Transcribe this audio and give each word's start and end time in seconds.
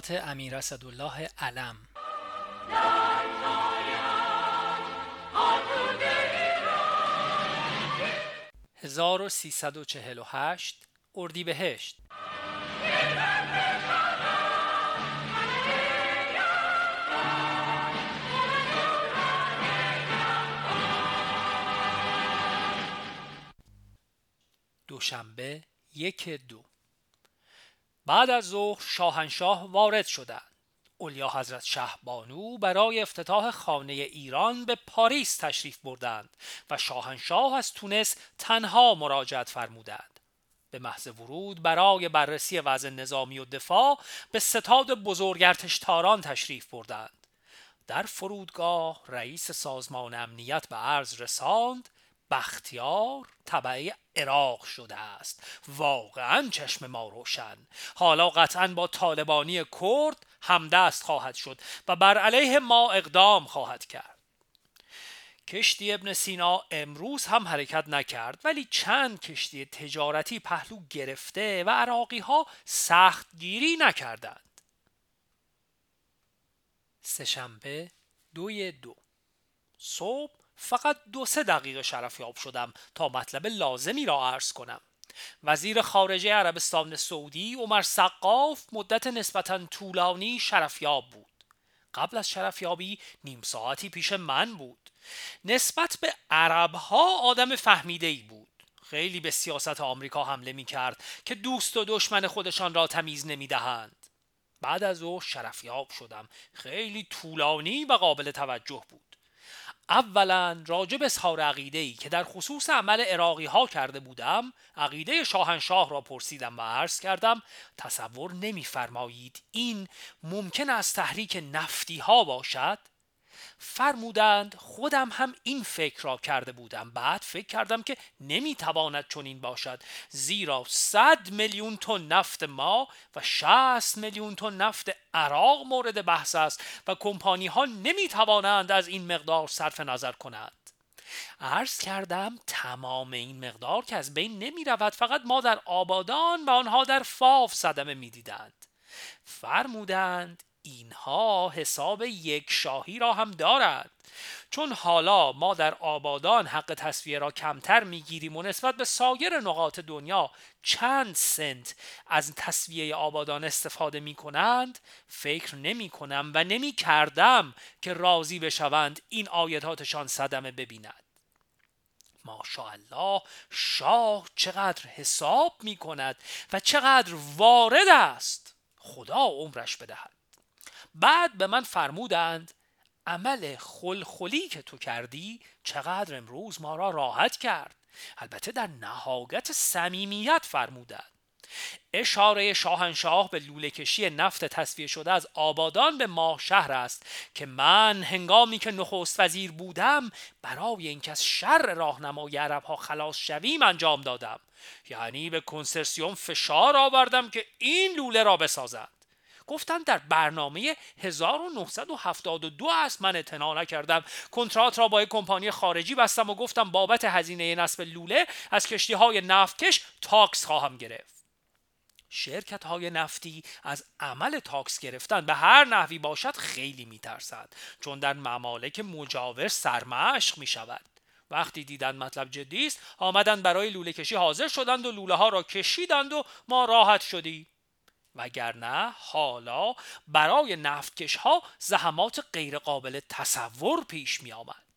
خاطرات 0.00 0.28
امیر 0.28 0.56
اسدالله 0.56 1.28
علم. 1.38 1.76
هزار 8.76 9.22
و 9.22 9.28
سیصد 9.28 9.76
چهل 9.82 10.18
و 10.18 10.24
هشت 10.26 10.84
اردیبهشت. 11.14 12.00
دوشنبه 24.88 25.62
یک 25.92 26.28
دو. 26.28 26.69
بعد 28.10 28.30
از 28.30 28.44
ظهر 28.44 28.82
شاهنشاه 28.86 29.70
وارد 29.70 30.06
شدند. 30.06 30.54
اولیا 30.98 31.28
حضرت 31.28 31.64
شهبانو 31.64 32.58
برای 32.58 33.00
افتتاح 33.00 33.50
خانه 33.50 33.92
ایران 33.92 34.64
به 34.64 34.76
پاریس 34.86 35.36
تشریف 35.36 35.78
بردند 35.78 36.36
و 36.70 36.76
شاهنشاه 36.76 37.54
از 37.54 37.72
تونس 37.72 38.16
تنها 38.38 38.94
مراجعت 38.94 39.48
فرمودند. 39.48 40.20
به 40.70 40.78
محض 40.78 41.06
ورود 41.06 41.62
برای 41.62 42.08
بررسی 42.08 42.58
وضع 42.58 42.90
نظامی 42.90 43.38
و 43.38 43.44
دفاع 43.44 43.98
به 44.32 44.38
ستاد 44.38 44.94
بزرگ 44.94 45.42
ارتشتاران 45.42 46.20
تشریف 46.20 46.66
بردند. 46.66 47.26
در 47.86 48.02
فرودگاه 48.02 49.02
رئیس 49.08 49.50
سازمان 49.50 50.14
امنیت 50.14 50.68
به 50.68 50.76
عرض 50.76 51.20
رساند 51.20 51.88
بختیار 52.30 53.28
طبعه 53.44 53.94
عراق 54.16 54.64
شده 54.64 54.96
است. 54.96 55.42
واقعا 55.68 56.48
چشم 56.52 56.86
ما 56.86 57.08
روشن. 57.08 57.56
حالا 57.94 58.30
قطعا 58.30 58.66
با 58.68 58.86
طالبانی 58.86 59.64
کرد 59.80 60.26
همدست 60.42 61.02
خواهد 61.02 61.34
شد 61.34 61.60
و 61.88 61.96
بر 61.96 62.18
علیه 62.18 62.58
ما 62.58 62.92
اقدام 62.92 63.44
خواهد 63.44 63.86
کرد. 63.86 64.18
کشتی 65.48 65.92
ابن 65.92 66.12
سینا 66.12 66.62
امروز 66.70 67.26
هم 67.26 67.48
حرکت 67.48 67.88
نکرد 67.88 68.38
ولی 68.44 68.68
چند 68.70 69.20
کشتی 69.20 69.64
تجارتی 69.64 70.38
پهلو 70.38 70.80
گرفته 70.90 71.64
و 71.64 71.70
عراقی 71.70 72.18
ها 72.18 72.46
سخت 72.64 73.26
گیری 73.38 73.76
نکردند. 73.76 74.60
سهشنبه 77.02 77.90
دوی 78.34 78.72
دو. 78.72 78.96
صبح 79.78 80.39
فقط 80.62 80.96
دو 81.12 81.26
سه 81.26 81.42
دقیقه 81.42 81.82
شرفیاب 81.82 82.36
شدم 82.36 82.72
تا 82.94 83.08
مطلب 83.08 83.46
لازمی 83.46 84.06
را 84.06 84.30
عرض 84.30 84.52
کنم. 84.52 84.80
وزیر 85.42 85.82
خارجه 85.82 86.32
عربستان 86.32 86.96
سعودی 86.96 87.54
عمر 87.54 87.82
سقاف 87.82 88.66
مدت 88.72 89.06
نسبتا 89.06 89.66
طولانی 89.66 90.38
شرفیاب 90.38 91.10
بود. 91.10 91.44
قبل 91.94 92.16
از 92.16 92.28
شرفیابی 92.28 92.98
نیم 93.24 93.42
ساعتی 93.42 93.88
پیش 93.88 94.12
من 94.12 94.54
بود. 94.54 94.90
نسبت 95.44 95.96
به 96.00 96.14
عرب 96.30 96.74
ها 96.74 97.18
آدم 97.18 97.56
فهمیده 97.56 98.06
ای 98.06 98.22
بود. 98.22 98.48
خیلی 98.82 99.20
به 99.20 99.30
سیاست 99.30 99.80
آمریکا 99.80 100.24
حمله 100.24 100.52
می 100.52 100.64
کرد 100.64 101.04
که 101.24 101.34
دوست 101.34 101.76
و 101.76 101.84
دشمن 101.84 102.26
خودشان 102.26 102.74
را 102.74 102.86
تمیز 102.86 103.26
نمی 103.26 103.46
دهند. 103.46 104.06
بعد 104.60 104.82
از 104.82 105.02
او 105.02 105.20
شرفیاب 105.20 105.90
شدم. 105.90 106.28
خیلی 106.52 107.06
طولانی 107.10 107.84
و 107.84 107.92
قابل 107.92 108.30
توجه 108.30 108.82
بود. 108.88 109.09
اولا 109.90 110.64
راجب 110.66 111.02
اظهار 111.02 111.40
عقیده 111.40 111.78
ای 111.78 111.92
که 111.92 112.08
در 112.08 112.24
خصوص 112.24 112.70
عمل 112.70 113.00
عراقی 113.00 113.46
ها 113.46 113.66
کرده 113.66 114.00
بودم 114.00 114.52
عقیده 114.76 115.24
شاهنشاه 115.24 115.90
را 115.90 116.00
پرسیدم 116.00 116.58
و 116.58 116.62
عرض 116.62 117.00
کردم 117.00 117.42
تصور 117.78 118.32
نمیفرمایید 118.32 119.42
این 119.50 119.88
ممکن 120.22 120.70
است 120.70 120.96
تحریک 120.96 121.44
نفتی 121.52 121.98
ها 121.98 122.24
باشد؟ 122.24 122.78
فرمودند 123.62 124.54
خودم 124.54 125.08
هم 125.12 125.34
این 125.42 125.62
فکر 125.62 126.02
را 126.02 126.16
کرده 126.16 126.52
بودم. 126.52 126.90
بعد 126.90 127.20
فکر 127.20 127.46
کردم 127.46 127.82
که 127.82 127.96
نمی‌تواند 128.20 129.04
چنین 129.08 129.40
باشد. 129.40 129.82
زیرا 130.08 130.64
صد 130.68 131.30
میلیون 131.30 131.76
تن 131.76 132.02
نفت 132.02 132.42
ما 132.42 132.88
و 133.16 133.20
60 133.22 133.96
میلیون 133.96 134.34
تن 134.34 134.56
نفت 134.56 134.90
عراق 135.14 135.66
مورد 135.66 136.04
بحث 136.04 136.34
است 136.34 136.64
و 136.86 136.94
کمپانی 136.94 137.46
ها 137.46 137.64
نمی 137.64 138.08
توانند 138.08 138.72
از 138.72 138.88
این 138.88 139.12
مقدار 139.12 139.48
صرف 139.48 139.80
نظر 139.80 140.12
کنند. 140.12 140.70
عرض 141.40 141.78
کردم 141.78 142.38
تمام 142.46 143.12
این 143.12 143.48
مقدار 143.48 143.84
که 143.84 143.96
از 143.96 144.14
بین 144.14 144.38
نمی 144.38 144.64
رود 144.64 144.94
فقط 144.94 145.22
ما 145.24 145.40
در 145.40 145.60
آبادان 145.64 146.44
و 146.44 146.50
آنها 146.50 146.84
در 146.84 147.02
فاف 147.02 147.54
صدمه 147.54 147.94
می 147.94 148.10
دیدند 148.10 148.66
فرمودند 149.24 150.42
اینها 150.62 151.52
حساب 151.54 152.02
یک 152.02 152.46
شاهی 152.48 152.98
را 152.98 153.12
هم 153.12 153.30
دارد. 153.30 153.90
چون 154.50 154.72
حالا 154.72 155.32
ما 155.32 155.54
در 155.54 155.74
آبادان 155.74 156.46
حق 156.46 156.74
تصویه 156.74 157.18
را 157.18 157.30
کمتر 157.30 157.84
می‌گیریم 157.84 158.36
و 158.36 158.42
نسبت 158.42 158.76
به 158.76 158.84
سایر 158.84 159.40
نقاط 159.40 159.80
دنیا 159.80 160.30
چند 160.62 161.14
سنت 161.14 161.74
از 162.06 162.34
تصویه 162.34 162.94
آبادان 162.94 163.44
استفاده 163.44 164.00
می 164.00 164.14
کنند 164.14 164.78
فکر 165.08 165.56
نمی 165.56 165.88
کنم 165.88 166.32
و 166.34 166.44
نمی 166.44 166.72
کردم 166.72 167.54
که 167.82 167.92
راضی 167.92 168.38
بشوند 168.38 169.02
این 169.08 169.28
آیتاتشان 169.28 170.06
صدمه 170.06 170.50
ببیند. 170.50 171.02
ماشاءالله 172.24 173.22
شاه 173.50 174.28
چقدر 174.36 174.86
حساب 174.86 175.56
می 175.62 175.76
کند 175.76 176.16
و 176.52 176.60
چقدر 176.60 177.14
وارد 177.36 177.88
است. 177.88 178.54
خدا 178.76 179.24
عمرش 179.24 179.76
بدهد. 179.76 180.19
بعد 180.94 181.38
به 181.38 181.46
من 181.46 181.62
فرمودند 181.62 182.54
عمل 183.06 183.56
خلخلی 183.56 184.48
که 184.48 184.62
تو 184.62 184.78
کردی 184.78 185.40
چقدر 185.64 186.16
امروز 186.16 186.60
ما 186.60 186.76
را 186.76 186.90
راحت 186.90 187.36
کرد. 187.36 187.76
البته 188.18 188.52
در 188.52 188.66
نهایت 188.66 189.52
صمیمیت 189.52 190.46
فرمودند. 190.46 191.10
اشاره 191.92 192.52
شاهنشاه 192.52 193.30
به 193.30 193.38
لوله 193.38 193.70
کشی 193.70 194.10
نفت 194.10 194.44
تصفیه 194.44 194.86
شده 194.86 195.12
از 195.12 195.26
آبادان 195.34 195.98
به 195.98 196.06
ماه 196.06 196.38
شهر 196.38 196.72
است 196.72 197.06
که 197.34 197.46
من 197.46 198.02
هنگامی 198.02 198.58
که 198.58 198.70
نخست 198.70 199.20
وزیر 199.20 199.52
بودم 199.52 200.10
برای 200.42 200.88
اینکه 200.88 201.10
از 201.10 201.24
شر 201.24 201.74
راهنمای 201.74 202.36
عرب 202.36 202.62
ها 202.64 202.76
خلاص 202.76 203.16
شویم 203.16 203.62
انجام 203.62 204.00
دادم. 204.00 204.40
یعنی 204.88 205.30
به 205.30 205.40
کنسرسیوم 205.40 206.14
فشار 206.14 206.76
آوردم 206.76 207.30
که 207.30 207.46
این 207.58 207.96
لوله 207.96 208.22
را 208.22 208.36
بسازد 208.36 208.99
گفتن 209.46 209.78
در 209.78 209.98
برنامه 209.98 210.76
1972 210.98 212.68
است 212.70 213.02
من 213.02 213.16
اطلاع 213.16 213.60
نکردم. 213.60 214.04
کنترات 214.30 214.78
را 214.78 214.88
با 214.88 215.02
یک 215.02 215.08
کمپانی 215.08 215.50
خارجی 215.50 215.94
بستم 215.94 216.30
و 216.30 216.34
گفتم 216.34 216.70
بابت 216.70 217.04
هزینه 217.04 217.54
نصب 217.54 217.80
لوله 217.80 218.26
از 218.50 218.66
کشتی 218.66 218.92
های 218.92 219.20
نفتکش 219.20 219.80
tax 220.00 220.44
خواهم 220.44 220.76
گرفت. 220.76 221.20
شرکت 222.10 222.64
های 222.64 222.90
نفتی 222.90 223.42
از 223.62 223.84
عمل 224.00 224.38
tax 224.38 224.78
گرفتن 224.78 225.26
به 225.26 225.34
هر 225.34 225.64
نحوی 225.64 225.98
باشد 225.98 226.36
خیلی 226.36 226.84
میترسند 226.84 227.54
چون 227.80 227.98
در 227.98 228.12
ممالک 228.12 228.80
مجاور 228.80 229.48
سرمشق 229.48 230.38
می 230.38 230.46
شود 230.46 230.80
وقتی 231.30 231.64
دیدن 231.64 231.96
مطلب 231.96 232.30
جدی 232.30 232.66
است 232.66 232.80
آمدن 232.98 233.42
برای 233.42 233.70
لوله 233.70 233.92
کشی 233.92 234.14
حاضر 234.14 234.48
شدند 234.48 234.86
و 234.86 234.92
لوله 234.92 235.14
ها 235.14 235.28
را 235.28 235.42
کشیدند 235.42 236.12
و 236.12 236.24
ما 236.48 236.64
راحت 236.64 237.00
شدیم 237.00 237.46
وگرنه 238.20 238.90
حالا 238.98 239.74
برای 240.08 240.56
نفتکش 240.56 241.16
ها 241.16 241.42
زحمات 241.58 242.24
غیرقابل 242.32 243.00
تصور 243.08 243.84
پیش 243.84 244.22
می 244.22 244.32
آمد. 244.32 244.70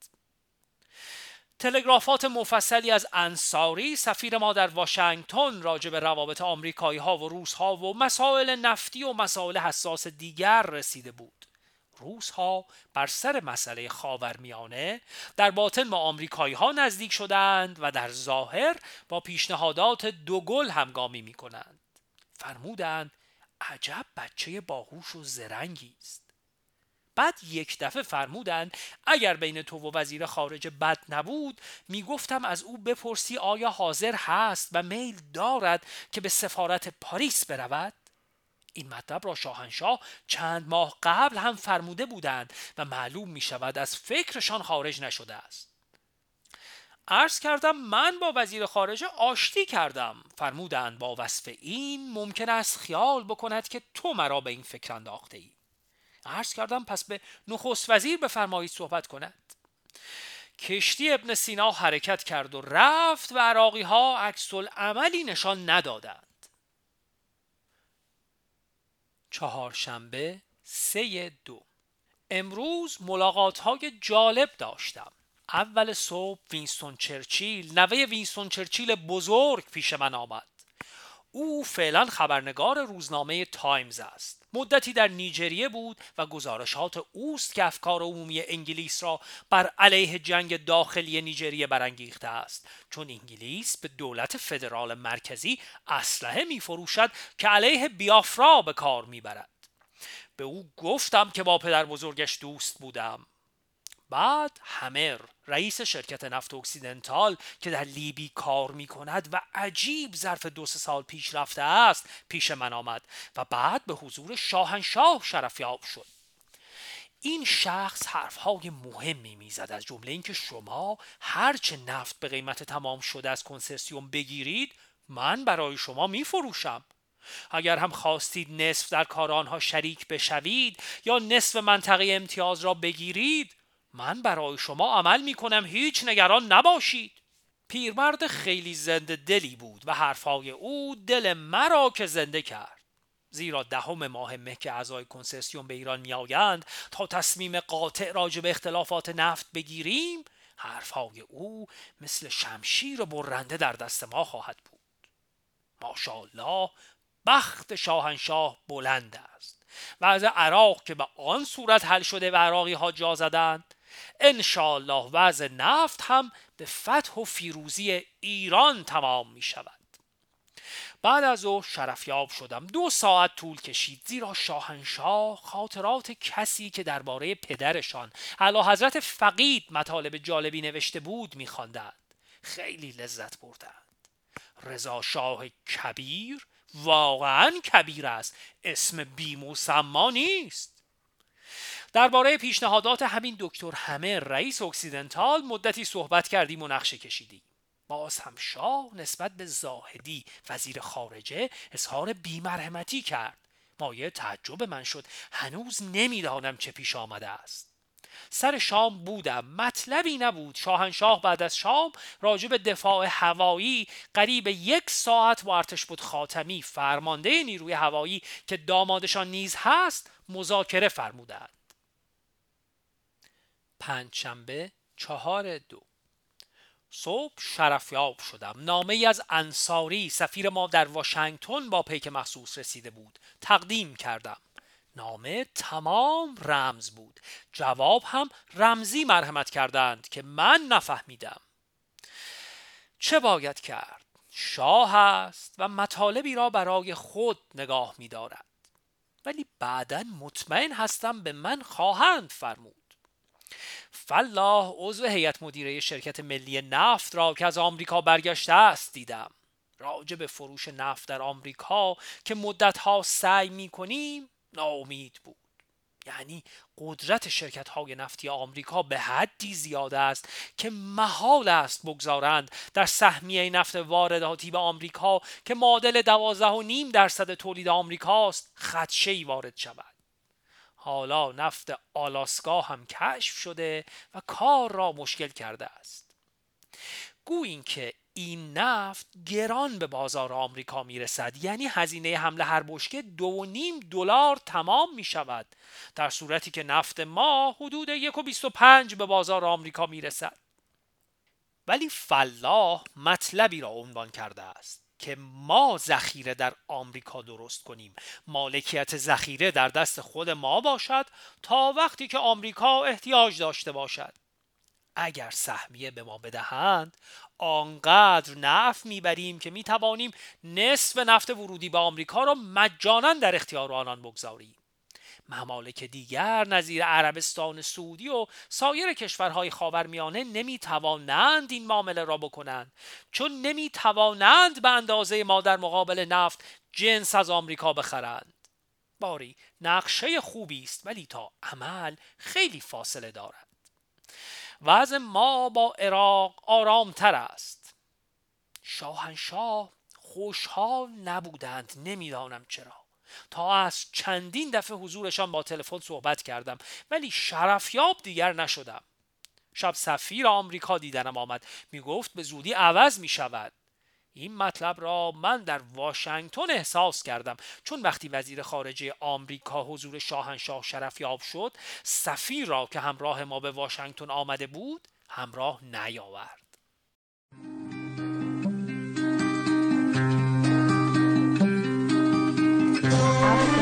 تلگرافات 1.60 2.26
مفصلی 2.26 2.92
از 2.92 3.08
انصاری 3.14 3.96
سفیر 3.96 4.38
ما 4.38 4.54
در 4.54 4.68
واشنگتن 4.68 5.62
راجع 5.62 5.90
به 5.90 6.00
روابط 6.00 6.42
آمریکایی 6.42 7.00
ها 7.00 7.18
و 7.18 7.30
روس 7.30 7.54
ها 7.54 7.76
و 7.76 7.98
مسائل 7.98 8.56
نفتی 8.56 9.04
و 9.04 9.14
مسائل 9.14 9.58
حساس 9.58 10.08
دیگر 10.08 10.62
رسیده 10.62 11.12
بود. 11.12 11.46
روس 12.00 12.30
ها 12.30 12.66
بر 12.94 13.08
سر 13.08 13.40
مسئله 13.44 13.90
خاورمیانه 13.90 15.02
در 15.38 15.52
باطن 15.52 15.90
با 15.90 15.98
آمریکایی 15.98 16.54
ها 16.54 16.72
نزدیک 16.72 17.12
شدند 17.12 17.78
و 17.80 17.92
در 17.92 18.10
ظاهر 18.10 18.76
با 19.10 19.20
پیشنهادات 19.20 20.06
دوگل 20.06 20.70
همگامی 20.70 21.22
می 21.22 21.34
کنند. 21.34 21.80
فرمودند 22.40 23.12
عجب 23.70 24.06
بچه 24.18 24.62
باهوش 24.62 25.16
و 25.16 25.24
زرنگی 25.24 25.96
است. 26.02 26.24
بعد 27.16 27.44
یک 27.44 27.78
دفعه 27.80 28.02
فرمودند 28.04 28.78
اگر 29.08 29.34
بین 29.34 29.62
تو 29.62 29.78
و 29.78 29.98
وزیر 29.98 30.26
خارجه 30.26 30.70
بد 30.70 30.98
نبود 31.10 31.62
می‌گفتم 31.88 32.46
از 32.46 32.64
او 32.64 32.78
بپرسی 32.78 33.38
آیا 33.38 33.70
حاضر 33.70 34.16
هست 34.16 34.70
و 34.72 34.84
میل 34.84 35.20
دارد 35.34 35.86
که 36.12 36.22
به 36.22 36.30
سفارت 36.30 36.88
پاریس 37.02 37.46
برود؟ 37.46 37.94
این 38.74 38.90
مطلب 38.90 39.28
را 39.28 39.36
شاهنشاه 39.36 40.00
چند 40.28 40.68
ماه 40.68 40.98
قبل 41.04 41.38
هم 41.38 41.56
فرموده 41.56 42.06
بودند 42.06 42.54
و 42.78 42.86
معلوم 42.86 43.30
می 43.30 43.42
شود 43.42 43.78
از 43.78 43.96
فکرشان 43.96 44.64
خارج 44.64 45.02
نشده 45.02 45.36
است. 45.36 45.73
عرض 47.08 47.40
کردم 47.40 47.78
من 47.78 48.20
با 48.22 48.34
وزیر 48.36 48.66
خارجه 48.66 49.08
آشتی 49.08 49.66
کردم. 49.66 50.24
فرمودند 50.38 51.00
با 51.00 51.16
وصف 51.20 51.48
این 51.62 52.12
ممکن 52.12 52.50
است 52.50 52.80
خیال 52.80 53.24
بکند 53.24 53.68
که 53.68 53.82
تو 53.94 54.14
مرا 54.14 54.42
به 54.42 54.50
این 54.50 54.64
فکر 54.64 54.94
انداخته 54.94 55.38
ای 55.38 55.52
عرض 56.26 56.54
کردم 56.54 56.84
پس 56.84 57.04
به 57.04 57.22
نخست 57.48 57.90
وزیر 57.90 58.18
بفرمایید 58.18 58.72
صحبت 58.72 59.08
کند. 59.08 59.54
کشتی 60.60 61.12
ابن 61.12 61.34
سینا 61.34 61.72
حرکت 61.72 62.24
کرد 62.24 62.56
و 62.56 62.62
رفت 62.62 63.32
و 63.32 63.40
عراقی 63.40 63.82
ها 63.82 64.20
عکس 64.20 64.54
عملی 64.54 65.24
نشان 65.24 65.70
ندادند. 65.70 66.48
چهارشنبه 69.32 70.42
سه 70.64 71.32
دو. 71.46 71.62
امروز 72.32 72.98
ملاقات 73.02 73.60
های 73.60 74.00
جالب 74.02 74.50
داشتم. 74.58 75.12
اول 75.54 75.94
صبح 75.94 76.40
وینستون 76.52 76.96
چرچیل 76.96 77.80
نوه 77.80 78.06
وینستون 78.06 78.50
چرچیل 78.50 78.96
بزرگ 78.96 79.64
پیش 79.72 79.94
من 79.94 80.14
آمد. 80.14 80.48
او 81.32 81.64
فعلا 81.64 82.06
خبرنگار 82.06 82.86
روزنامه 82.86 83.46
تایمز 83.46 84.00
است. 84.00 84.46
مدتی 84.54 84.94
در 84.94 85.08
نیجریه 85.08 85.70
بود 85.70 85.98
و 86.18 86.26
گزارشات 86.26 87.06
اوست 87.12 87.56
که 87.56 87.64
افکار 87.64 88.02
عمومی 88.02 88.42
انگلیس 88.42 89.04
را 89.04 89.20
بر 89.50 89.70
علیه 89.78 90.20
جنگ 90.20 90.66
داخلی 90.66 91.22
نیجریه 91.22 91.68
برانگیخته 91.68 92.28
است. 92.28 92.68
چون 92.90 93.10
انگلیس 93.10 93.78
به 93.78 93.88
دولت 93.88 94.38
فدرال 94.38 94.94
مرکزی 94.94 95.60
اسلحه 95.88 96.44
میفروشد 96.44 97.12
که 97.38 97.48
علیه 97.48 97.90
بیافرا 97.90 98.62
به 98.62 98.74
کار 98.74 99.06
می‌برد. 99.06 99.50
به 100.36 100.44
او 100.44 100.72
گفتم 100.78 101.30
که 101.30 101.44
با 101.44 101.58
پدر 101.58 101.86
بزرگش 101.86 102.38
دوست 102.42 102.80
بودم. 102.80 103.26
بعد 104.14 104.60
همر 104.64 105.20
رئیس 105.48 105.82
شرکت 105.82 106.24
نفت 106.24 106.54
اکسیدنتال 106.54 107.38
که 107.62 107.70
در 107.70 107.84
لیبی 107.84 108.32
کار 108.36 108.72
می 108.72 108.88
کند 108.88 109.30
و 109.32 109.42
عجیب 109.56 110.16
ظرف 110.16 110.46
دو 110.46 110.66
سه 110.66 110.80
سال 110.80 111.04
پیش 111.04 111.36
رفته 111.36 111.62
است 111.62 112.10
پیش 112.30 112.52
من 112.52 112.74
آمد 112.74 113.02
و 113.36 113.46
بعد 113.46 113.86
به 113.86 113.94
حضور 113.94 114.36
شاهنشاه 114.36 115.22
شرفیاب 115.24 115.84
شد. 115.84 116.06
این 117.22 117.46
شخص 117.46 118.08
حرفهای 118.08 118.70
مهمی 118.70 119.36
می‌زد 119.36 119.72
از 119.72 119.86
جمله 119.86 120.12
اینکه 120.12 120.34
شما 120.34 120.98
هرچه 121.20 121.78
نفت 121.78 122.20
به 122.20 122.28
قیمت 122.28 122.64
تمام 122.64 123.00
شده 123.00 123.30
از 123.30 123.44
کنسرسیوم 123.44 124.10
بگیرید 124.10 124.74
من 125.10 125.46
برای 125.46 125.78
شما 125.78 126.08
میفروشم. 126.08 126.86
اگر 127.52 127.78
هم 127.78 127.92
خواستید 127.92 128.62
نصف 128.62 128.90
در 128.90 129.04
کار 129.04 129.32
آنها 129.32 129.60
شریک 129.60 130.08
بشوید 130.08 130.84
یا 131.06 131.20
نصف 131.20 131.56
منطقه 131.56 132.08
امتیاز 132.10 132.62
را 132.62 132.74
بگیرید 132.74 133.63
من 133.94 134.22
برای 134.22 134.58
شما 134.58 134.94
عمل 134.94 135.22
می 135.22 135.34
کنم 135.34 135.66
هیچ 135.66 136.04
نگران 136.04 136.46
نباشید. 136.52 137.12
پیرمرد 137.68 138.28
خیلی 138.28 138.74
زنده 138.74 139.16
دلی 139.16 139.56
بود 139.56 139.82
و 139.86 139.94
حرفهای 139.94 140.50
او 140.50 140.96
دل 141.08 141.34
مرا 141.34 141.90
که 141.90 142.06
زنده 142.06 142.42
کرد. 142.42 142.80
زیرا 143.30 143.64
دهم 143.64 144.08
ماه 144.08 144.38
مه 144.38 144.56
که 144.56 144.72
اعضای 144.72 145.06
کنسرسیون 145.06 145.68
به 145.68 145.74
ایران 145.74 146.00
میآیند 146.00 146.66
تا 146.92 147.08
تصمیم 147.08 147.60
قاطع 147.60 148.12
راجع 148.12 148.42
به 148.42 148.50
اختلافات 148.50 149.10
نفت 149.10 149.52
بگیریم 149.52 150.24
حرفهای 150.56 151.22
او 151.22 151.66
مثل 152.02 152.30
شمشیر 152.30 153.06
برنده 153.06 153.58
در 153.58 153.74
دست 153.74 154.04
ما 154.04 154.24
خواهد 154.24 154.58
بود. 154.72 154.80
ماشاءالله 155.82 156.70
بخت 157.26 157.76
شاهنشاه 157.76 158.58
بلند 158.68 159.24
است. 159.36 159.66
و 160.02 160.06
از 160.06 160.24
عراق 160.24 160.84
که 160.84 160.96
به 160.96 161.08
آن 161.18 161.46
صورت 161.46 161.86
حل 161.86 162.02
شده 162.02 162.32
و 162.32 162.36
عراقی 162.36 162.74
ها 162.74 162.92
جا 162.92 163.16
زدند 163.16 163.74
انشاالله 164.20 165.10
وضع 165.14 165.48
نفت 165.48 166.02
هم 166.02 166.32
به 166.58 166.66
فتح 166.66 167.14
و 167.14 167.24
فیروزی 167.24 168.06
ایران 168.20 168.84
تمام 168.84 169.34
می 169.34 169.42
شود. 169.42 169.80
بعد 171.02 171.24
از 171.24 171.46
او 171.46 171.62
شرفیاب 171.62 172.30
شدم. 172.30 172.68
دو 172.68 172.90
ساعت 172.90 173.36
طول 173.36 173.62
کشید. 173.62 174.02
زیرا 174.06 174.34
شاهنشاه 174.34 175.42
خاطرات 175.44 176.12
کسی 176.12 176.70
که 176.70 176.84
درباره 176.84 177.36
پدرشان 177.36 178.12
علا 178.40 178.64
حضرت 178.64 179.00
فقید 179.00 179.64
مطالب 179.72 180.18
جالبی 180.18 180.62
نوشته 180.62 181.00
بود 181.00 181.36
میخواندند 181.36 182.14
خیلی 182.44 182.92
لذت 182.92 183.40
بردند. 183.40 184.08
رضا 184.64 185.02
شاه 185.02 185.48
کبیر 185.50 186.48
واقعا 186.74 187.52
کبیر 187.74 188.08
است. 188.08 188.36
اسم 188.64 189.04
بیموسما 189.04 190.10
نیست. 190.10 190.83
درباره 191.94 192.38
پیشنهادات 192.38 193.02
همین 193.02 193.36
دکتر 193.40 193.72
همه 193.76 194.20
رئیس 194.20 194.62
اکسیدنتال 194.62 195.42
مدتی 195.42 195.86
صحبت 195.86 196.28
کردیم 196.28 196.62
و 196.62 196.68
نقشه 196.68 196.98
کشیدیم. 196.98 197.42
باز 197.88 198.20
هم 198.20 198.34
شاه 198.38 198.90
نسبت 198.94 199.32
به 199.32 199.46
زاهدی 199.46 200.26
وزیر 200.50 200.80
خارجه 200.80 201.50
اظهار 201.72 202.14
بیمرحمتی 202.14 203.02
کرد. 203.02 203.38
مایه 203.80 204.10
تعجب 204.10 204.64
من 204.64 204.84
شد. 204.84 205.06
هنوز 205.32 205.84
نمی‌دانم 205.84 206.58
چه 206.58 206.72
پیش 206.72 206.96
آمده 206.96 207.28
است. 207.28 207.70
سر 208.30 208.58
شام 208.58 209.04
بودم. 209.04 209.46
مطلبی 209.46 210.18
نبود. 210.18 210.56
شاهنشاه 210.56 211.22
بعد 211.22 211.44
از 211.44 211.58
شام 211.58 211.92
راجع 212.22 212.48
به 212.48 212.58
دفاع 212.58 213.08
هوایی 213.10 213.88
قریب 214.14 214.48
یک 214.48 214.90
ساعت 214.90 215.44
با 215.44 215.58
ارتش 215.58 215.86
بود 215.86 216.02
خاتمی 216.02 216.62
فرمانده 216.62 217.44
نیروی 217.44 217.74
هوایی 217.74 218.22
که 218.48 218.58
دامادشان 218.58 219.32
نیز 219.32 219.56
هست 219.58 220.10
مذاکره 220.30 220.88
فرمودند. 220.88 221.50
پنجشنبه 223.84 224.72
چهار 224.98 225.58
دو. 225.58 225.82
صبح 226.90 227.34
شرفیاب 227.40 228.20
شدم. 228.20 228.54
نامه 228.58 228.94
ای 228.94 229.06
از 229.06 229.22
انصاری 229.30 230.10
سفیر 230.10 230.50
ما 230.50 230.68
در 230.68 230.88
واشنگتن 230.88 231.70
با 231.70 231.82
پیک 231.82 232.08
مخصوص 232.08 232.58
رسیده 232.58 232.90
بود. 232.92 233.20
تقدیم 233.42 233.96
کردم. 233.96 234.38
نامه 234.96 235.46
تمام 235.56 236.36
رمز 236.42 236.90
بود. 236.90 237.20
جواب 237.54 238.04
هم 238.06 238.30
رمزی 238.54 239.04
مرحمت 239.04 239.50
کردند 239.50 240.10
که 240.10 240.22
من 240.22 240.62
نفهمیدم. 240.70 241.42
چه 243.00 243.20
باید 243.20 243.60
کرد؟ 243.60 244.06
شاه 244.30 244.96
است 244.96 245.56
و 245.58 245.68
مطالبی 245.68 246.36
را 246.36 246.50
برای 246.50 246.94
خود 246.94 247.40
نگاه 247.56 247.96
می 247.98 248.08
دارد 248.08 248.46
ولی 249.26 249.46
بعدا 249.60 250.04
مطمئن 250.04 250.72
هستم 250.72 251.24
به 251.24 251.32
من 251.32 251.62
خواهند 251.62 252.32
فرمود. 252.32 252.83
فلاح 253.92 254.74
عضو 254.78 255.06
هیئت 255.06 255.44
مدیره 255.44 255.80
شرکت 255.80 256.20
ملی 256.20 256.62
نفت 256.62 257.16
را 257.16 257.34
که 257.34 257.46
از 257.46 257.58
آمریکا 257.58 258.02
برگشته 258.02 258.54
است 258.54 258.94
دیدم. 258.94 259.32
راجع 259.80 260.16
به 260.16 260.28
فروش 260.28 260.68
نفت 260.68 261.08
در 261.08 261.22
آمریکا 261.22 261.96
که 262.26 262.36
مدتها 262.36 263.02
سعی 263.06 263.50
می 263.50 263.70
کنیم 263.70 264.30
ناامید 264.54 265.20
بود. 265.24 265.36
یعنی 266.06 266.44
قدرت 266.78 267.30
شرکت 267.30 267.70
های 267.70 267.96
نفتی 267.96 268.30
آمریکا 268.30 268.84
به 268.84 269.00
حدی 269.00 269.54
زیاد 269.54 269.94
است 269.94 270.30
که 270.58 270.70
محال 270.70 271.48
است 271.48 271.86
بگذارند 271.86 272.52
در 272.74 272.86
سهمیه 272.86 273.50
نفت 273.50 273.76
وارداتی 273.76 274.52
به 274.52 274.58
آمریکا 274.58 275.22
که 275.46 275.56
معادل 275.56 276.02
دوازده 276.02 276.48
و 276.48 276.62
نیم 276.62 276.90
درصد 276.90 277.34
تولید 277.34 277.68
آمریکاست 277.68 278.52
خدشه 278.56 279.26
وارد 279.26 279.54
شود. 279.58 279.93
حالا 280.84 281.32
نفت 281.32 281.72
آلاسکا 281.94 282.62
هم 282.62 282.86
کشف 282.86 283.36
شده 283.36 283.86
و 284.14 284.22
کار 284.28 284.72
را 284.72 284.92
مشکل 284.92 285.28
کرده 285.28 285.66
است. 285.66 286.16
گویین 287.26 287.64
که 287.64 287.94
این 288.14 288.58
نفت 288.58 289.08
گران 289.26 289.80
به 289.80 289.88
بازار 289.88 290.34
آمریکا 290.34 290.84
می 290.84 291.00
رسد 291.00 291.44
یعنی 291.44 291.66
هزینه 291.70 292.18
حمله 292.18 292.44
هر 292.44 292.64
بشکه 292.64 293.02
دو 293.02 293.46
نیم 293.46 293.80
دلار 293.80 294.38
تمام 294.46 294.96
می 294.96 295.04
شود 295.04 295.46
در 295.96 296.10
صورتی 296.10 296.52
که 296.52 296.64
نفت 296.64 297.00
ما 297.00 297.56
حدود 297.60 297.90
یک 297.90 298.18
و 298.18 298.24
بیست 298.24 298.46
و 298.46 298.50
پنج 298.50 298.96
به 298.96 299.06
بازار 299.06 299.46
آمریکا 299.46 299.86
می 299.86 300.02
رسد 300.02 300.38
ولی 301.68 301.90
فلاح 301.90 302.84
مطلبی 302.96 303.62
را 303.62 303.70
عنوان 303.70 304.10
کرده 304.10 304.42
است. 304.42 304.83
که 305.04 305.16
ما 305.20 305.78
ذخیره 305.78 306.34
در 306.34 306.54
آمریکا 306.68 307.22
درست 307.22 307.64
کنیم. 307.64 307.96
مالکیت 308.28 308.98
ذخیره 308.98 309.52
در 309.52 309.68
دست 309.68 310.02
خود 310.02 310.30
ما 310.30 310.62
باشد 310.62 311.06
تا 311.42 311.74
وقتی 311.78 312.08
که 312.08 312.18
آمریکا 312.18 312.84
احتیاج 312.84 313.40
داشته 313.40 313.72
باشد. 313.72 314.14
اگر 314.96 315.30
سهمیه 315.30 315.92
به 315.92 316.04
ما 316.04 316.18
بدهند 316.18 316.98
آنقدر 317.38 318.38
نفت 318.38 318.86
می‌بریم 318.86 319.40
که 319.40 319.50
می‌توانیم 319.50 320.12
نصف 320.44 320.98
نفت 320.98 321.30
ورودی 321.30 321.70
به 321.70 321.78
آمریکا 321.78 322.24
را 322.24 322.34
مجانا 322.34 323.14
در 323.14 323.36
اختیار 323.36 323.74
آنان 323.74 324.02
بگذاریم. 324.02 324.56
ممالک 325.34 325.84
دیگر 325.84 326.48
نظیر 326.48 326.86
عربستان 326.86 327.62
سعودی 327.62 328.10
و 328.10 328.26
سایر 328.50 328.94
کشورهای 328.94 329.50
خاورمیانه 329.50 330.24
نمی‌توانند 330.24 331.52
این 331.52 331.68
معامله 331.68 332.04
را 332.04 332.18
بکنند. 332.18 332.72
چون 333.12 333.32
نمی‌توانند 333.42 334.62
به 334.62 334.70
اندازه 334.70 335.24
ما 335.24 335.42
در 335.42 335.58
مقابل 335.58 336.06
نفت 336.10 336.44
جنس 336.72 337.16
از 337.16 337.30
آمریکا 337.30 337.74
بخرند. 337.74 338.34
باری 339.00 339.36
نقشه 339.62 340.22
خوبی 340.22 340.64
است 340.64 340.86
ولی 340.86 341.06
تا 341.06 341.32
عمل 341.44 341.96
خیلی 342.18 342.60
فاصله 342.60 343.12
دارد. 343.12 343.48
وضع 344.62 344.98
ما 344.98 345.50
با 345.50 345.76
عراق 345.80 346.50
آرامتر 346.50 347.16
است. 347.16 347.76
شاهنشاه 348.64 349.74
خوشحال 349.96 350.90
نبودند 350.90 351.74
نمی‌دانم 351.76 352.46
چرا. 352.50 352.83
تا 353.32 353.56
از 353.56 353.86
چندین 353.92 354.52
دفعه 354.52 354.78
حضورشان 354.78 355.32
با 355.32 355.44
تلفن 355.44 355.80
صحبت 355.80 356.22
کردم 356.22 356.58
ولی 356.92 357.12
شرفیاب 357.12 357.98
دیگر 358.04 358.34
نشدم. 358.34 358.82
شب 359.54 359.74
سفیر 359.74 360.28
آمریکا 360.28 360.78
دیدنم 360.78 361.18
آمد. 361.18 361.46
می 361.72 361.82
گفت 361.82 362.12
به 362.16 362.24
زودی 362.24 362.54
عوض 362.54 363.00
می 363.00 363.08
شود 363.08 363.54
این 364.14 364.36
مطلب 364.36 364.82
را 364.82 365.12
من 365.12 365.44
در 365.44 365.62
واشنگتن 365.74 366.52
احساس 366.52 367.04
کردم. 367.04 367.38
چون 367.64 367.82
وقتی 367.82 368.08
وزیر 368.08 368.42
خارجه 368.42 368.94
آمریکا 369.00 369.64
حضور 369.64 370.00
شاهنشاه 370.00 370.64
شرفیاب 370.64 371.22
شد 371.22 371.52
سفیر 371.84 372.48
را 372.48 372.68
که 372.72 372.80
همراه 372.80 373.24
ما 373.24 373.40
به 373.40 373.52
واشنگتن 373.52 374.10
آمده 374.10 374.48
بود 374.48 374.88
همراه 375.10 375.64
نیاورد. 375.64 376.44
Música 382.94 383.53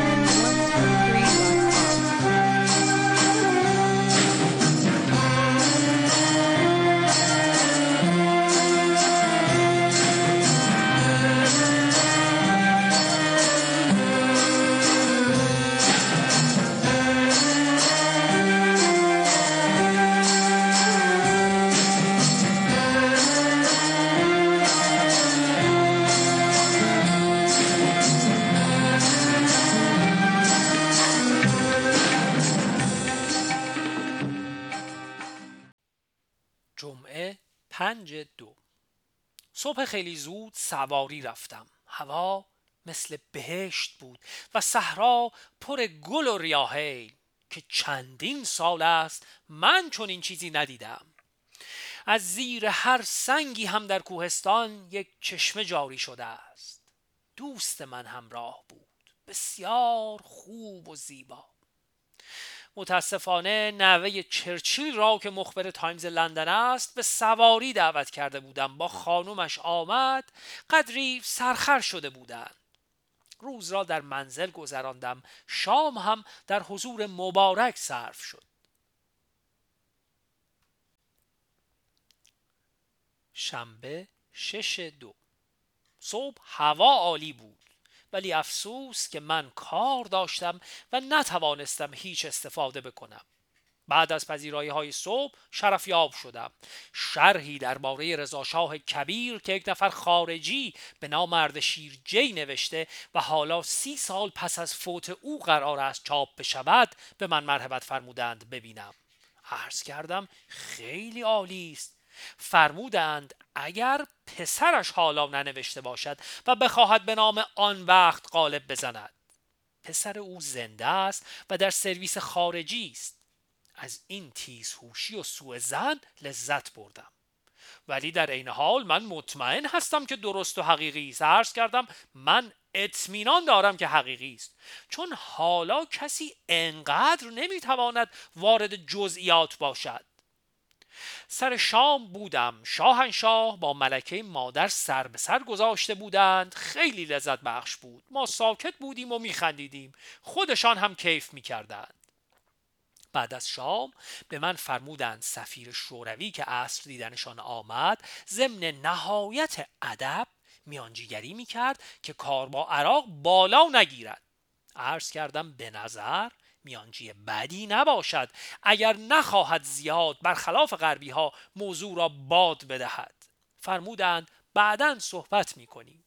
جمعه 36.82 37.38
پنج 37.70 38.14
دو. 38.14 38.56
صبح 39.52 39.84
خیلی 39.84 40.16
زود 40.16 40.52
سواری 40.56 41.22
رفتم. 41.22 41.66
هوا 41.86 42.44
مثل 42.86 43.16
بهشت 43.32 43.98
بود 43.98 44.18
و 44.54 44.60
صحرا 44.60 45.32
پر 45.60 45.86
گل 45.86 46.26
و 46.26 46.38
ریاهیل 46.38 47.16
که 47.50 47.62
چندین 47.68 48.44
سال 48.44 48.82
است 48.82 49.26
من 49.48 49.90
چون 49.90 50.08
این 50.08 50.20
چیزی 50.20 50.50
ندیدم. 50.50 51.06
از 52.06 52.34
زیر 52.34 52.66
هر 52.66 53.02
سنگی 53.02 53.64
هم 53.64 53.86
در 53.86 53.98
کوهستان 53.98 54.88
یک 54.90 55.08
چشمه 55.20 55.64
جاری 55.64 55.98
شده 55.98 56.24
است. 56.24 56.82
دوست 57.36 57.82
من 57.82 58.06
همراه 58.06 58.64
بود. 58.68 58.88
بسیار 59.26 60.22
خوب 60.22 60.88
و 60.88 60.96
زیبا. 60.96 61.51
متاسفانه 62.76 63.70
نوه 63.70 64.22
چرچیل 64.22 64.96
را 64.96 65.18
که 65.22 65.30
مخبر 65.30 65.70
تایمز 65.70 66.06
لندن 66.06 66.48
است 66.48 66.94
به 66.94 67.02
سواری 67.02 67.72
دعوت 67.72 68.10
کرده 68.10 68.40
بودم. 68.40 68.78
با 68.78 68.88
خانومش 68.88 69.58
آمد 69.58 70.32
قدری 70.70 71.20
سرخر 71.24 71.80
شده 71.80 72.10
بودند. 72.10 72.56
روز 73.40 73.72
را 73.72 73.84
در 73.84 74.00
منزل 74.00 74.50
گذراندم. 74.50 75.22
شام 75.46 75.98
هم 75.98 76.24
در 76.46 76.62
حضور 76.62 77.06
مبارک 77.06 77.76
صرف 77.76 78.20
شد. 78.20 78.42
شنبه 83.34 84.08
شش 84.32 84.80
دو. 84.80 85.14
صبح 86.00 86.38
هوا 86.44 86.94
عالی 86.94 87.32
بود. 87.32 87.61
ولی 88.12 88.32
افسوس 88.32 89.08
که 89.08 89.20
من 89.20 89.52
کار 89.54 90.04
داشتم 90.04 90.60
و 90.92 91.00
نتوانستم 91.00 91.94
هیچ 91.94 92.24
استفاده 92.24 92.80
بکنم. 92.80 93.20
بعد 93.88 94.12
از 94.12 94.26
پذیرایی 94.26 94.68
های 94.68 94.92
صبح 94.92 95.32
شرفیاب 95.50 96.12
شدم. 96.12 96.50
شرحی 96.92 97.58
درباره 97.58 98.16
رضاشاه 98.16 98.78
کبیر 98.78 99.38
که 99.38 99.52
یک 99.52 99.68
نفر 99.68 99.88
خارجی 99.88 100.74
به 101.00 101.08
نام 101.08 101.32
اردشیر 101.32 101.98
جی 102.04 102.32
نوشته 102.32 102.86
و 103.14 103.20
حالا 103.20 103.62
سی 103.62 103.96
سال 103.96 104.30
پس 104.30 104.58
از 104.58 104.74
فوت 104.74 105.10
او 105.10 105.38
قرار 105.38 105.80
است 105.80 106.04
چاپ 106.04 106.36
بشود 106.36 106.94
به 107.18 107.26
من 107.26 107.44
مرحمت 107.44 107.84
فرمودند 107.84 108.50
ببینم. 108.50 108.94
عرض 109.50 109.82
کردم 109.82 110.28
خیلی 110.48 111.22
عالی 111.22 111.72
است. 111.72 112.01
فرمودند 112.38 113.34
اگر 113.54 114.06
پسرش 114.26 114.90
حالا 114.90 115.26
ننوشته 115.26 115.80
باشد 115.80 116.20
و 116.46 116.54
بخواهد 116.54 117.04
به 117.04 117.14
نام 117.14 117.44
آن 117.54 117.82
وقت 117.82 118.26
غالب 118.32 118.72
بزند. 118.72 119.12
پسر 119.82 120.18
او 120.18 120.40
زنده 120.40 120.86
است 120.86 121.26
و 121.50 121.58
در 121.58 121.70
سرویس 121.70 122.18
خارجی 122.18 122.90
است. 122.92 123.18
از 123.74 124.00
این 124.06 124.30
تیزهوشی 124.30 125.16
و 125.16 125.22
سوء 125.22 125.58
زن 125.58 126.00
لذت 126.22 126.72
بردم. 126.72 127.08
ولی 127.88 128.12
در 128.12 128.30
عین 128.30 128.48
حال 128.48 128.86
من 128.86 129.04
مطمئن 129.04 129.66
هستم 129.66 130.06
که 130.06 130.16
درست 130.16 130.58
و 130.58 130.62
حقیقی 130.62 131.08
است. 131.08 131.22
عرض 131.22 131.52
کردم 131.52 131.88
من 132.14 132.52
اطمینان 132.74 133.44
دارم 133.44 133.76
که 133.76 133.86
حقیقی 133.86 134.34
است. 134.34 134.56
چون 134.88 135.12
حالا 135.12 135.84
کسی 135.84 136.34
انقدر 136.48 137.26
نمی‌تواند 137.26 138.10
وارد 138.36 138.76
جزئیات 138.76 139.58
باشد. 139.58 140.04
سر 141.28 141.56
شام 141.56 142.12
بودم. 142.12 142.60
شاهنشاه 142.64 143.60
با 143.60 143.72
ملکه 143.72 144.22
مادر 144.22 144.68
سر 144.68 145.06
به 145.06 145.18
سر 145.18 145.38
گذاشته 145.38 145.94
بودند. 145.94 146.54
خیلی 146.54 147.04
لذت 147.04 147.40
بخش 147.40 147.76
بود. 147.76 148.04
ما 148.10 148.26
ساکت 148.26 148.74
بودیم 148.80 149.12
و 149.12 149.18
میخندیدیم. 149.18 149.92
خودشان 150.22 150.78
هم 150.78 150.94
کیف 150.94 151.34
می‌کردند. 151.34 151.94
بعد 153.12 153.34
از 153.34 153.48
شام 153.48 153.92
به 154.28 154.38
من 154.38 154.52
فرمودند 154.52 155.22
سفیر 155.22 155.72
شوروی 155.72 156.30
که 156.30 156.44
عصر 156.44 156.82
دیدنشان 156.84 157.40
آمد 157.40 158.04
ضمن 158.28 158.64
نهایت 158.64 159.68
ادب 159.82 160.26
میانجیگری 160.66 161.34
می‌کرد 161.34 161.82
که 162.02 162.12
کار 162.12 162.48
با 162.48 162.68
عراق 162.68 163.06
بالا 163.06 163.68
نگیرد. 163.72 164.22
عرض 164.76 165.10
کردم 165.10 165.52
به 165.52 165.70
نظر 165.70 166.28
میانجی 166.64 167.12
بدی 167.12 167.66
نباشد 167.66 168.28
اگر 168.62 168.96
نخواهد 168.96 169.62
زیاد 169.62 170.18
برخلاف 170.22 170.72
غربی 170.74 171.10
ها 171.10 171.32
موضوع 171.56 171.96
را 171.96 172.08
باد 172.08 172.64
بدهد. 172.64 173.14
فرمودند 173.58 174.30
بعدا 174.54 174.98
صحبت 174.98 175.56
می‌کنیم. 175.56 176.04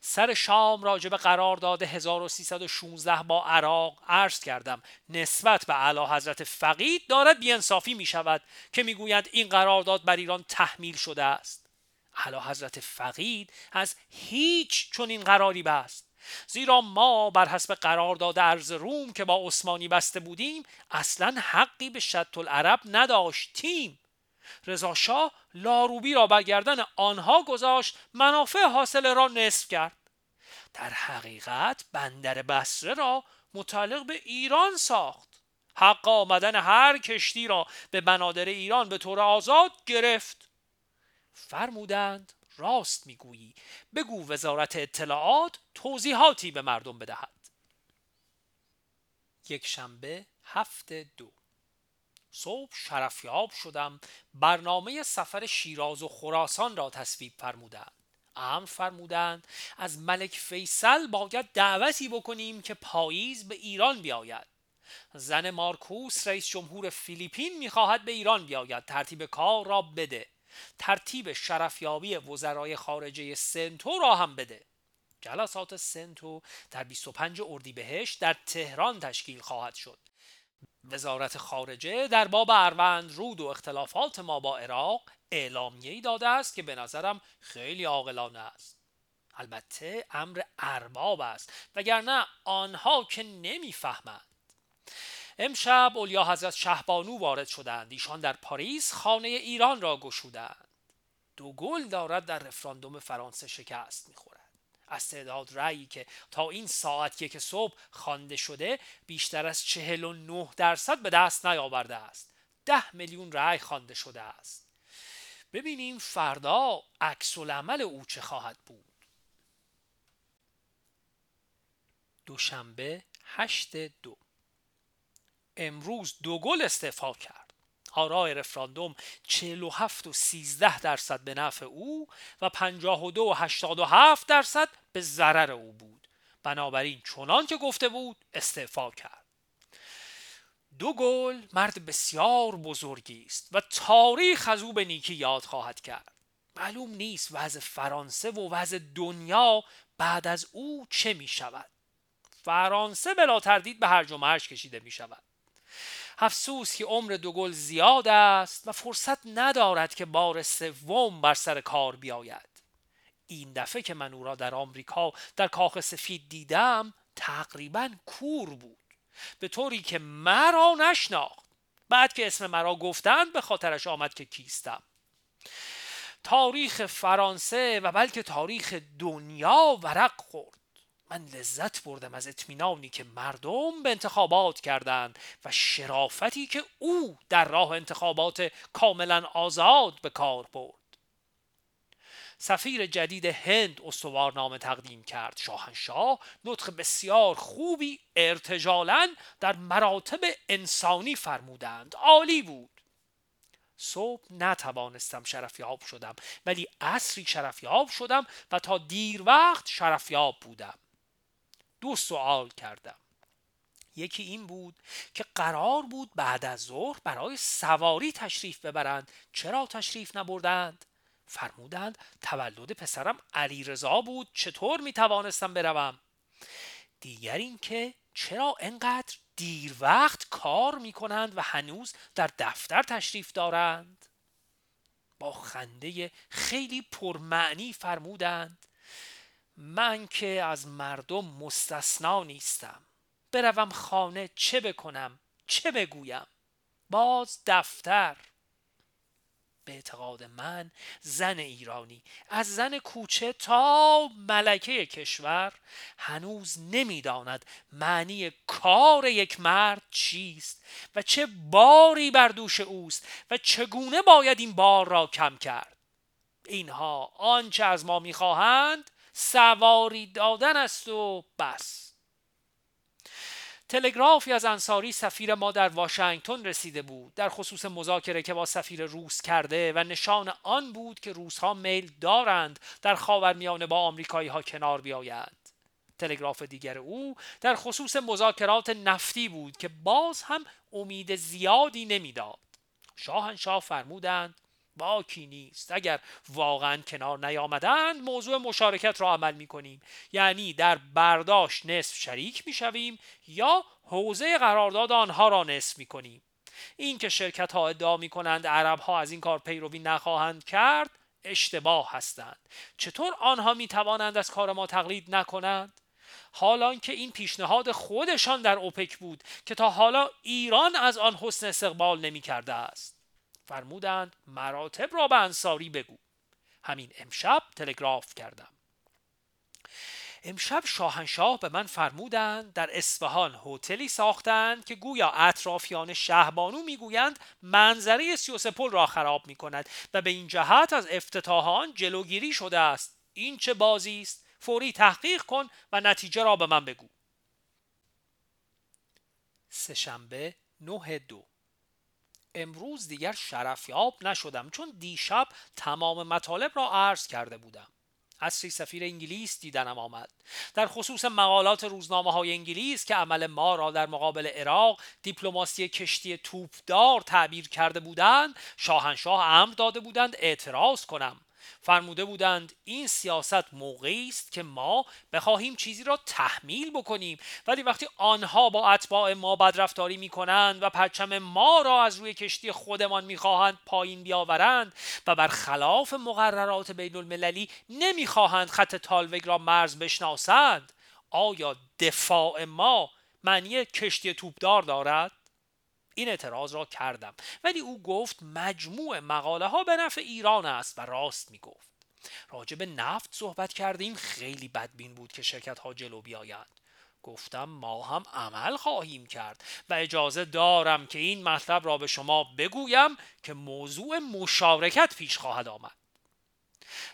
سر 0.00 0.34
شام 0.34 0.82
راجع 0.82 1.10
به 1.10 1.16
قرارداد 1.16 1.82
1316 1.82 3.22
با 3.22 3.44
عراق 3.44 4.02
عرض 4.08 4.40
کردم 4.40 4.82
نسبت 5.08 5.66
به 5.66 5.74
اعلی 5.74 6.06
حضرت 6.06 6.44
فقید 6.44 7.06
دارد 7.06 7.40
بیانصافی 7.40 7.94
می 7.94 8.06
شود 8.06 8.42
که 8.72 8.82
می‌گویند 8.82 9.28
این 9.32 9.48
قرارداد 9.48 10.04
بر 10.04 10.16
ایران 10.16 10.44
تحمیل 10.48 10.96
شده 10.96 11.24
است. 11.24 11.66
اعلی 12.16 12.36
حضرت 12.36 12.80
فقید 12.80 13.52
از 13.72 13.96
هیچ 14.10 14.90
چون 14.90 15.10
این 15.10 15.24
قراری 15.24 15.62
بست. 15.62 16.11
زیرا 16.46 16.80
ما 16.80 17.30
بر 17.30 17.48
حسب 17.48 17.74
قرارداد 17.74 18.38
ارز 18.38 18.72
روم 18.72 19.12
که 19.12 19.24
با 19.24 19.46
عثمانی 19.46 19.88
بسته 19.88 20.20
بودیم 20.20 20.62
اصلا 20.90 21.34
حقی 21.40 21.90
به 21.90 22.00
شط 22.00 22.38
العرب 22.38 22.80
نداشتیم. 22.84 23.98
رضا 24.66 24.94
شاه 24.94 25.32
لاروبی 25.54 26.14
را 26.14 26.26
بر 26.26 26.42
گردن 26.42 26.84
آنها 26.96 27.42
گذاشت 27.42 27.98
منافع 28.14 28.68
حاصل 28.68 29.14
را 29.14 29.28
نصف 29.28 29.68
کرد. 29.68 29.96
در 30.74 30.90
حقیقت 30.90 31.84
بندر 31.92 32.42
بسره 32.42 32.94
را 32.94 33.24
متعلق 33.54 34.06
به 34.06 34.14
ایران 34.24 34.76
ساخت. 34.76 35.28
حق 35.76 36.08
آمدن 36.08 36.56
هر 36.56 36.98
کشتی 36.98 37.48
را 37.48 37.66
به 37.90 38.00
بنادر 38.00 38.44
ایران 38.44 38.88
به 38.88 38.98
طور 38.98 39.20
آزاد 39.20 39.72
گرفت. 39.86 40.48
فرمودند 41.34 42.32
راست 42.56 43.06
می‌گویی. 43.06 43.54
بگو 43.94 44.26
وزارت 44.28 44.76
اطلاعات 44.76 45.58
توضیحاتی 45.74 46.50
به 46.50 46.62
مردم 46.62 46.98
بدهد. 46.98 47.32
یک 49.48 49.66
شنبه 49.66 50.26
هفت 50.44 50.92
دو. 50.92 51.32
صبح 52.32 52.70
شرفیاب 52.74 53.50
شدم. 53.50 54.00
برنامه 54.34 55.02
سفر 55.02 55.46
شیراز 55.46 56.02
و 56.02 56.08
خراسان 56.08 56.76
را 56.76 56.90
تصویب 56.90 57.32
فرمودند. 57.38 57.92
امر 58.36 58.66
فرمودند 58.66 59.46
از 59.76 59.98
ملک 59.98 60.30
فیصل 60.30 61.06
باید 61.06 61.52
دعوتی 61.52 62.08
بکنیم 62.08 62.62
که 62.62 62.74
پاییز 62.74 63.48
به 63.48 63.54
ایران 63.54 64.02
بیاید. 64.02 64.46
زن 65.14 65.50
مارکوس 65.50 66.26
رئیس 66.26 66.46
جمهور 66.46 66.90
فیلیپین 66.90 67.58
می‌خواهد 67.58 68.04
به 68.04 68.12
ایران 68.12 68.46
بیاید. 68.46 68.84
ترتیب 68.84 69.26
کار 69.26 69.66
را 69.66 69.82
بده. 69.82 70.26
ترتیب 70.78 71.32
شرفیابی 71.32 72.16
وزرای 72.16 72.76
خارجه 72.76 73.34
سنتو 73.34 73.98
را 73.98 74.16
هم 74.16 74.36
بده. 74.36 74.66
جلسات 75.20 75.76
سنتو 75.76 76.42
در 76.70 76.84
25 76.84 77.40
اردیبهشت 77.40 78.20
در 78.20 78.36
تهران 78.46 79.00
تشکیل 79.00 79.40
خواهد 79.40 79.74
شد. 79.74 79.98
وزارت 80.84 81.38
خارجه 81.38 82.08
در 82.08 82.28
باب 82.28 82.50
اروند 82.50 83.12
رود 83.12 83.40
و 83.40 83.46
اختلافات 83.46 84.18
ما 84.18 84.40
با 84.40 84.58
عراق 84.58 85.10
اعلامیه‌ای 85.30 86.00
داده 86.00 86.28
است 86.28 86.54
که 86.54 86.62
به 86.62 86.74
نظرم 86.74 87.20
خیلی 87.40 87.84
عاقلانه 87.84 88.38
است. 88.38 88.78
البته 89.34 90.06
امر 90.10 90.40
ارباب 90.58 91.20
است 91.20 91.52
وگرنه 91.76 92.26
آنها 92.44 93.04
که 93.04 93.22
نمی‌فهمند. 93.22 94.26
امشب 95.38 95.92
اولیا 95.94 96.24
حضرت 96.24 96.54
شهبانو 96.54 97.18
وارد 97.18 97.48
شدند. 97.48 97.92
ایشان 97.92 98.20
در 98.20 98.32
پاریس 98.32 98.92
خانه 98.92 99.28
ایران 99.28 99.80
را 99.80 99.96
گشودند. 99.96 100.68
دو 101.36 101.52
گل 101.52 101.88
دارد 101.88 102.26
در 102.26 102.38
رفراندوم 102.38 102.98
فرانسه 102.98 103.46
شکست 103.46 104.08
می‌خورد. 104.08 104.32
از 104.88 105.08
تعداد 105.08 105.48
رأیی 105.52 105.86
که 105.86 106.06
تا 106.30 106.50
این 106.50 106.66
ساعت 106.66 107.22
یک 107.22 107.38
صبح 107.38 107.74
خوانده 107.90 108.36
شده 108.36 108.78
بیشتر 109.06 109.46
از 109.46 109.64
49 109.64 110.48
درصد 110.56 110.98
به 110.98 111.10
دست 111.10 111.46
نیاورده 111.46 111.96
است. 111.96 112.32
ده 112.66 112.96
میلیون 112.96 113.32
رأی 113.32 113.58
خوانده 113.58 113.94
شده 113.94 114.20
است. 114.20 114.66
ببینیم 115.52 115.98
فردا 115.98 116.82
عکس 117.00 117.38
العمل 117.38 117.80
او 117.80 118.04
چه 118.04 118.20
خواهد 118.20 118.58
بود. 118.66 118.84
دوشنبه 122.26 123.04
هشت 123.24 123.76
دو. 123.76 124.16
امروز 125.56 126.14
دو 126.22 126.38
گل 126.38 126.62
استعفا 126.62 127.12
کرد. 127.12 127.54
آرای 127.92 128.34
رفراندوم 128.34 128.94
47 129.22 130.06
و 130.06 130.12
13 130.12 130.80
درصد 130.80 131.20
به 131.20 131.34
نفع 131.34 131.66
او 131.66 132.08
و 132.42 132.48
52 132.48 133.22
و 133.22 133.32
87 133.32 134.26
درصد 134.26 134.68
به 134.92 135.00
ضرر 135.00 135.52
او 135.52 135.72
بود. 135.72 136.08
بنابراین 136.42 137.02
چنان 137.14 137.46
که 137.46 137.56
گفته 137.56 137.88
بود 137.88 138.24
استعفا 138.34 138.90
کرد. 138.90 139.24
دو 140.78 140.92
گل 140.92 141.42
مرد 141.52 141.86
بسیار 141.86 142.56
بزرگی 142.56 143.24
است 143.26 143.48
و 143.52 143.60
تاریخ 143.60 144.48
از 144.48 144.62
او 144.62 144.72
به 144.72 144.84
نیکی 144.84 145.14
یاد 145.14 145.44
خواهد 145.44 145.80
کرد. 145.80 146.12
معلوم 146.56 146.90
نیست 146.90 147.28
وضع 147.30 147.60
فرانسه 147.60 148.30
و 148.30 148.48
وضع 148.48 148.78
دنیا 148.94 149.62
بعد 149.98 150.26
از 150.26 150.46
او 150.52 150.86
چه 150.90 151.14
می 151.14 151.28
شود 151.28 151.70
فرانسه 152.42 153.14
بلا 153.14 153.40
تردید 153.40 153.80
به 153.80 153.88
هرج 153.88 154.12
و 154.12 154.16
مرج 154.16 154.48
کشیده 154.48 154.80
می 154.80 154.90
شود 154.90 155.22
افسوس 156.18 156.76
که 156.76 156.84
عمر 156.84 157.12
دو 157.12 157.32
گل 157.32 157.52
زیاد 157.52 158.08
است 158.08 158.68
و 158.68 158.72
فرصت 158.72 159.26
ندارد 159.26 159.94
که 159.94 160.04
بار 160.04 160.42
سوم 160.42 161.20
بر 161.20 161.34
سر 161.34 161.60
کار 161.60 161.96
بیاید. 161.96 162.48
این 163.26 163.52
دفعه 163.52 163.82
که 163.82 163.94
من 163.94 164.14
او 164.14 164.24
را 164.24 164.34
در 164.34 164.54
آمریکا 164.54 165.12
در 165.36 165.48
کاخ 165.48 165.80
سفید 165.80 166.28
دیدم 166.28 166.94
تقریبا 167.16 167.90
کور 168.06 168.50
بود. 168.50 168.78
به 169.38 169.48
طوری 169.48 169.82
که 169.82 169.98
مرا 169.98 170.76
نشناخت. 170.78 171.50
بعد 171.88 172.12
که 172.12 172.26
اسم 172.26 172.46
مرا 172.46 172.74
گفتند 172.74 173.32
به 173.32 173.40
خاطرش 173.40 173.86
آمد 173.86 174.14
که 174.14 174.24
کیستم. 174.24 174.82
تاریخ 176.24 176.86
فرانسه 176.86 177.80
و 177.80 177.92
بلکه 177.92 178.22
تاریخ 178.22 178.74
دنیا 178.98 179.78
ورق 179.82 180.12
خورد. 180.16 180.61
من 181.12 181.24
لذت 181.24 181.82
بردم 181.82 182.14
از 182.14 182.26
اطمینانی 182.26 182.88
که 182.88 183.04
مردم 183.04 183.82
به 183.82 183.90
انتخابات 183.90 184.60
کردند 184.60 185.18
و 185.44 185.50
شرافتی 185.50 186.46
که 186.46 186.64
او 186.78 187.18
در 187.28 187.44
راه 187.44 187.70
انتخابات 187.70 188.52
کاملا 188.72 189.24
آزاد 189.34 190.00
به 190.02 190.10
کار 190.10 190.46
برد. 190.52 190.74
سفیر 192.38 192.86
جدید 192.86 193.24
هند 193.26 193.80
استوارنامه 193.84 194.58
تقدیم 194.58 195.02
کرد. 195.02 195.36
شاهنشاه 195.36 196.18
نطق 196.44 196.76
بسیار 196.76 197.34
خوبی 197.34 198.00
ارتجالا 198.16 199.14
در 199.40 199.56
مراتب 199.56 200.20
انسانی 200.48 201.16
فرمودند. 201.16 201.94
عالی 201.96 202.42
بود. 202.42 202.80
صبح 203.76 204.22
نتوانستم 204.30 205.22
شرفیاب 205.24 205.80
شدم 205.80 206.14
ولی 206.46 206.66
عصری 206.80 207.24
شرفیاب 207.24 207.88
شدم 207.88 208.26
و 208.52 208.58
تا 208.58 208.78
دیر 208.78 209.22
وقت 209.22 209.66
شرفیاب 209.66 210.36
بودم. 210.40 210.78
دو 211.82 211.96
سوال 211.96 212.48
کردم. 212.48 212.96
یکی 213.96 214.22
این 214.22 214.46
بود 214.46 214.74
که 215.14 215.24
قرار 215.34 215.82
بود 215.82 216.10
بعد 216.14 216.44
از 216.44 216.60
ظهر 216.60 216.98
برای 217.04 217.36
سواری 217.36 218.12
تشریف 218.12 218.64
ببرند. 218.64 219.10
چرا 219.32 219.66
تشریف 219.66 220.16
نبردند؟ 220.16 220.84
فرمودند 221.26 221.98
تولد 222.20 222.72
پسرم 222.72 223.18
علیرضا 223.34 224.00
بود. 224.00 224.28
چطور 224.34 224.80
می 224.80 224.92
توانستم 224.92 225.54
بروم؟ 225.54 225.98
دیگر 227.00 227.38
اینکه 227.38 227.94
چرا 228.14 228.56
انقدر 228.60 229.16
دیر 229.36 229.74
وقت 229.80 230.28
کار 230.30 230.78
می 230.78 230.92
کنند 230.92 231.38
و 231.38 231.42
هنوز 231.42 231.92
در 232.14 232.30
دفتر 232.38 232.82
تشریف 232.82 233.32
دارند؟ 233.32 234.06
با 235.18 235.32
خنده 235.32 236.10
خیلی 236.28 236.82
پرمعنی 236.82 237.72
فرمودند 237.72 238.66
من 239.56 240.06
که 240.06 240.26
از 240.26 240.66
مردم 240.66 241.24
مستثنا 241.24 242.24
نیستم. 242.24 242.82
بروم 243.32 243.70
خانه 243.70 244.30
چه 244.34 244.60
بکنم؟ 244.60 245.18
چه 245.46 245.70
بگویم؟ 245.70 246.26
باز 246.90 247.38
دفتر. 247.46 248.16
به 249.64 249.72
اعتقاد 249.72 250.22
من 250.22 250.70
زن 251.00 251.38
ایرانی 251.38 252.02
از 252.30 252.54
زن 252.54 252.78
کوچه 252.78 253.32
تا 253.32 254.08
ملکه 254.28 254.86
کشور 254.86 255.52
هنوز 255.98 256.58
نمی‌داند 256.58 257.46
معنی 257.72 258.32
کار 258.46 259.06
یک 259.06 259.40
مرد 259.40 259.82
چیست 259.90 260.64
و 260.94 261.02
چه 261.02 261.26
باری 261.50 262.10
بر 262.10 262.28
دوش 262.28 262.60
اوست 262.60 263.08
و 263.30 263.36
چگونه 263.36 264.02
باید 264.02 264.40
این 264.40 264.52
بار 264.52 264.88
را 264.88 265.06
کم 265.06 265.36
کرد. 265.36 265.76
اینها 266.46 267.04
آنچه 267.16 267.64
از 267.64 267.84
ما 267.84 267.98
می‌خواهند 267.98 268.90
سواری 269.12 270.06
دادن 270.06 270.56
است 270.56 270.88
و 270.88 271.24
بس. 271.38 271.92
تلگرافی 273.68 274.32
از 274.32 274.44
انصاری 274.44 274.92
سفیر 274.92 275.34
ما 275.34 275.52
در 275.52 275.68
واشنگتن 275.68 276.44
رسیده 276.44 276.82
بود. 276.82 277.14
در 277.14 277.28
خصوص 277.28 277.64
مذاکره 277.64 278.22
که 278.22 278.34
با 278.34 278.46
سفیر 278.46 278.84
روس 278.84 279.22
کرده 279.22 279.72
و 279.72 279.78
نشان 279.78 280.32
آن 280.42 280.72
بود 280.72 281.00
که 281.00 281.12
روسها 281.12 281.54
میل 281.54 281.90
دارند 282.00 282.60
در 282.82 282.94
خاورمیانه 282.94 283.66
با 283.66 283.78
آمریکایی 283.78 284.28
ها 284.28 284.42
کنار 284.42 284.80
بیایند. 284.80 285.48
تلگراف 285.98 286.42
دیگر 286.42 286.78
او 286.78 287.16
در 287.40 287.54
خصوص 287.54 287.96
مذاکرات 287.96 288.70
نفتی 288.70 289.28
بود 289.28 289.56
که 289.56 289.68
باز 289.68 290.22
هم 290.22 290.44
امید 290.72 291.16
زیادی 291.16 291.84
نمی‌داد. 291.84 292.38
شاهنشاه 292.96 293.60
فرمودند 293.60 294.34
باکی 294.76 295.26
نیست. 295.26 295.72
اگر 295.72 296.00
واقعا 296.28 296.76
کنار 296.76 297.26
نیامدند 297.26 298.00
موضوع 298.00 298.36
مشارکت 298.36 299.00
را 299.00 299.12
عمل 299.12 299.34
می 299.34 299.46
کنیم 299.46 299.80
یعنی 300.12 300.52
در 300.52 300.78
برداشت 300.94 301.66
نصف 301.66 301.96
شریک 301.96 302.46
می 302.46 302.52
شویم 302.52 302.98
یا 303.26 303.64
حوزه 303.84 304.38
قرارداد 304.38 304.92
آنها 304.92 305.28
را 305.28 305.44
نصف 305.44 305.78
می 305.78 305.86
کنیم 305.86 306.22
این 306.76 306.98
که 306.98 307.08
شرکت 307.08 307.52
ها 307.52 307.68
ادعا 307.68 307.96
می 307.96 308.08
کنند 308.08 308.46
عرب 308.46 308.78
ها 308.78 309.00
از 309.00 309.10
این 309.10 309.20
کار 309.20 309.38
پیروی 309.38 309.78
نخواهند 309.78 310.44
کرد 310.44 310.90
اشتباه 311.24 311.90
هستند. 311.90 312.48
چطور 312.76 313.14
آنها 313.20 313.54
می 313.54 313.68
توانند 313.68 314.16
از 314.16 314.30
کار 314.30 314.52
ما 314.52 314.66
تقلید 314.66 315.14
نکنند؟ 315.14 315.80
حالان 316.32 316.80
که 316.80 316.92
این 316.92 317.12
پیشنهاد 317.12 317.72
خودشان 317.72 318.42
در 318.42 318.56
اوپک 318.56 318.96
بود 318.96 319.24
که 319.46 319.54
تا 319.54 319.70
حالا 319.70 320.10
ایران 320.22 320.76
از 320.76 320.98
آن 320.98 321.14
حسن 321.14 321.46
استقبال 321.46 322.00
نمی 322.00 322.20
کرده 322.20 322.54
است. 322.54 323.01
فرمودند 323.46 324.16
مراتب 324.26 324.94
را 324.94 325.08
به 325.08 325.16
انصاری 325.16 325.70
بگو. 325.70 325.98
همین 326.64 326.92
امشب 326.98 327.42
تلگراف 327.56 328.14
کردم. 328.14 328.48
امشب 330.24 330.62
شاهنشاه 330.66 331.38
به 331.38 331.48
من 331.48 331.66
فرمودند 331.66 332.52
در 332.52 332.76
اصفهان 332.76 333.40
هتلی 333.46 333.88
ساختند 333.88 334.64
که 334.64 334.74
گویا 334.74 335.10
اطرافیان 335.10 335.94
شهبانو 335.94 336.62
می‌گویند 336.62 337.18
منظره 337.42 338.16
سیوسپل 338.16 338.70
را 338.70 338.86
خراب 338.86 339.26
می 339.26 339.36
کند 339.36 339.68
و 339.94 340.02
به 340.02 340.10
این 340.10 340.28
جهت 340.28 340.72
از 340.72 340.86
افتتاح 340.90 341.48
آن 341.48 341.74
جلوگیری 341.74 342.32
شده 342.32 342.58
است. 342.58 342.98
این 343.12 343.36
چه 343.36 343.54
بازی 343.54 344.00
است؟ 344.00 344.26
فوری 344.40 344.72
تحقیق 344.72 345.22
کن 345.22 345.48
و 345.72 345.80
نتیجه 345.80 346.22
را 346.22 346.36
به 346.36 346.46
من 346.46 346.64
بگو. 346.64 346.88
سهشنبه 349.48 350.34
نه 350.60 350.98
دو. 350.98 351.31
امروز 352.34 352.88
دیگر 352.88 353.12
شرفیاب 353.12 353.94
نشدم 354.02 354.50
چون 354.50 354.72
دیشب 354.78 355.28
تمام 355.56 356.08
مطالب 356.08 356.52
را 356.54 356.70
عرض 356.72 357.06
کرده 357.06 357.36
بودم. 357.36 357.68
اصری 358.22 358.50
سفیر 358.50 358.84
انگلیس 358.84 359.40
دیدنم 359.40 359.78
آمد. 359.78 360.10
در 360.54 360.66
خصوص 360.66 361.04
مقالات 361.04 361.64
روزنامه 361.64 362.12
های 362.12 362.32
انگلیس 362.32 362.84
که 362.84 362.94
عمل 362.94 363.26
ما 363.26 363.54
را 363.54 363.70
در 363.70 363.86
مقابل 363.86 364.26
عراق 364.26 364.80
دیپلماسی 365.02 365.68
کشتی 365.68 366.18
توپدار 366.18 367.00
تعبیر 367.00 367.48
کرده 367.48 367.80
بودند 367.80 368.34
شاهنشاه 368.56 369.24
امر 369.24 369.54
داده 369.54 369.80
بودند 369.80 370.16
اعتراض 370.18 370.86
کنم. 370.86 371.20
فرموده 371.62 372.04
بودند 372.04 372.52
این 372.64 372.86
سیاست 372.86 373.54
موقعی 373.54 374.08
است 374.08 374.32
که 374.32 374.42
ما 374.42 374.84
بخواهیم 375.12 375.56
چیزی 375.56 375.84
را 375.84 375.98
تحمیل 376.06 376.70
بکنیم. 376.70 377.18
ولی 377.46 377.62
وقتی 377.62 377.86
آنها 377.96 378.50
با 378.50 378.70
اتباع 378.70 379.12
ما 379.12 379.36
بدرفتاری 379.36 379.96
می 379.96 380.08
کنند 380.08 380.62
و 380.62 380.70
پرچم 380.70 381.18
ما 381.18 381.62
را 381.62 381.82
از 381.82 381.96
روی 381.96 382.14
کشتی 382.14 382.52
خودمان 382.52 383.04
می‌خواهند 383.04 383.58
پایین 383.66 384.02
بیاورند 384.02 384.74
و 385.06 385.14
برخلاف 385.14 385.92
مقررات 385.92 386.70
بین 386.70 386.96
المللی 386.96 387.48
نمی‌خواهند 387.68 388.50
خط 388.50 388.76
تالوگ 388.76 389.26
را 389.26 389.38
مرز 389.38 389.78
بشناسند 389.78 390.72
آیا 391.10 391.56
دفاع 391.80 392.44
ما 392.44 392.90
معنی 393.24 393.64
کشتی 393.64 394.14
توپدار 394.14 394.62
دارد؟ 394.62 395.12
این 395.94 396.08
اعتراض 396.08 396.54
را 396.54 396.64
کردم. 396.64 397.14
ولی 397.44 397.60
او 397.60 397.82
گفت 397.82 398.22
مجموع 398.22 399.00
مقاله 399.00 399.46
ها 399.46 399.64
به 399.64 399.76
نفع 399.76 400.00
ایران 400.00 400.46
است 400.46 400.78
و 400.78 400.82
راست 400.82 401.30
می 401.30 401.38
گفت 401.38 401.68
راجع 402.30 402.56
به 402.56 402.66
نفت 402.66 403.08
صحبت 403.12 403.52
کردیم 403.52 403.94
خیلی 403.94 404.48
بدبین 404.48 404.94
بود 404.94 405.12
که 405.12 405.22
شرکت 405.22 405.58
ها 405.58 405.74
جلو 405.74 406.00
بیایند. 406.02 406.60
گفتم 407.02 407.44
ما 407.44 407.82
هم 407.82 408.02
عمل 408.12 408.56
خواهیم 408.56 409.06
کرد 409.06 409.44
و 409.68 409.74
اجازه 409.74 410.24
دارم 410.24 410.86
که 410.86 410.98
این 410.98 411.22
مطلب 411.22 411.66
را 411.66 411.78
به 411.78 411.86
شما 411.86 412.24
بگویم 412.38 412.96
که 413.22 413.34
موضوع 413.34 413.98
مشارکت 413.98 414.94
پیش 414.96 415.18
خواهد 415.18 415.48
آمد. 415.48 415.81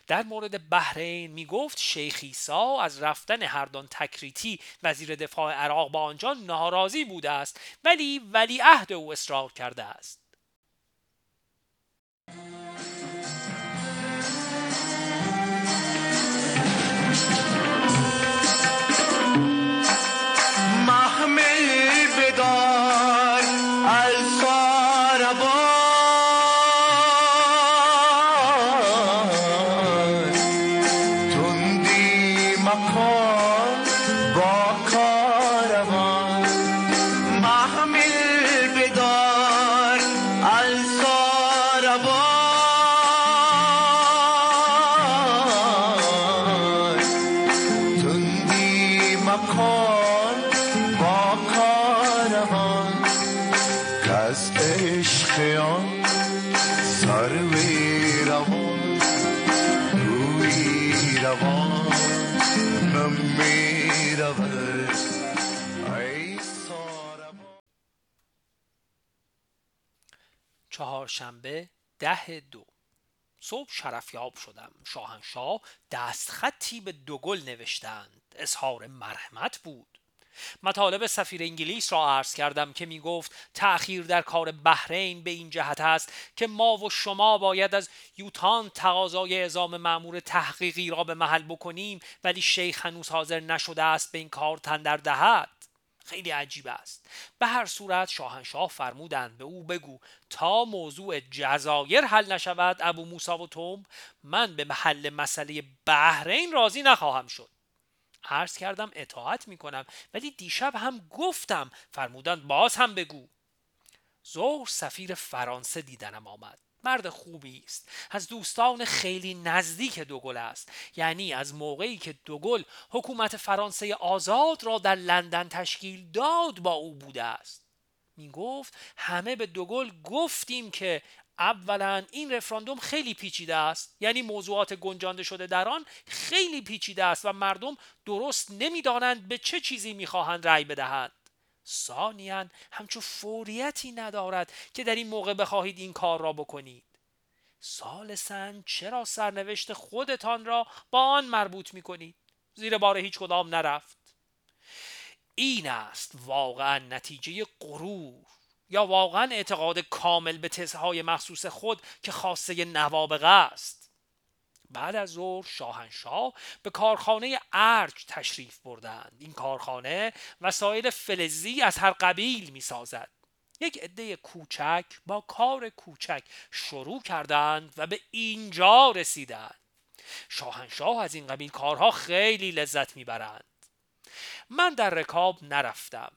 در 0.06 0.22
مورد 0.22 0.68
بحرین 0.68 1.30
می 1.30 1.46
گفت 1.46 1.78
شیخ 1.78 2.18
ایسا 2.22 2.80
از 2.80 3.02
رفتن 3.02 3.42
هردان 3.42 3.86
تکریتی 3.90 4.60
وزیر 4.82 5.14
دفاع 5.14 5.54
عراق 5.54 5.90
با 5.90 6.02
آنجا 6.02 6.32
ناراضی 6.32 7.04
بوده 7.04 7.30
است 7.30 7.60
ولی 7.84 8.18
ولی 8.18 8.60
عهد 8.60 8.92
او 8.92 9.12
اصرار 9.12 9.52
کرده 9.52 9.84
است. 9.84 10.20
ده 72.08 72.40
دو. 72.40 72.66
صبح 73.40 73.68
شرفیاب 73.72 74.36
شدم. 74.36 74.72
شاهنشاه 74.86 75.60
دستخطی 75.90 76.80
به 76.80 76.92
دوگل 76.92 77.42
نوشتند. 77.46 78.22
اظهار 78.36 78.86
مرحمت 78.86 79.58
بود. 79.58 79.98
مطالب 80.62 81.06
سفیر 81.06 81.42
انگلیس 81.42 81.92
را 81.92 82.10
عرض 82.10 82.34
کردم 82.34 82.72
که 82.72 82.86
می 82.86 83.00
گفت 83.00 83.32
تأخیر 83.54 84.02
در 84.02 84.22
کار 84.22 84.52
بحرین 84.52 85.22
به 85.22 85.30
این 85.30 85.50
جهت 85.50 85.80
است 85.80 86.12
که 86.36 86.46
ما 86.46 86.76
و 86.76 86.90
شما 86.90 87.38
باید 87.38 87.74
از 87.74 87.88
یوتان 88.16 88.68
تقاضای 88.68 89.34
اعزام 89.34 89.76
معمور 89.76 90.20
تحقیقی 90.20 90.90
را 90.90 91.04
به 91.04 91.14
محل 91.14 91.42
بکنیم 91.42 92.00
ولی 92.24 92.40
شیخ 92.40 92.86
هنوز 92.86 93.08
حاضر 93.08 93.40
نشده 93.40 93.82
است 93.82 94.12
به 94.12 94.18
این 94.18 94.28
کار 94.28 94.58
تندر 94.58 94.96
دهد. 94.96 95.57
خیلی 96.08 96.30
عجیب 96.30 96.66
است. 96.66 97.06
به 97.38 97.46
هر 97.46 97.66
صورت 97.66 98.08
شاهنشاه 98.08 98.68
فرمودند 98.68 99.38
به 99.38 99.44
او 99.44 99.64
بگو 99.64 100.00
تا 100.30 100.64
موضوع 100.64 101.20
جزایر 101.20 102.04
حل 102.04 102.32
نشود 102.32 102.76
ابو 102.80 103.04
موسا 103.04 103.38
و 103.38 103.46
توم 103.46 103.82
من 104.22 104.56
به 104.56 104.64
محل 104.64 105.10
مسئله 105.10 105.62
بحرین 105.86 106.52
راضی 106.52 106.82
نخواهم 106.82 107.26
شد. 107.26 107.50
عرض 108.24 108.56
کردم 108.56 108.90
اطاعت 108.94 109.48
می 109.48 109.56
کنم 109.56 109.84
ولی 110.14 110.30
دیشب 110.30 110.72
هم 110.76 111.08
گفتم. 111.10 111.70
فرمودند 111.92 112.42
باز 112.42 112.76
هم 112.76 112.94
بگو. 112.94 113.28
ظهر 114.28 114.66
سفیر 114.66 115.14
فرانسه 115.14 115.82
دیدنم 115.82 116.26
آمد. 116.26 116.58
مرد 116.84 117.08
خوبی 117.08 117.62
است. 117.64 117.90
از 118.10 118.28
دوستان 118.28 118.84
خیلی 118.84 119.34
نزدیک 119.34 119.98
دوگل 119.98 120.36
است. 120.36 120.72
یعنی 120.96 121.32
از 121.32 121.54
موقعی 121.54 121.98
که 121.98 122.14
دوگل 122.24 122.62
حکومت 122.90 123.36
فرانسه 123.36 123.94
آزاد 123.94 124.64
را 124.64 124.78
در 124.78 124.94
لندن 124.94 125.48
تشکیل 125.48 126.10
داد 126.10 126.58
با 126.60 126.72
او 126.72 126.94
بوده 126.94 127.22
است. 127.22 127.64
می 128.16 128.30
گفت 128.30 128.74
همه 128.96 129.36
به 129.36 129.46
دوگل 129.46 129.90
گفتیم 130.04 130.70
که 130.70 131.02
اولا 131.38 132.04
این 132.10 132.32
رفراندوم 132.32 132.78
خیلی 132.78 133.14
پیچیده 133.14 133.56
است. 133.56 133.96
یعنی 134.00 134.22
موضوعات 134.22 134.74
گنجانده 134.74 135.22
شده 135.22 135.46
در 135.46 135.68
آن 135.68 135.84
خیلی 136.06 136.62
پیچیده 136.62 137.04
است 137.04 137.24
و 137.24 137.32
مردم 137.32 137.76
درست 138.06 138.50
نمی‌دانند 138.50 139.28
به 139.28 139.38
چه 139.38 139.60
چیزی 139.60 139.92
می‌خواهند 139.92 140.48
رأی 140.48 140.64
بدهند. 140.64 141.12
ثانیا 141.68 142.46
همچون 142.72 143.02
فوریتی 143.02 143.92
ندارد 143.92 144.52
که 144.74 144.84
در 144.84 144.94
این 144.94 145.08
موقع 145.08 145.34
بخواهید 145.34 145.78
این 145.78 145.92
کار 145.92 146.20
را 146.20 146.32
بکنید. 146.32 146.84
سالسا 147.60 148.54
چرا 148.66 149.04
سرنوشت 149.04 149.72
خودتان 149.72 150.44
را 150.44 150.66
با 150.90 151.04
آن 151.04 151.24
مربوط 151.24 151.74
می 151.74 151.82
کنید 151.82 152.16
زیر 152.54 152.78
بار 152.78 152.98
هیچ 152.98 153.18
کدام 153.18 153.54
نرفت. 153.54 153.98
این 155.34 155.68
است 155.68 156.12
واقعا 156.14 156.78
نتیجه 156.78 157.46
غرور 157.60 158.26
یا 158.68 158.86
واقعا 158.86 159.28
اعتقاد 159.32 159.78
کامل 159.78 160.38
به 160.38 160.48
تزهای 160.48 161.02
مخصوص 161.02 161.46
خود 161.46 161.82
که 162.02 162.12
خاصه 162.12 162.64
نوابغه 162.64 163.26
است. 163.26 163.77
بعد 164.70 164.96
از 164.96 165.10
ظهر 165.10 165.46
شاهنشاه 165.46 166.32
به 166.62 166.70
کارخانه 166.70 167.40
ارج 167.52 168.04
تشریف 168.08 168.58
بردند. 168.58 169.16
این 169.18 169.32
کارخانه 169.32 170.12
وسایل 170.40 170.90
فلزی 170.90 171.62
از 171.62 171.78
هر 171.78 171.90
قبیل 171.90 172.50
می 172.50 172.60
سازد 172.60 173.08
یک 173.60 173.78
عده 173.78 174.16
کوچک 174.16 174.84
با 175.06 175.20
کار 175.20 175.68
کوچک 175.68 176.22
شروع 176.50 177.02
کردند 177.02 177.72
و 177.76 177.86
به 177.86 178.00
اینجا 178.10 178.90
رسیدند. 178.90 179.58
شاهنشاه 180.28 181.02
از 181.02 181.14
این 181.14 181.26
قبیل 181.26 181.50
کارها 181.50 181.90
خیلی 181.90 182.50
لذت 182.50 182.96
می‌برند. 182.96 183.44
من 184.50 184.74
در 184.74 184.90
رکاب 184.90 185.44
نرفتم. 185.44 186.12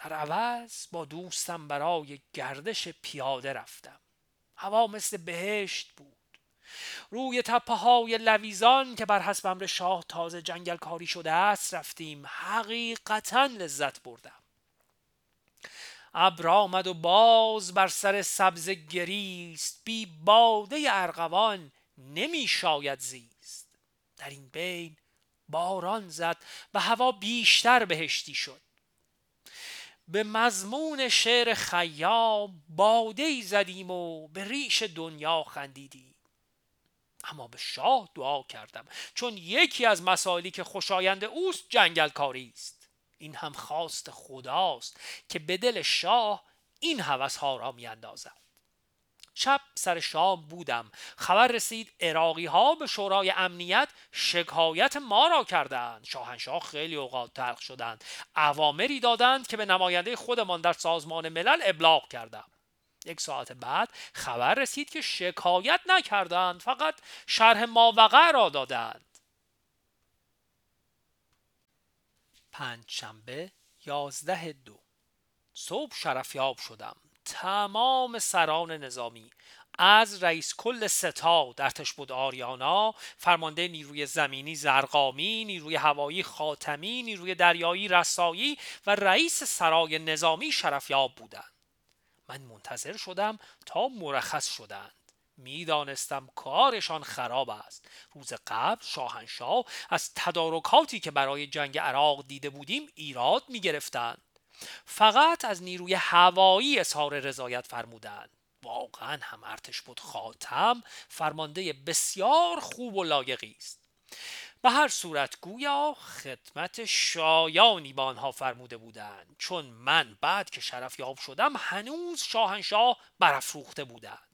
در 0.00 0.12
عوض 0.12 0.86
با 0.92 1.04
دوستم 1.04 1.68
برای 1.68 2.20
گردش 2.32 2.88
پیاده 2.88 3.52
رفتم. 3.52 4.00
هوا 4.56 4.86
مثل 4.86 5.16
بهشت 5.16 5.92
بود. 5.96 6.19
روی 7.10 7.42
تپه 7.42 7.74
های 7.74 8.18
لویزان 8.18 8.96
که 8.96 9.06
بر 9.06 9.22
حسب 9.22 9.46
امر 9.46 9.66
شاه 9.66 10.04
تازه 10.08 10.42
جنگل 10.42 10.76
کاری 10.76 11.06
شده 11.06 11.32
است 11.32 11.74
رفتیم. 11.74 12.26
حقیقتا 12.26 13.46
لذت 13.46 14.02
بردم. 14.02 14.32
ابر 16.14 16.48
آمد 16.48 16.86
و 16.86 16.94
باز 16.94 17.74
بر 17.74 17.88
سر 17.88 18.22
سبز 18.22 18.68
گریست. 18.70 19.80
بی 19.84 20.06
باده 20.06 20.82
ارغوان 20.86 21.72
نمی 21.98 22.48
شاید 22.48 23.00
زیست. 23.00 23.68
در 24.16 24.30
این 24.30 24.48
بین 24.48 24.96
باران 25.48 26.08
زد 26.08 26.36
و 26.74 26.80
هوا 26.80 27.12
بیشتر 27.12 27.84
بهشتی 27.84 28.34
شد. 28.34 28.60
به 30.08 30.22
مضمون 30.22 31.08
شعر 31.08 31.54
خیام 31.54 32.62
باده 32.68 33.42
زدیم 33.42 33.90
و 33.90 34.28
به 34.28 34.44
ریش 34.44 34.82
دنیا 34.82 35.42
خندیدیم. 35.42 36.14
اما 37.24 37.48
به 37.48 37.58
شاه 37.58 38.08
دعا 38.14 38.42
کردم 38.42 38.86
چون 39.14 39.36
یکی 39.36 39.86
از 39.86 40.02
مسائلی 40.02 40.50
که 40.50 40.64
خوشایند 40.64 41.24
اوست 41.24 41.64
جنگل 41.68 42.08
کاری 42.08 42.52
است. 42.54 42.88
این 43.18 43.34
هم 43.34 43.52
خواست 43.52 44.10
خداست 44.10 45.00
که 45.28 45.38
به 45.38 45.56
دل 45.56 45.82
شاه 45.82 46.44
این 46.80 47.00
هوس 47.00 47.36
ها 47.36 47.56
را 47.56 47.72
میاندازد. 47.72 48.40
شب 49.34 49.60
سر 49.74 50.00
شام 50.00 50.48
بودم. 50.48 50.92
خبر 51.16 51.46
رسید 51.46 51.92
اراقی 52.00 52.46
ها 52.46 52.74
به 52.74 52.86
شورای 52.86 53.30
امنیت 53.30 53.88
شکایت 54.12 54.96
ما 54.96 55.28
را 55.28 55.44
کردند. 55.44 56.04
شاهنشاه 56.04 56.60
خیلی 56.60 56.96
اوقات 56.96 57.34
تلخ 57.34 57.60
شدند. 57.60 58.04
اوامری 58.36 59.00
دادند 59.00 59.46
که 59.46 59.56
به 59.56 59.64
نماینده 59.64 60.16
خودمان 60.16 60.60
در 60.60 60.72
سازمان 60.72 61.28
ملل 61.28 61.60
ابلاغ 61.64 62.08
کردم. 62.08 62.49
یک 63.06 63.20
ساعت 63.20 63.52
بعد 63.52 63.88
خبر 64.14 64.54
رسید 64.54 64.90
که 64.90 65.00
شکایت 65.00 65.80
نکردند 65.86 66.60
فقط 66.60 66.94
شرح 67.26 67.64
ماوقع 67.64 68.30
را 68.30 68.48
دادند. 68.48 69.18
پنج 72.52 72.84
شنبه 72.86 73.52
یازده 73.86 74.52
دو. 74.52 74.80
صبح 75.54 75.94
شرفیاب 75.94 76.58
شدم. 76.58 76.96
تمام 77.24 78.18
سران 78.18 78.72
نظامی 78.72 79.30
از 79.78 80.22
رئیس 80.22 80.54
کل 80.54 80.86
ستاد 80.86 81.60
ارتش 81.60 81.92
بود 81.92 82.12
آریانا 82.12 82.94
فرمانده 83.16 83.68
نیروی 83.68 84.06
زمینی 84.06 84.54
زرقامی 84.54 85.44
نیروی 85.44 85.76
هوایی 85.76 86.22
خاتمی 86.22 87.02
نیروی 87.02 87.34
دریایی 87.34 87.88
رسایی 87.88 88.58
و 88.86 88.94
رئیس 88.94 89.44
سرای 89.44 89.98
نظامی 89.98 90.52
شرفیاب 90.52 91.14
بودند. 91.14 91.49
من 92.30 92.40
منتظر 92.40 92.96
شدم 92.96 93.38
تا 93.66 93.88
مرخص 93.88 94.54
شدند. 94.54 94.92
می‌دانستم 95.36 96.28
کارشان 96.34 97.02
خراب 97.02 97.50
است. 97.50 97.88
روز 98.12 98.32
قبل 98.46 98.84
شاهنشاه 98.84 99.64
از 99.90 100.10
تدارکاتی 100.14 101.00
که 101.00 101.10
برای 101.10 101.46
جنگ 101.46 101.78
عراق 101.78 102.26
دیده 102.26 102.50
بودیم 102.50 102.88
ایراد 102.94 103.44
می 103.48 103.60
گرفتند 103.60 104.22
فقط 104.84 105.44
از 105.44 105.62
نیروی 105.62 105.94
هوایی 105.94 106.78
اظهار 106.78 107.18
رضایت 107.18 107.66
فرمودند. 107.66 108.30
واقعا 108.62 109.18
هم 109.22 109.44
ارتش 109.44 109.82
بود 109.82 110.00
خاتم 110.00 110.82
فرمانده 111.08 111.72
بسیار 111.72 112.60
خوب 112.60 112.96
و 112.96 113.04
لایقی 113.04 113.56
است. 113.58 113.80
به 114.62 114.70
هر 114.70 114.88
صورت 114.88 115.40
گویا 115.40 115.96
خدمت 115.98 116.84
شایانی 116.84 117.92
با 117.92 118.04
آنها 118.04 118.32
فرموده 118.32 118.76
بودند 118.76 119.36
چون 119.38 119.64
من 119.64 120.18
بعد 120.20 120.50
که 120.50 120.60
شرف 120.60 121.00
یاب 121.00 121.18
شدم 121.18 121.52
هنوز 121.56 122.22
شاهنشاه 122.22 122.96
برافروخته 123.18 123.84
بودند. 123.84 124.30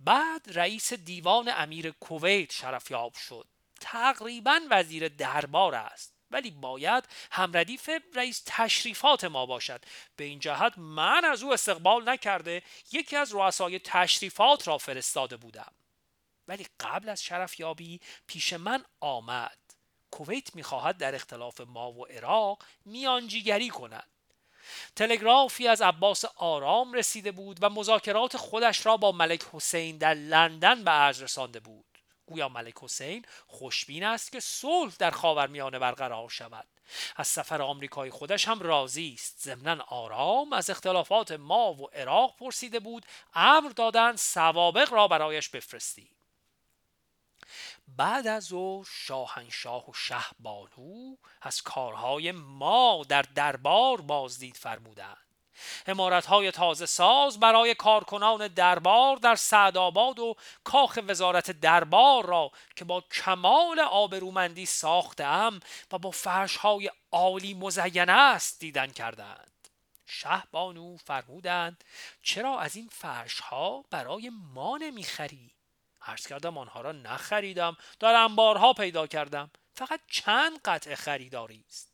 بعد 0.00 0.58
رئیس 0.58 0.92
دیوان 0.92 1.52
امیر 1.56 1.90
کویت 1.90 2.52
شرف 2.52 2.90
یاب 2.90 3.14
شد. 3.14 3.46
تقریبا 3.80 4.60
وزیر 4.70 5.08
دربار 5.08 5.74
است 5.74 6.14
ولی 6.30 6.50
باید 6.50 7.08
همردیف 7.30 7.90
رئیس 8.14 8.42
تشریفات 8.46 9.24
ما 9.24 9.46
باشد. 9.46 9.84
به 10.16 10.24
این 10.24 10.38
جهت 10.38 10.78
من 10.78 11.24
از 11.24 11.42
او 11.42 11.52
استقبال 11.52 12.08
نکرده 12.08 12.62
یکی 12.92 13.16
از 13.16 13.32
رؤسای 13.32 13.78
تشریفات 13.78 14.68
را 14.68 14.78
فرستاده 14.78 15.36
بودم. 15.36 15.72
ولی 16.48 16.66
قبل 16.80 17.08
از 17.08 17.22
شرف 17.22 17.60
یابی 17.60 18.00
پیش 18.26 18.52
من 18.52 18.84
آمد. 19.00 19.58
کویت 20.10 20.54
می‌خواهد 20.54 20.98
در 20.98 21.14
اختلاف 21.14 21.60
ما 21.60 21.92
و 21.92 22.06
عراق 22.06 22.62
میانجیگری 22.84 23.68
کند. 23.68 24.08
تلگرافی 24.96 25.68
از 25.68 25.82
عباس 25.82 26.24
آرام 26.24 26.92
رسیده 26.92 27.32
بود 27.32 27.58
و 27.60 27.70
مذاکرات 27.70 28.36
خودش 28.36 28.86
را 28.86 28.96
با 28.96 29.12
ملک 29.12 29.42
حسین 29.52 29.98
در 29.98 30.14
لندن 30.14 30.84
به 30.84 30.90
عرض 30.90 31.22
رسانده 31.22 31.60
بود. 31.60 31.84
گویا 32.26 32.48
ملک 32.48 32.74
حسین 32.82 33.24
خوشبین 33.46 34.04
است 34.04 34.32
که 34.32 34.40
صلح 34.40 34.92
در 34.98 35.10
خاورمیانه 35.10 35.78
برقرار 35.78 36.28
شود. 36.28 36.66
از 37.16 37.28
سفر 37.28 37.62
آمریکای 37.62 38.10
خودش 38.10 38.48
هم 38.48 38.60
راضی 38.60 39.14
است. 39.18 39.40
ضمنا 39.42 39.84
آرام 39.88 40.52
از 40.52 40.70
اختلافات 40.70 41.32
ما 41.32 41.74
و 41.74 41.86
عراق 41.92 42.36
پرسیده 42.36 42.80
بود 42.80 43.06
امر 43.34 43.68
دادن 43.68 44.16
سوابق 44.16 44.92
را 44.92 45.08
برایش 45.08 45.48
بفرستی 45.48 46.10
بعد 47.96 48.26
از 48.26 48.52
او 48.52 48.84
شاهنشاه 48.88 49.90
و 49.90 49.92
شهبانو 49.92 51.16
از 51.42 51.62
کارهای 51.62 52.32
ما 52.32 53.04
در 53.08 53.22
دربار 53.22 54.00
بازدید 54.00 54.56
فرمودند. 54.56 55.16
های 56.26 56.50
تازه 56.50 56.86
ساز 56.86 57.40
برای 57.40 57.74
کارکنان 57.74 58.48
دربار 58.48 59.16
در 59.16 59.36
سعدآباد 59.36 60.18
و 60.18 60.34
کاخ 60.64 60.98
وزارت 61.08 61.50
دربار 61.50 62.26
را 62.26 62.50
که 62.76 62.84
با 62.84 63.00
کمال 63.00 63.80
آبرومندی 63.80 64.66
ساختم 64.66 65.60
و 65.92 65.98
با 65.98 66.14
های 66.60 66.90
عالی 67.12 67.54
مزین 67.54 68.10
است 68.10 68.60
دیدن 68.60 68.86
کردند. 68.86 69.68
شهبانو 70.06 70.96
فرمودند 70.96 71.84
چرا 72.22 72.60
از 72.60 72.76
این 72.76 72.90
ها 73.42 73.84
برای 73.90 74.30
ما 74.54 74.76
نمی‌خری؟ 74.76 75.51
عرض 76.06 76.26
کردم 76.26 76.58
آنها 76.58 76.80
را 76.80 76.92
نخریدم. 76.92 77.76
در 78.00 78.14
انبارها 78.14 78.72
پیدا 78.72 79.06
کردم. 79.06 79.50
فقط 79.74 80.00
چند 80.10 80.60
قطع 80.64 80.94
خریداری 80.94 81.64
است. 81.68 81.92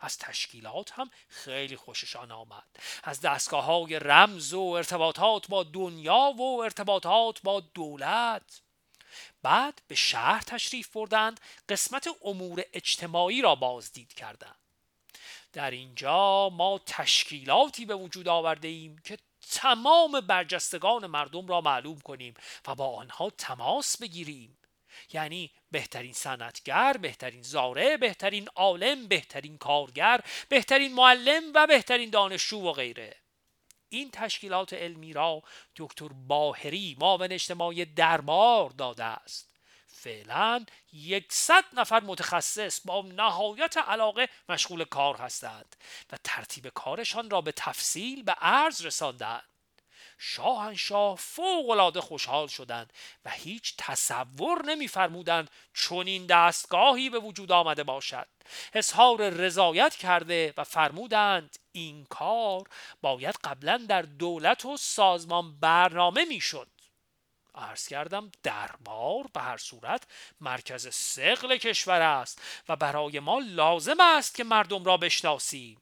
از 0.00 0.18
تشکیلات 0.18 0.92
هم 0.92 1.10
خیلی 1.28 1.76
خوششان 1.76 2.32
آمد. 2.32 2.66
از 3.04 3.20
دستگاه 3.20 3.64
های 3.64 3.98
رمز 3.98 4.52
و 4.52 4.60
ارتباطات 4.60 5.48
با 5.48 5.62
دنیا 5.62 6.34
و 6.38 6.60
ارتباطات 6.62 7.42
با 7.42 7.60
دولت. 7.60 8.60
بعد 9.42 9.82
به 9.88 9.94
شهر 9.94 10.40
تشریف 10.40 10.88
بردند. 10.88 11.40
قسمت 11.68 12.08
امور 12.24 12.64
اجتماعی 12.72 13.42
را 13.42 13.54
بازدید 13.54 14.12
کردند. 14.12 14.56
در 15.52 15.70
اینجا 15.70 16.48
ما 16.48 16.80
تشکیلاتی 16.86 17.84
به 17.84 17.94
وجود 17.94 18.28
آورده 18.28 18.68
ایم 18.68 18.98
که 19.04 19.18
تمام 19.52 20.20
برجستگان 20.20 21.06
مردم 21.06 21.46
را 21.46 21.60
معلوم 21.60 22.00
کنیم 22.00 22.34
و 22.66 22.74
با 22.74 22.96
آنها 22.96 23.30
تماس 23.30 23.96
بگیریم. 24.02 24.58
یعنی 25.12 25.50
بهترین 25.70 26.12
صنعتگر 26.12 26.96
بهترین 26.96 27.42
زاره 27.42 27.96
بهترین 27.96 28.48
عالم 28.54 29.08
بهترین 29.08 29.58
کارگر 29.58 30.20
بهترین 30.48 30.94
معلم 30.94 31.42
و 31.54 31.66
بهترین 31.66 32.10
دانشجو 32.10 32.60
و 32.60 32.72
غیره. 32.72 33.16
این 33.88 34.10
تشکیلات 34.10 34.72
علمی 34.72 35.12
را 35.12 35.42
دکتر 35.76 36.08
باهری 36.08 36.96
معاون 37.00 37.32
اجتماعی 37.32 37.84
دربار 37.84 38.70
داده 38.70 39.04
است. 39.04 39.49
فعلا 40.00 40.64
یکصد 40.92 41.64
نفر 41.72 42.00
متخصص 42.00 42.80
با 42.84 43.02
نهایت 43.02 43.76
علاقه 43.76 44.28
مشغول 44.48 44.84
کار 44.84 45.16
هستند 45.16 45.76
و 46.12 46.16
ترتیب 46.24 46.68
کارشان 46.68 47.30
را 47.30 47.40
به 47.40 47.52
تفصیل 47.52 48.22
به 48.22 48.32
عرض 48.32 48.86
رساندند. 48.86 49.42
شاهنشاه 50.18 51.16
فوقالعاده 51.16 52.00
خوشحال 52.00 52.46
شدند 52.46 52.92
و 53.24 53.30
هیچ 53.30 53.74
تصور 53.78 54.64
نمیفرمودند 54.64 55.50
چون 55.74 56.06
این 56.06 56.26
دستگاهی 56.26 57.10
به 57.10 57.18
وجود 57.18 57.52
آمده 57.52 57.82
باشد. 57.82 58.28
اظهار 58.72 59.30
رضایت 59.30 59.96
کرده 59.96 60.54
و 60.56 60.64
فرمودند 60.64 61.58
این 61.72 62.04
کار 62.04 62.68
باید 63.02 63.34
قبلا 63.44 63.76
در 63.88 64.02
دولت 64.02 64.64
و 64.64 64.76
سازمان 64.76 65.60
برنامه 65.60 66.24
می‌شد. 66.24 66.68
عرض 67.54 67.88
کردم 67.88 68.32
دربار 68.42 69.26
به 69.34 69.40
هر 69.40 69.56
صورت 69.56 70.02
مرکز 70.40 70.94
سقل 70.94 71.56
کشور 71.56 72.00
است 72.02 72.42
و 72.68 72.76
برای 72.76 73.20
ما 73.20 73.38
لازم 73.38 74.00
است 74.00 74.34
که 74.34 74.44
مردم 74.44 74.84
را 74.84 74.96
بشناسیم. 74.96 75.80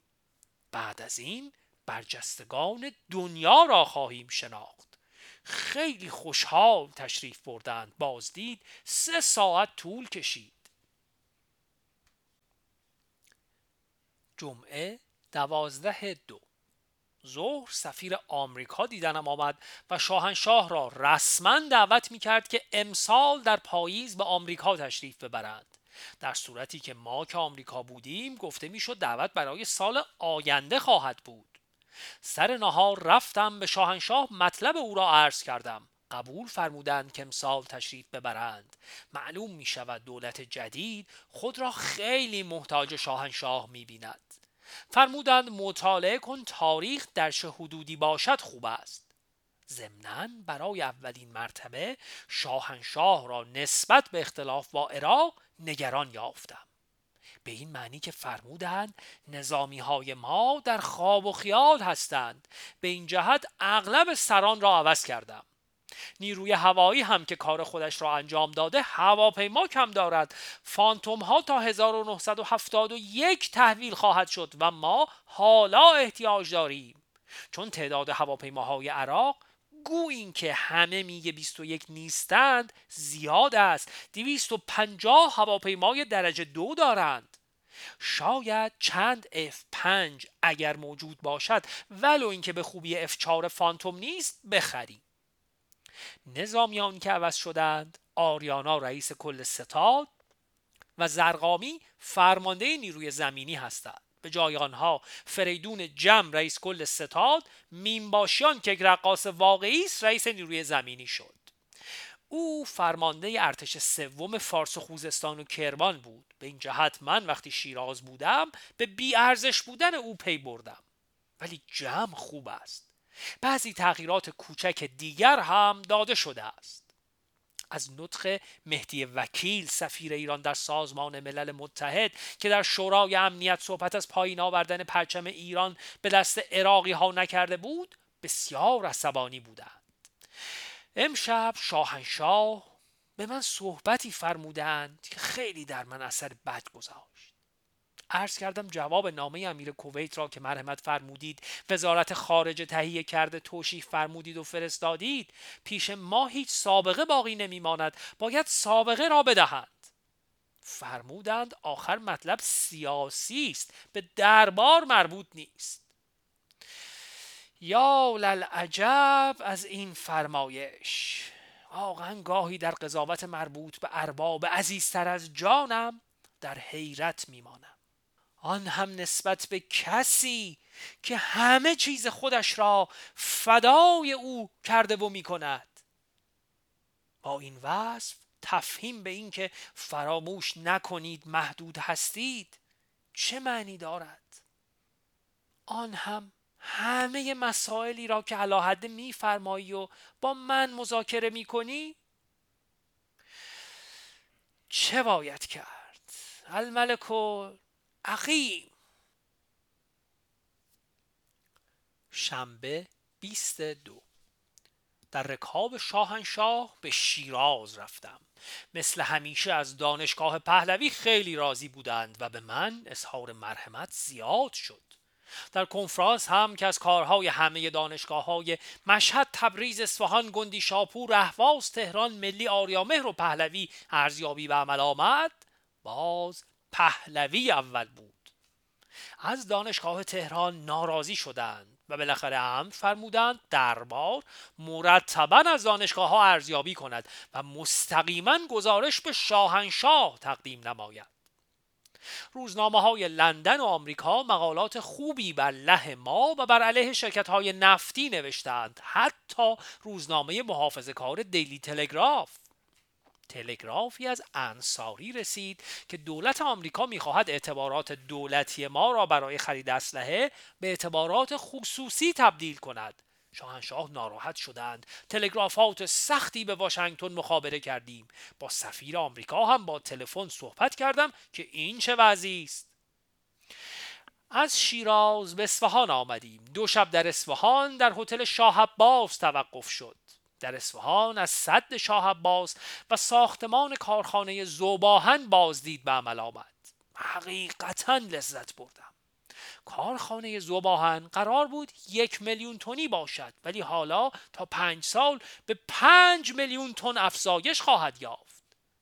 بعد 0.73 1.03
از 1.03 1.19
این 1.19 1.53
برجستگان 1.87 2.93
دنیا 3.11 3.65
را 3.65 3.85
خواهیم 3.85 4.29
شناخت. 4.29 4.99
خیلی 5.45 6.11
خوشحال 6.11 6.91
تشریف 6.91 7.39
بردند. 7.39 7.93
بازدید 7.99 8.63
سه 8.85 9.21
ساعت 9.21 9.77
طول 9.77 10.09
کشید. 10.09 10.53
جمعه 14.37 14.99
دوازده 15.33 16.17
دو. 16.27 16.48
ظهر 17.29 17.69
سفیر 17.71 18.17
آمریکا 18.29 18.87
دیدنم 18.87 19.29
آمد 19.29 19.59
و 19.91 19.99
شاهنشاه 19.99 20.69
را 20.69 20.89
رسما 20.97 21.61
دعوت 21.71 22.13
می 22.13 22.19
کرد 22.19 22.49
که 22.49 22.63
امسال 22.73 23.43
در 23.43 23.57
پاییز 23.57 24.17
به 24.17 24.25
آمریکا 24.25 24.77
تشریف 24.77 25.25
ببرند 25.25 25.79
در 26.21 26.35
صورتی 26.35 26.79
که 26.79 26.95
ما 26.95 27.25
که 27.25 27.39
آمریکا 27.39 27.83
بودیم 27.83 28.35
گفته 28.35 28.69
می‌شد 28.69 28.99
دعوت 28.99 29.33
برای 29.33 29.65
سال 29.65 30.03
آینده 30.19 30.79
خواهد 30.79 31.17
بود. 31.25 31.59
سر 32.21 32.57
نهار 32.57 33.03
رفتم 33.03 33.61
به 33.61 33.67
شاهنشاه 33.67 34.29
مطلب 34.31 34.77
او 34.77 34.95
را 34.95 35.11
عرض 35.11 35.43
کردم. 35.43 35.89
قبول 36.11 36.47
فرمودند 36.47 37.13
که 37.13 37.23
امسال 37.23 37.63
تشریف 37.63 38.07
ببرند. 38.13 38.77
معلوم 39.13 39.51
می 39.51 39.65
شود 39.65 40.05
دولت 40.05 40.41
جدید 40.41 41.09
خود 41.29 41.59
را 41.59 41.71
خیلی 41.71 42.43
محتاج 42.43 42.97
شاهنشاه 42.97 43.71
می 43.71 43.85
بیند 43.85 44.35
فرمودند 44.91 45.51
مطالعه 45.51 46.19
کن 46.19 46.45
تاریخ 46.45 47.07
در 47.15 47.31
چه 47.31 47.51
حدودی 47.51 47.97
باشد 47.97 48.41
خوب 48.41 48.67
است. 48.67 49.09
ضمنا 49.73 50.29
برای 50.47 50.83
اولین 50.83 51.33
مرتبه 51.33 51.97
شاهنشاه 52.29 53.29
را 53.29 53.45
نسبت 53.45 54.09
به 54.09 54.21
اختلاف 54.21 54.71
با 54.71 54.89
عراق 54.89 55.43
نگران 55.59 56.11
یافتم. 56.11 56.69
به 57.45 57.51
این 57.51 57.73
معنی 57.73 58.01
که 58.01 58.11
فرمودند 58.11 58.95
نظامی 59.29 59.79
های 59.79 60.15
ما 60.15 60.63
در 60.65 60.79
خواب 60.79 61.27
و 61.27 61.33
خیال 61.33 61.81
هستند. 61.81 62.49
به 62.81 62.89
این 62.89 63.07
جهت 63.07 63.45
اغلب 63.61 64.15
سران 64.15 64.61
را 64.61 64.79
عوض 64.79 65.05
کردم. 65.05 65.45
نیروی 66.21 66.53
هوایی 66.53 67.01
هم 67.01 67.25
که 67.25 67.37
کار 67.37 67.65
خودش 67.65 68.03
را 68.03 68.17
انجام 68.17 68.51
داده 68.51 68.83
هواپیما 68.83 69.67
کم 69.67 69.91
دارد. 69.91 70.35
فانتوم 70.63 71.19
ها 71.19 71.43
تا 71.43 71.61
1971 71.61 73.51
تحویل 73.51 73.95
خواهد 73.95 74.29
شد 74.29 74.55
و 74.61 74.71
ما 74.71 75.09
حالا 75.25 75.95
احتیاج 75.95 76.53
داریم. 76.53 77.03
چون 77.53 77.71
تعداد 77.71 78.09
هواپیماهای 78.09 78.89
عراق 78.89 79.37
گو 79.85 80.09
این 80.09 80.33
که 80.33 80.53
همه 80.53 81.03
میگه 81.03 81.33
21 81.33 81.85
نیستند 81.89 82.73
زیاد 82.89 83.55
است. 83.55 83.93
250 84.13 85.35
هواپیمای 85.37 86.05
درجه 86.05 86.45
دو 86.45 86.75
دارند. 86.75 87.37
شاید 87.99 88.73
چند 88.79 89.27
F5 89.33 90.27
اگر 90.43 90.77
موجود 90.77 91.19
باشد 91.23 91.65
ولو 91.91 92.29
اینکه 92.29 92.53
به 92.53 92.63
خوبی 92.63 93.07
F4 93.07 93.47
فانتوم 93.47 93.99
نیست 93.99 94.41
بخریم. 94.51 95.03
نظامیان 96.27 96.99
که 96.99 97.11
عوض 97.11 97.37
شدند 97.37 97.99
آریانا 98.15 98.79
رئیس 98.79 99.13
کل 99.13 99.43
ستاد 99.43 100.09
و 100.99 101.09
زرقامی 101.09 101.81
فرمانده 101.99 102.77
نیروی 102.77 103.11
زمینی 103.11 103.55
هستند. 103.55 104.01
به 104.23 104.31
جای 104.31 104.57
آنها 104.57 105.01
فریدون 105.27 105.95
جم 105.95 106.33
رئیس 106.33 106.59
کل 106.59 106.85
ستاد 106.85 107.49
میمباشیان 107.71 108.61
که 108.61 108.77
رقاص 108.81 109.27
واقعی 109.27 109.85
است 109.85 110.05
رئیس 110.05 110.27
نیروی 110.27 110.65
زمینی 110.65 111.07
شد. 111.07 111.35
او 112.29 112.65
فرمانده 112.65 113.37
ارتش 113.39 113.79
سوم 113.79 114.39
فارس 114.39 114.77
و 114.77 114.81
خوزستان 114.81 115.41
و 115.41 115.45
کرمان 115.45 116.01
بود. 116.01 116.35
به 116.39 116.47
این 116.47 116.59
جهت 116.59 117.03
من 117.03 117.27
وقتی 117.27 117.51
شیراز 117.51 118.03
بودم 118.03 118.53
به 118.77 118.87
بی 118.87 119.17
ارزش 119.17 119.63
بودن 119.63 119.95
او 119.95 120.17
پی 120.17 120.39
بردم. 120.39 120.83
ولی 121.41 121.63
جمع 121.67 122.15
خوب 122.15 122.49
است. 122.49 122.88
بعضی 123.41 123.73
تغییرات 123.73 124.31
کوچک 124.31 124.85
دیگر 124.85 125.41
هم 125.41 125.83
داده 125.83 126.15
شده 126.15 126.43
است. 126.45 126.89
از 127.71 128.01
نطق 128.01 128.41
مهدی 128.67 129.05
وکیل 129.05 129.67
سفیر 129.67 130.13
ایران 130.13 130.41
در 130.41 130.55
سازمان 130.55 131.21
ملل 131.21 131.53
متحد 131.53 132.13
که 132.39 132.49
در 132.49 132.63
شورای 132.63 133.17
امنیت 133.17 133.61
صحبت 133.61 133.95
از 133.95 134.09
پایین 134.09 134.41
آوردن 134.41 134.85
پرچم 134.85 135.27
ایران 135.27 135.77
به 136.03 136.09
دست 136.09 136.39
عراقی 136.53 136.93
ها 136.93 137.13
نکرده 137.13 137.57
بود 137.57 137.99
بسیار 138.23 138.87
عصبانی 138.87 139.41
بودند. 139.41 139.83
امشب 140.97 141.55
شاهنشاه 141.61 142.65
به 143.17 143.27
من 143.27 143.41
صحبتی 143.41 144.13
فرمودند 144.13 145.01
که 145.03 145.21
خیلی 145.21 145.65
در 145.65 145.85
من 145.85 146.03
اثر 146.03 146.33
بد 146.47 146.71
گذاشت. 146.73 147.28
عرض 148.11 148.39
کردم 148.39 148.67
جواب 148.67 149.09
نامه 149.09 149.41
امیر 149.41 149.71
کویت 149.71 150.19
را 150.19 150.29
که 150.29 150.41
مرحمت 150.41 150.81
فرمودید 150.81 151.41
وزارت 151.71 152.15
خارجه 152.15 152.67
تهیه 152.67 153.03
کرده 153.03 153.41
توشیح 153.41 153.83
فرمودید 153.83 154.37
و 154.37 154.45
فرستادید 154.45 155.31
پیش 155.65 155.91
ما 155.91 156.27
هیچ 156.27 156.49
سابقه 156.49 157.05
باقی 157.05 157.35
نمیماند 157.35 157.97
باید 158.19 158.47
سابقه 158.47 159.09
را 159.09 159.23
بدهند. 159.23 159.69
فرمودند 160.61 161.55
آخر 161.63 161.99
مطلب 161.99 162.39
سیاسی 162.43 163.49
است 163.51 163.75
به 163.93 164.05
دربار 164.17 164.85
مربوط 164.85 165.27
نیست. 165.35 165.83
یا 167.61 168.17
للعجب 168.19 169.37
از 169.41 169.65
این 169.65 169.95
فرمایش. 169.95 171.23
واقعا 171.75 172.23
گاهی 172.23 172.59
در 172.59 172.71
قضاوت 172.71 173.25
مربوط 173.25 173.79
به 173.81 173.89
ارباب 173.93 174.47
عزیزتر 174.47 175.09
از 175.09 175.35
جانم 175.35 176.01
در 176.41 176.59
حیرت 176.59 177.29
میمانم. 177.29 177.78
آن 178.41 178.67
هم 178.67 178.95
نسبت 178.95 179.47
به 179.47 179.61
کسی 179.61 180.59
که 181.03 181.17
همه 181.17 181.77
چیز 181.77 182.07
خودش 182.07 182.59
را 182.59 182.89
فدای 183.15 184.13
او 184.13 184.51
کرده 184.65 184.97
و 184.97 185.09
می 185.09 185.23
کند 185.23 185.81
با 187.23 187.41
این 187.41 187.57
وصف 187.57 188.17
تفهیم 188.43 189.03
به 189.03 189.11
این 189.11 189.31
که 189.31 189.51
فراموش 189.75 190.57
نکنید 190.57 191.23
محدود 191.27 191.79
هستید 191.79 192.59
چه 193.15 193.41
معنی 193.41 193.79
دارد؟ 193.79 194.43
آن 195.67 195.95
هم 195.95 196.33
همه 196.59 197.35
مسائلی 197.35 198.07
را 198.07 198.23
که 198.23 198.37
علاحده 198.37 198.89
میفرمایی 198.89 199.73
و 199.73 199.89
با 200.21 200.35
من 200.35 200.71
مذاکره 200.73 201.31
می‌کنی؟ 201.31 201.97
چه 204.69 205.03
باید 205.03 205.47
کرد؟ 205.47 206.13
الملک 206.47 207.11
عقیم. 208.05 208.71
شنبه 212.11 212.87
22 213.21 214.03
در 215.11 215.23
رکاب 215.23 215.77
شاهنشاه 215.77 216.77
به 216.81 216.91
شیراز 216.91 217.79
رفتم. 217.79 218.21
مثل 218.75 219.01
همیشه 219.01 219.53
از 219.53 219.77
دانشگاه 219.77 220.39
پهلوی 220.39 220.91
خیلی 220.91 221.37
راضی 221.37 221.69
بودند 221.69 222.17
و 222.21 222.29
به 222.29 222.41
من 222.41 222.83
اظهار 222.87 223.33
مرحمت 223.33 223.93
زیاد 223.93 224.53
شد. 224.53 224.83
در 225.53 225.65
کنفرانس 225.65 226.29
هم 226.29 226.57
که 226.57 226.67
از 226.67 226.79
کارهای 226.79 227.27
همه 227.27 227.71
دانشگاه 227.71 228.25
های 228.25 228.59
مشهد 228.87 229.29
تبریز 229.33 229.81
اصفهان 229.81 230.31
گندی 230.33 230.61
شاپور 230.61 231.15
اهواز 231.15 231.73
تهران 231.73 232.13
ملی 232.13 232.49
آریامهر 232.49 233.07
و 233.07 233.13
پهلوی 233.13 233.69
ارزیابی 233.91 234.49
به 234.49 234.55
عمل 234.55 234.81
آمد 234.81 235.33
باز 235.83 236.45
پهلوی 236.73 237.51
اول 237.51 237.85
بود. 237.85 238.15
از 239.19 239.49
دانشگاه 239.49 240.05
تهران 240.05 240.65
ناراضی 240.65 241.17
شدند 241.17 241.79
و 241.89 241.97
بالاخره 241.97 242.39
هم 242.39 242.71
فرمودند 242.71 243.41
دربار 243.51 244.23
مرتبا 244.59 245.45
از 245.47 245.63
دانشگاه 245.63 246.11
ها 246.11 246.25
ارزیابی 246.25 246.75
کند 246.75 247.09
و 247.35 247.43
مستقیما 247.43 248.39
گزارش 248.51 249.01
به 249.01 249.13
شاهنشاه 249.13 250.19
تقدیم 250.19 250.69
نماید. 250.69 251.19
روزنامه 252.33 252.81
های 252.81 253.09
لندن 253.09 253.61
و 253.61 253.65
آمریکا 253.65 254.23
مقالات 254.23 254.81
خوبی 254.81 255.33
بر 255.33 255.51
له 255.51 255.95
ما 255.95 256.35
و 256.39 256.47
بر 256.47 256.63
علیه 256.63 256.93
شرکت 256.93 257.31
های 257.31 257.53
نفتی 257.53 258.09
نوشتند 258.09 258.81
حتی 258.85 259.57
روزنامه 259.83 260.43
محافظه 260.43 260.93
کار 260.93 261.23
دیلی 261.23 261.59
تلگراف. 261.59 262.31
تلگرافی 263.29 264.07
از 264.07 264.23
انصاری 264.35 265.13
رسید 265.13 265.65
که 265.89 265.97
دولت 265.97 266.43
آمریکا 266.43 266.87
می‌خواهد 266.87 267.31
اعتبارات 267.31 267.93
دولتی 267.93 268.67
ما 268.67 268.93
را 268.93 269.07
برای 269.07 269.39
خرید 269.39 269.71
اسلحه 269.71 270.31
به 270.61 270.67
اعتبارات 270.67 271.35
خصوصی 271.37 272.13
تبدیل 272.13 272.57
کند. 272.57 273.03
شاهنشاه 273.33 273.91
ناراحت 273.91 274.37
شدند. 274.37 274.87
تلگرافات 275.09 275.87
سختی 275.87 276.45
به 276.45 276.55
واشنگتن 276.55 277.13
مخابره 277.13 277.61
کردیم. 277.61 278.09
با 278.41 278.49
سفیر 278.49 278.99
آمریکا 278.99 279.47
هم 279.47 279.67
با 279.67 279.79
تلفن 279.79 280.29
صحبت 280.29 280.75
کردم 280.75 281.13
که 281.33 281.49
این 281.53 281.79
چه 281.79 281.95
وضعی 281.95 282.45
است. 282.45 282.69
از 284.31 284.61
شیراز 284.61 285.37
به 285.37 285.43
اصفهان 285.43 285.91
آمدیم. 285.91 286.45
دو 286.55 286.67
شب 286.67 286.91
در 286.91 287.09
اصفهان 287.09 287.77
در 287.77 287.93
هتل 287.97 288.25
شاه 288.25 288.61
عباس 288.61 289.17
توقف 289.17 289.69
شد. 289.69 289.97
در 290.41 290.57
اصفهان 290.57 291.19
از 291.19 291.31
صد 291.31 291.77
شاه 291.77 292.09
عباس 292.09 292.55
و 292.91 292.97
ساختمان 292.97 293.75
کارخانه 293.75 294.45
زوباهن 294.45 295.27
بازدید 295.27 295.85
به 295.85 295.91
عمل 295.91 296.21
آمد. 296.21 296.45
حقیقتا 296.95 297.97
لذت 297.97 298.57
بردم. 298.57 298.93
کارخانه 299.65 300.39
زوباهن 300.39 301.09
قرار 301.13 301.47
بود 301.47 301.73
یک 301.89 302.23
میلیون 302.23 302.59
تنی 302.59 302.89
باشد 302.89 303.35
ولی 303.45 303.61
حالا 303.61 304.11
تا 304.33 304.45
پنج 304.45 304.85
سال 304.85 305.21
به 305.47 305.59
پنج 305.69 306.35
میلیون 306.35 306.73
تن 306.73 306.99
افزایش 306.99 307.63
خواهد 307.63 308.03
یافت. 308.03 308.29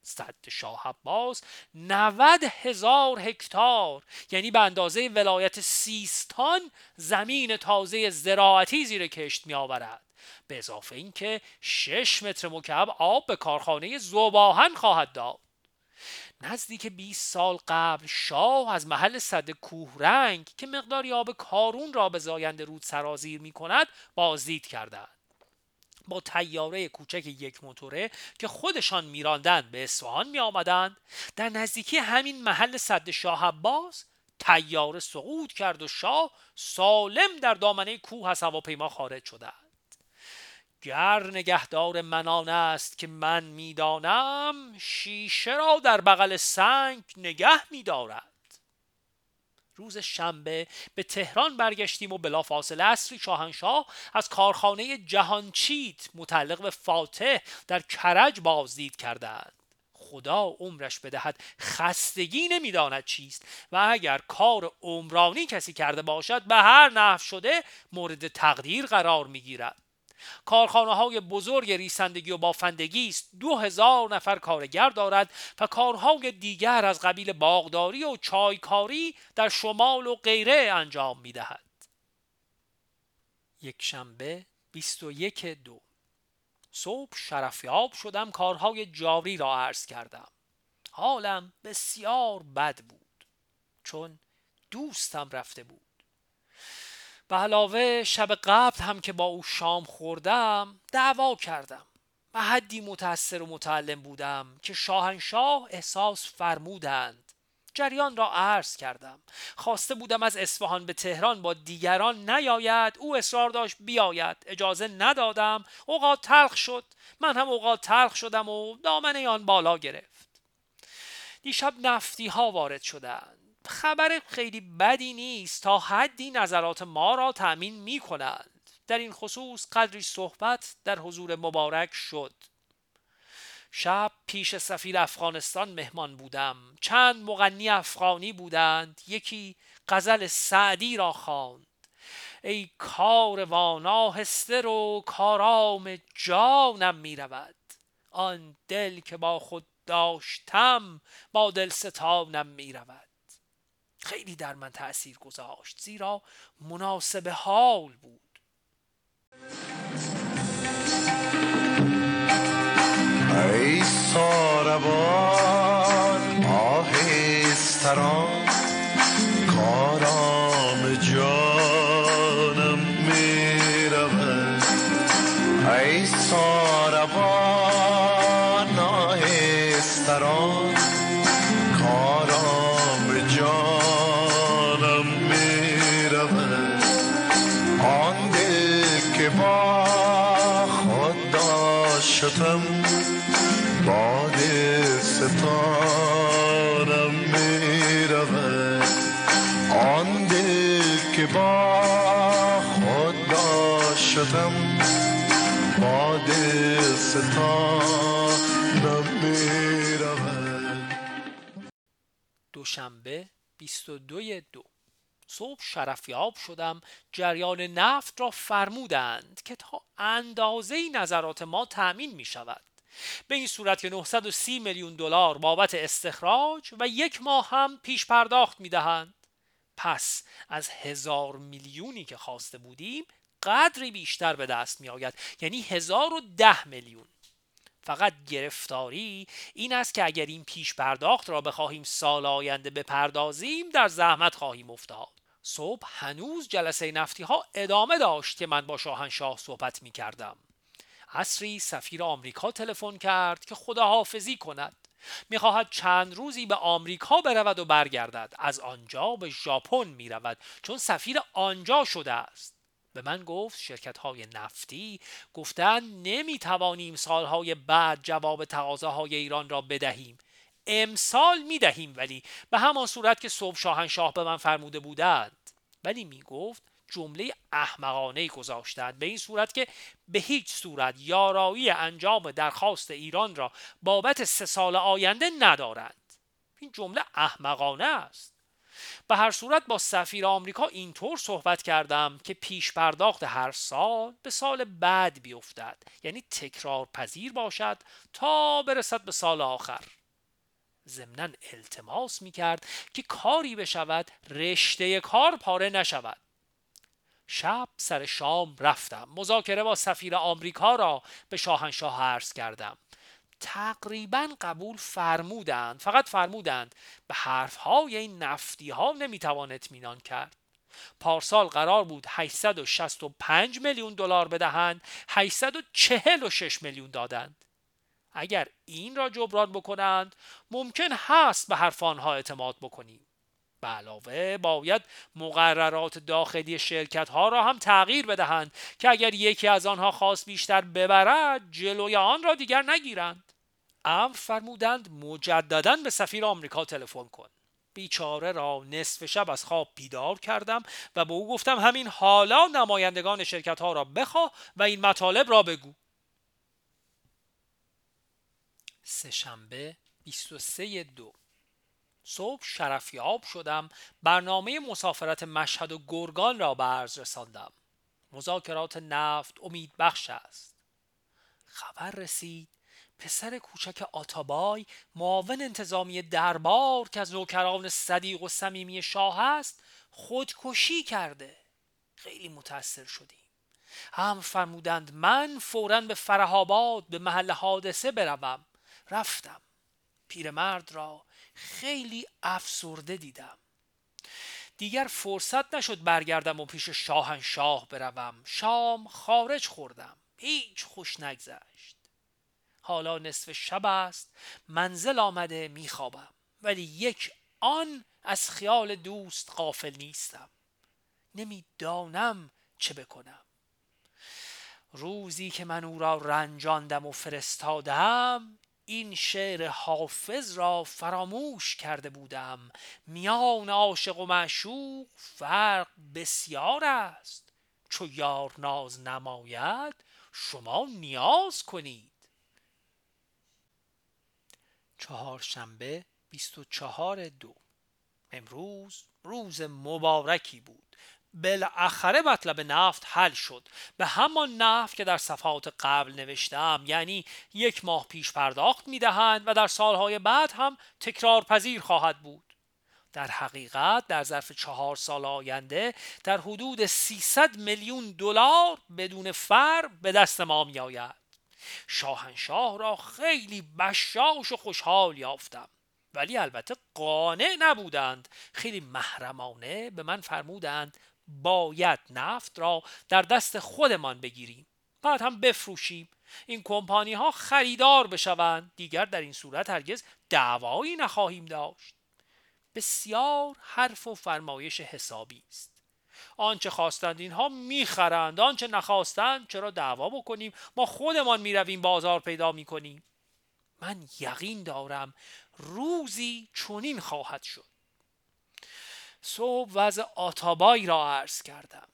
صد 0.03 0.35
شاه 0.49 0.89
عباس 0.89 1.43
90 1.75 2.45
هزار 2.45 3.21
هکتار 3.21 4.03
یعنی 4.31 4.51
به 4.51 4.61
اندازه 4.61 5.09
ولایت 5.09 5.61
سیستان 5.61 6.71
زمین 6.97 7.57
تازه 7.57 8.11
زراعتی 8.11 8.85
زیر 8.85 9.07
کشت 9.07 9.47
می 9.47 9.55
آورد 9.55 10.06
به 10.47 10.59
اضافه 10.59 10.97
اینکه 10.97 11.41
6 11.61 12.23
متر 12.23 12.49
مکعب 12.49 12.89
آب 12.99 13.27
به 13.27 13.37
کارخانه 13.37 13.99
زوباهن 13.99 14.75
خواهد 14.75 15.13
داد. 15.13 15.39
نزدیک 16.41 16.87
20 16.87 17.33
سال 17.33 17.59
قبل 17.69 18.07
شاه 18.07 18.75
از 18.75 18.87
محل 18.87 19.19
صد 19.19 19.51
کوهرنگ 19.51 20.49
که 20.57 20.67
مقداری 20.67 21.13
آب 21.13 21.33
کارون 21.33 21.93
را 21.93 22.09
به 22.09 22.19
زاینده 22.19 22.65
رود 22.65 22.83
سرازیر 22.83 23.41
می 23.41 23.53
کند 23.53 23.87
بازدید 24.15 24.67
کردند. 24.67 25.09
با 26.09 26.21
تیاره 26.21 26.89
کوچک 26.89 27.27
یک 27.27 27.65
موتوره 27.65 28.11
که 28.39 28.49
خودشان 28.49 29.05
میراندند 29.05 29.71
به 29.71 29.85
اصفهان 29.85 30.29
می 30.29 30.39
آمدند. 30.39 30.97
در 31.37 31.49
نزدیکی 31.49 31.97
همین 31.97 32.43
محل 32.43 32.77
صد 32.77 33.11
شاه 33.11 33.45
عباس 33.45 34.05
تیاره 34.39 35.01
سقوط 35.01 35.53
کرد 35.53 35.83
و 35.83 35.89
شاه 35.89 36.31
سالم 36.55 37.37
در 37.43 37.55
دامنه 37.55 37.99
کوه 37.99 38.29
از 38.29 38.43
هواپیما 38.43 38.89
خارج 38.89 39.25
شدند. 39.25 39.66
گر 40.87 41.31
نگهدار 41.31 42.01
منان 42.01 42.49
است 42.49 42.99
که 42.99 43.07
من 43.07 43.45
می‌دانم 43.45 44.79
شیشه 44.79 45.55
را 45.57 45.81
در 45.85 46.01
بغل 46.01 46.37
سنگ 46.37 47.03
نگه 47.17 47.61
میدارد. 47.71 48.23
روز 49.77 49.99
شنبه 49.99 50.67
به 50.95 51.03
تهران 51.03 51.57
برگشتیم 51.57 52.13
و 52.13 52.19
بلافاصله 52.19 52.85
اصری 52.85 53.19
شاهنشاه 53.19 53.87
از 54.13 54.29
کارخانه 54.29 54.99
جهانچیت 54.99 56.09
متعلق 56.15 56.63
به 56.63 56.71
فاتح 56.71 57.39
در 57.67 57.81
کرج 57.81 58.41
بازدید 58.41 58.97
کردند. 58.97 59.53
خدا 59.93 60.43
عمرش 60.43 61.01
بدهد 61.01 61.41
خستگی 61.61 62.49
نمی‌داند 62.49 63.05
چیست 63.05 63.43
و 63.73 63.89
اگر 63.91 64.19
کار 64.29 64.73
عمرانی 64.83 65.47
کسی 65.47 65.73
کرده 65.73 66.03
باشد 66.03 66.43
به 66.43 66.55
هر 66.55 66.89
نحو 66.89 67.19
شده 67.19 67.65
مورد 67.93 68.29
تقدیر 68.29 68.87
قرار 68.87 69.27
می‌گیرد. 69.27 69.86
کارخانه 70.45 70.95
های 70.95 71.21
بزرگ 71.21 71.73
ریسندگی 71.73 72.31
و 72.31 72.37
بافندگی 72.37 73.09
است. 73.09 73.31
دو 73.41 73.57
هزار 73.57 74.15
نفر 74.15 74.39
کارگر 74.39 74.91
دارد 74.91 75.33
و 75.61 75.67
کارهای 75.67 76.33
دیگر 76.33 76.85
از 76.85 77.01
قبیل 77.01 77.33
باغداری 77.33 78.05
و 78.05 78.17
چایکاری 78.17 79.15
در 79.35 79.49
شمال 79.49 80.07
و 80.07 80.15
غیره 80.15 80.73
انجام 80.73 81.21
می 81.21 81.33
دهد. 81.33 81.65
یک 83.63 83.77
شنبه 83.79 84.47
21 84.73 85.45
دو. 85.47 85.81
صبح 86.71 87.17
شرفیاب 87.17 87.93
شدم 87.93 88.31
کارهای 88.31 88.87
جاری 88.87 89.37
را 89.37 89.57
عرض 89.57 89.87
کردم. 89.87 90.29
حالم 90.91 91.53
بسیار 91.65 92.43
بد 92.43 92.81
بود 92.85 93.27
چون 93.85 94.19
دوستم 94.71 95.29
رفته 95.33 95.65
بود. 95.65 95.86
به 97.29 97.37
علاوه 97.37 98.05
شب 98.05 98.35
قبل 98.35 98.83
هم 98.83 99.01
که 99.01 99.13
با 99.13 99.25
او 99.25 99.43
شام 99.43 99.85
خوردم 99.85 100.81
دعوا 100.93 101.35
کردم. 101.35 101.87
و 102.35 102.41
حدی 102.41 102.81
متأثر 102.81 103.43
و 103.43 103.47
متعلم 103.47 104.03
بودم 104.03 104.61
که 104.63 104.75
شاهنشاه 104.75 105.69
احساس 105.71 106.35
فرمودند. 106.35 107.33
جریان 107.75 108.17
را 108.17 108.33
عرض 108.33 108.77
کردم. 108.77 109.23
خواسته 109.57 109.95
بودم 109.95 110.23
از 110.23 110.37
اصفهان 110.37 110.87
به 110.87 110.93
تهران 110.93 111.43
با 111.43 111.55
دیگران 111.55 112.31
نیاید 112.31 112.99
او 112.99 113.17
اصرار 113.17 113.51
داشت 113.51 113.77
بیاید. 113.81 114.37
اجازه 114.47 114.89
ندادم 114.89 115.65
اوقات 115.87 116.21
تلخ 116.21 116.57
شد. 116.57 116.85
من 117.21 117.37
هم 117.37 117.49
اوقات 117.49 117.81
تلخ 117.81 118.15
شدم 118.17 118.49
و 118.49 118.77
دامنه 118.77 119.29
آن 119.29 119.47
بالا 119.47 119.79
گرفت. 119.79 120.29
دیشب 121.43 121.75
نفتی 121.81 122.27
ها 122.27 122.51
وارد 122.51 122.83
شدند. 122.83 123.36
خبر 123.67 124.21
خیلی 124.27 124.61
بدی 124.61 125.15
نیست 125.15 125.63
تا 125.63 125.79
حدی 125.79 126.31
نظرات 126.31 126.83
ما 126.83 127.15
را 127.15 127.33
تأمین 127.33 127.75
می 127.83 128.01
کنند 128.01 128.71
در 128.87 128.99
این 128.99 129.13
خصوص 129.13 129.67
قدری 129.73 130.03
صحبت 130.03 130.77
در 130.85 130.99
حضور 130.99 131.37
مبارک 131.37 131.93
شد. 131.93 132.33
شب 133.71 134.13
پیش 134.27 134.57
سفیر 134.57 134.99
افغانستان 134.99 135.69
مهمان 135.69 136.17
بودم. 136.17 136.57
چند 136.81 137.25
مغنی 137.25 137.69
افغانی 137.69 138.33
بودند. 138.33 139.01
یکی 139.07 139.57
غزل 139.89 140.27
سعدی 140.27 140.97
را 140.97 141.13
خواند. 141.13 141.67
ای 142.45 142.71
کاروانا 142.79 144.11
هسته 144.11 144.61
رو 144.61 145.03
کارام 145.07 145.99
جانم 146.15 146.95
می 146.95 147.17
رود 147.17 147.55
آن 148.11 148.57
دل 148.69 149.01
که 149.01 149.17
با 149.17 149.39
خود 149.39 149.67
داشتم 149.87 151.01
با 151.33 151.51
دل 151.51 151.69
ستانم 151.69 152.47
می 152.47 152.73
رود 152.73 153.06
خیلی 154.07 154.37
در 154.37 154.55
من 154.55 154.71
تأثیر 154.71 155.19
گذاشت 155.19 155.81
زیرا 155.81 156.23
مناسب 156.61 157.29
حال 157.29 157.93
بود. 157.93 158.21
ای 163.53 163.85
ساربان 163.85 165.37
کارام 167.97 168.26
رود 210.01 210.95
دوشنبه 212.53 213.29
22 213.59 214.41
دو. 214.53 214.65
صبح 215.27 215.61
شرفیاب 215.63 216.37
شدم 216.37 216.81
جریان 217.13 217.61
نفت 217.61 218.21
را 218.21 218.31
فرمودند 218.31 219.41
که 219.45 219.57
تا 219.57 219.83
اندازه 219.99 220.89
نظرات 220.93 221.43
ما 221.43 221.65
تأمین 221.65 222.15
می 222.15 222.25
شود 222.25 222.63
به 223.29 223.35
این 223.35 223.47
صورت 223.47 223.81
که 223.81 223.91
930 223.91 224.59
میلیون 224.59 224.97
دلار 224.97 225.39
بابت 225.39 225.75
استخراج 225.75 226.75
و 226.81 226.89
یک 226.89 227.23
ماه 227.23 227.49
هم 227.51 227.79
پیش 227.83 228.07
پرداخت 228.07 228.61
می 228.61 228.69
دهند. 228.69 229.15
پس 229.77 230.23
از 230.49 230.69
هزار 230.69 231.37
میلیونی 231.37 232.05
که 232.05 232.17
خواسته 232.17 232.59
بودیم 232.59 233.05
قدری 233.47 233.91
بیشتر 233.91 234.37
به 234.37 234.47
دست 234.47 234.81
می 234.81 234.89
آید 234.89 235.15
یعنی 235.41 235.63
هزار 235.63 236.15
و 236.15 236.21
ده 236.37 236.69
میلیون. 236.69 237.09
فقط 237.83 238.13
گرفتاری 238.29 239.27
این 239.55 239.73
است 239.73 239.95
که 239.95 240.05
اگر 240.05 240.27
این 240.27 240.45
پیش 240.45 240.75
پرداخت 240.75 241.31
را 241.31 241.41
بخواهیم 241.41 241.83
سال 241.83 242.27
آینده 242.27 242.71
بپردازیم 242.71 243.71
در 243.71 243.89
زحمت 243.89 244.35
خواهیم 244.35 244.71
افتاد. 244.71 245.09
صبح 245.43 245.89
هنوز 245.91 246.49
جلسه 246.49 246.93
نفتی 246.93 247.23
ها 247.23 247.45
ادامه 247.55 247.99
داشت 247.99 248.39
که 248.39 248.47
من 248.47 248.67
با 248.67 248.77
شاهنشاه 248.77 249.39
صحبت 249.39 249.83
می 249.83 249.91
کردم 249.91 250.37
عصری 251.15 251.59
سفیر 251.59 252.03
آمریکا 252.03 252.53
تلفن 252.53 252.99
کرد 252.99 253.45
که 253.45 253.55
خداحافظی 253.55 254.37
کند. 254.37 254.77
می‌خواهد 255.31 255.71
چند 255.71 256.15
روزی 256.15 256.47
به 256.47 256.55
آمریکا 256.55 257.21
برود 257.21 257.59
و 257.59 257.65
برگردد. 257.65 258.35
از 258.39 258.61
آنجا 258.61 259.17
به 259.17 259.31
ژاپن 259.31 259.89
می‌رود. 259.89 260.39
چون 260.63 260.79
سفیر 260.79 261.19
آنجا 261.33 261.85
شده 261.85 262.13
است. 262.13 262.56
به 262.97 263.03
من 263.03 263.25
گفت 263.25 263.61
شرکت 263.61 263.99
های 263.99 264.27
نفتی 264.35 265.01
گفتند 265.35 266.09
نمی‌توانیم 266.09 266.97
سالهای 266.97 267.55
بعد 267.55 267.99
جواب 268.03 268.45
تقاضاهای 268.45 269.15
ایران 269.15 269.49
را 269.49 269.61
بدهیم. 269.61 270.19
امسال 270.67 271.43
می‌دهیم 271.43 271.95
ولی 271.97 272.23
به 272.51 272.59
همان 272.59 272.87
صورت 272.87 273.21
که 273.21 273.29
صبح 273.29 273.57
شاهنشاه 273.57 274.13
به 274.13 274.25
من 274.25 274.37
فرموده 274.37 274.81
بودند. 274.81 275.51
ولی 275.85 276.05
می‌گفت 276.05 276.63
جمله 276.91 277.33
احمقانه 277.53 278.27
گذاشتند. 278.27 278.99
به 278.99 279.07
این 279.07 279.19
صورت 279.19 279.53
که 279.53 279.67
به 280.09 280.19
هیچ 280.19 280.53
صورت 280.53 280.95
یارایی 280.99 281.71
انجام 281.71 282.31
درخواست 282.31 282.91
ایران 282.91 283.35
را 283.35 283.53
بابت 283.83 284.25
سه 284.25 284.47
سال 284.47 284.77
آینده 284.77 285.31
ندارند. 285.39 286.03
این 286.61 286.73
جمله 286.73 287.05
احمقانه 287.15 287.85
است. 287.85 288.36
به 289.09 289.17
هر 289.17 289.31
صورت 289.31 289.67
با 289.67 289.79
سفیر 289.79 290.27
آمریکا 290.27 290.67
اینطور 290.67 291.19
صحبت 291.19 291.63
کردم 291.63 292.19
که 292.25 292.35
پیش 292.35 292.73
پرداخت 292.73 293.23
هر 293.23 293.53
سال 293.53 294.15
به 294.23 294.31
سال 294.31 294.65
بعد 294.65 295.23
بیفتد 295.23 295.77
یعنی 296.03 296.23
تکرار 296.31 296.89
پذیر 296.95 297.33
باشد 297.33 297.79
تا 298.13 298.63
برسد 298.63 299.05
به 299.05 299.13
سال 299.13 299.41
آخر. 299.41 299.81
ضمنا 300.89 301.29
التماس 301.53 302.23
می 302.23 302.31
کرد 302.31 302.67
که 302.95 303.03
کاری 303.03 303.57
بشود 303.57 304.11
رشته 304.31 305.01
کار 305.01 305.37
پاره 305.37 305.71
نشود. 305.71 306.17
شب 307.27 307.69
سر 307.77 308.07
شام 308.07 308.57
رفتم 308.61 309.09
مذاکره 309.17 309.63
با 309.63 309.75
سفیر 309.75 310.15
آمریکا 310.15 310.75
را 310.75 311.03
به 311.29 311.37
شاهنشاه 311.37 312.03
عرض 312.03 312.33
کردم. 312.33 312.79
تقریبا 313.41 314.29
قبول 314.41 314.77
فرمودند 314.77 315.81
فقط 315.81 316.09
فرمودند 316.09 316.75
به 317.07 317.15
حرفهای 317.15 317.97
این 317.97 318.23
نفتی 318.23 318.71
ها 318.71 318.93
نمی‌توان 318.93 319.53
اطمینان 319.53 320.01
کرد. 320.01 320.37
پارسال 321.01 321.47
قرار 321.47 321.85
بود 321.85 322.07
865 322.09 323.61
میلیون 323.61 323.95
دلار 323.95 324.29
بدهند 324.29 324.81
846 325.09 326.63
میلیون 326.63 326.91
دادند. 326.91 327.45
اگر 328.13 328.49
این 328.65 328.97
را 328.97 329.09
جبران 329.09 329.53
بکنند 329.53 330.17
ممکن 330.51 330.89
هست 330.93 331.49
به 331.49 331.57
حرف 331.57 331.83
آنها 331.83 332.15
اعتماد 332.15 332.57
بکنیم. 332.61 333.07
به 333.61 333.69
علاوه 333.69 334.39
باید 334.39 334.83
مقررات 335.17 335.99
داخلی 335.99 336.59
شرکت 336.59 337.09
ها 337.09 337.29
را 337.29 337.45
هم 337.45 337.59
تغییر 337.59 338.07
بدهند 338.07 338.53
که 338.79 338.89
اگر 338.89 339.15
یکی 339.15 339.49
از 339.49 339.67
آنها 339.67 339.91
خواست 339.91 340.27
بیشتر 340.27 340.61
ببرد 340.61 341.43
جلوی 341.51 341.97
آن 341.97 342.23
را 342.23 342.35
دیگر 342.35 342.63
نگیرند. 342.63 343.26
امر 343.87 344.17
فرمودند 344.17 344.91
مجددا 344.91 345.77
به 345.77 345.91
سفیر 345.91 346.25
آمریکا 346.25 346.65
تلفن 346.65 347.05
کن. 347.05 347.29
بیچاره 347.75 348.33
را 348.33 348.65
نصف 348.65 349.05
شب 349.05 349.31
از 349.31 349.45
خواب 349.45 349.73
بیدار 349.75 350.19
کردم 350.19 350.63
و 350.97 351.05
به 351.05 351.13
او 351.13 351.29
گفتم 351.29 351.59
همین 351.59 351.89
حالا 351.89 352.47
نمایندگان 352.47 353.25
شرکت 353.25 353.61
ها 353.61 353.73
را 353.73 353.85
بخواه 353.85 354.33
و 354.57 354.63
این 354.63 354.81
مطالب 354.81 355.31
را 355.31 355.43
بگو. 355.43 355.75
سه 358.83 359.11
شنبه 359.11 359.77
23 360.05 360.85
دو. 360.85 361.13
صبح 362.05 362.45
شرفیاب 362.45 363.23
شدم 363.23 363.69
برنامه 364.03 364.61
مسافرت 364.61 365.23
مشهد 365.23 365.73
و 365.73 365.79
گرگان 365.89 366.39
را 366.39 366.55
به 366.55 366.65
عرض 366.65 366.99
رساندم. 366.99 367.53
مذاکرات 368.13 368.77
نفت 368.77 369.35
امید 369.43 369.73
بخش 369.79 370.11
است. 370.11 370.57
خبر 371.45 371.91
رسید 371.91 372.49
پسر 372.99 373.39
کوچک 373.39 373.83
آتابای 373.93 374.67
معاون 374.95 375.43
انتظامی 375.43 376.03
دربار 376.03 376.89
که 376.89 377.01
از 377.01 377.13
نوکران 377.13 377.69
صدیق 377.69 378.23
و 378.23 378.29
صمیمی 378.29 378.83
شاه 378.83 379.21
است 379.21 379.63
خودکشی 379.91 380.83
کرده. 380.83 381.37
خیلی 381.97 382.29
متاثر 382.29 382.85
شدیم. 382.85 383.19
هم 383.93 384.21
فرمودند 384.21 384.95
من 384.95 385.39
فورا 385.39 385.81
به 385.81 385.95
فرهاباد 385.95 386.85
به 386.89 386.99
محل 386.99 387.31
حادثه 387.31 387.93
بروم. 387.93 388.47
رفتم. 388.91 389.41
پیرمرد 390.09 390.73
را 390.73 391.05
خیلی 391.35 392.07
افسرده 392.23 392.97
دیدم. 392.97 393.39
دیگر 394.59 394.87
فرصت 394.91 395.55
نشد 395.55 395.83
برگردم 395.83 396.41
و 396.41 396.47
پیش 396.47 396.69
شاهنشاه 396.69 397.69
بروم. 397.69 398.23
شام 398.25 398.89
خارج 398.89 399.47
خوردم. 399.47 399.97
هیچ 400.17 400.65
خوش 400.65 401.01
نگذشت. 401.01 401.76
حالا 402.67 402.99
نصف 402.99 403.33
شب 403.33 403.67
است 403.67 404.11
منزل 404.49 404.99
آمده 404.99 405.49
میخوابم. 405.49 406.15
ولی 406.43 406.63
یک 406.63 407.11
آن 407.41 407.85
از 408.03 408.31
خیال 408.31 408.75
دوست 408.75 409.31
قافل 409.31 409.77
نیستم. 409.77 410.31
نمی‌دانم 411.15 412.31
چه 412.59 412.75
بکنم. 412.75 413.25
روزی 414.73 415.31
که 415.31 415.45
من 415.45 415.65
او 415.65 415.79
را 415.79 415.97
رنجاندم 415.97 416.87
و 416.87 416.93
فرستادم 416.93 418.39
این 418.65 418.95
شعر 418.95 419.49
حافظ 419.49 420.39
را 420.39 420.65
فراموش 420.65 421.57
کرده 421.57 421.91
بودم. 421.91 422.51
میان 422.87 423.49
عاشق 423.49 423.99
و 423.99 424.07
معشوق 424.07 424.87
فرق 424.97 425.69
بسیار 425.95 426.65
است. 426.65 427.33
چو 427.71 427.87
یار 427.87 428.33
ناز 428.39 428.81
نماید 428.81 429.75
شما 430.13 430.67
نیاز 430.71 431.43
کنید. 431.43 431.96
چهارشنبه 434.79 435.85
24 436.11 437.09
دو. 437.09 437.35
امروز 438.13 438.85
روز 439.03 439.43
مبارکی 439.43 440.41
بود. 440.41 440.77
بالاخره 441.15 442.01
مطلب 442.03 442.41
نفت 442.41 442.83
حل 442.87 443.13
شد. 443.13 443.49
به 443.77 443.87
همان 443.87 444.37
نفت 444.37 444.77
که 444.77 444.85
در 444.85 444.99
صفحات 444.99 445.55
قبل 445.61 445.93
نوشتم 445.93 446.65
یعنی 446.67 447.05
یک 447.35 447.65
ماه 447.65 447.87
پیش 447.89 448.13
پرداخت 448.13 448.69
می‌دهند 448.69 449.23
و 449.27 449.35
در 449.35 449.47
سالهای 449.47 449.99
بعد 449.99 450.33
هم 450.33 450.57
تکرار 450.81 451.25
پذیر 451.25 451.61
خواهد 451.61 452.03
بود. 452.03 452.37
در 452.93 453.07
حقیقت 453.07 453.87
در 453.87 454.03
ظرف 454.05 454.33
چهار 454.33 454.77
سال 454.77 455.05
آینده 455.05 455.75
در 456.05 456.21
حدود 456.21 456.67
300 456.67 457.37
میلیون 457.37 457.91
دلار 457.91 458.59
بدون 458.79 459.13
فر 459.13 459.69
به 459.83 459.93
دست 459.93 460.21
ما 460.21 460.45
می 460.45 460.59
آید 460.59 461.06
شاهنشاه 461.67 462.59
را 462.59 462.77
خیلی 462.77 463.43
بشاش 463.59 464.33
و 464.33 464.37
خوشحال 464.37 464.99
یافتم. 464.99 465.49
ولی 465.95 466.17
البته 466.17 466.55
قانع 466.75 467.37
نبودند. 467.39 468.09
خیلی 468.33 468.61
محرمانه 468.61 469.71
به 469.71 469.83
من 469.83 470.01
فرمودند 470.01 470.77
باید 471.09 471.79
نفت 471.91 472.39
را 472.39 472.63
در 472.89 473.03
دست 473.03 473.39
خودمان 473.39 474.01
بگیریم. 474.01 474.47
بعد 474.83 475.03
هم 475.03 475.21
بفروشیم. 475.21 475.89
این 476.27 476.43
کمپانی 476.43 476.95
ها 476.95 477.11
خریدار 477.11 477.87
بشوند. 477.87 478.53
دیگر 478.57 478.85
در 478.85 479.01
این 479.01 479.13
صورت 479.13 479.51
هرگز 479.51 479.83
دعوایی 480.11 480.77
نخواهیم 480.77 481.27
داشت. 481.27 481.75
بسیار 482.55 483.37
حرف 483.41 483.87
و 483.87 483.95
فرمایش 483.95 484.61
حسابی 484.61 485.23
است. 485.29 485.56
آنچه 486.17 486.51
خواستند 486.51 487.01
اینها 487.01 487.29
می‌خرند. 487.29 488.21
آنچه 488.21 488.47
نخواستند 488.47 489.29
چرا 489.29 489.51
دعوا 489.51 489.91
بکنیم؟ 489.91 490.33
ما 490.57 490.67
خودمان 490.67 491.21
می‌رویم 491.21 491.63
بازار 491.63 492.01
پیدا 492.01 492.33
می‌کنیم. 492.33 492.83
من 493.63 493.89
یقین 494.01 494.43
دارم 494.43 494.95
روزی 495.37 496.29
چنین 496.35 496.81
خواهد 496.81 497.23
شد. 497.23 497.45
صبح 499.03 499.51
وضع 499.55 499.83
آتابایی 499.97 500.67
را 500.67 500.93
عرض 500.93 501.23
کردم. 501.23 501.69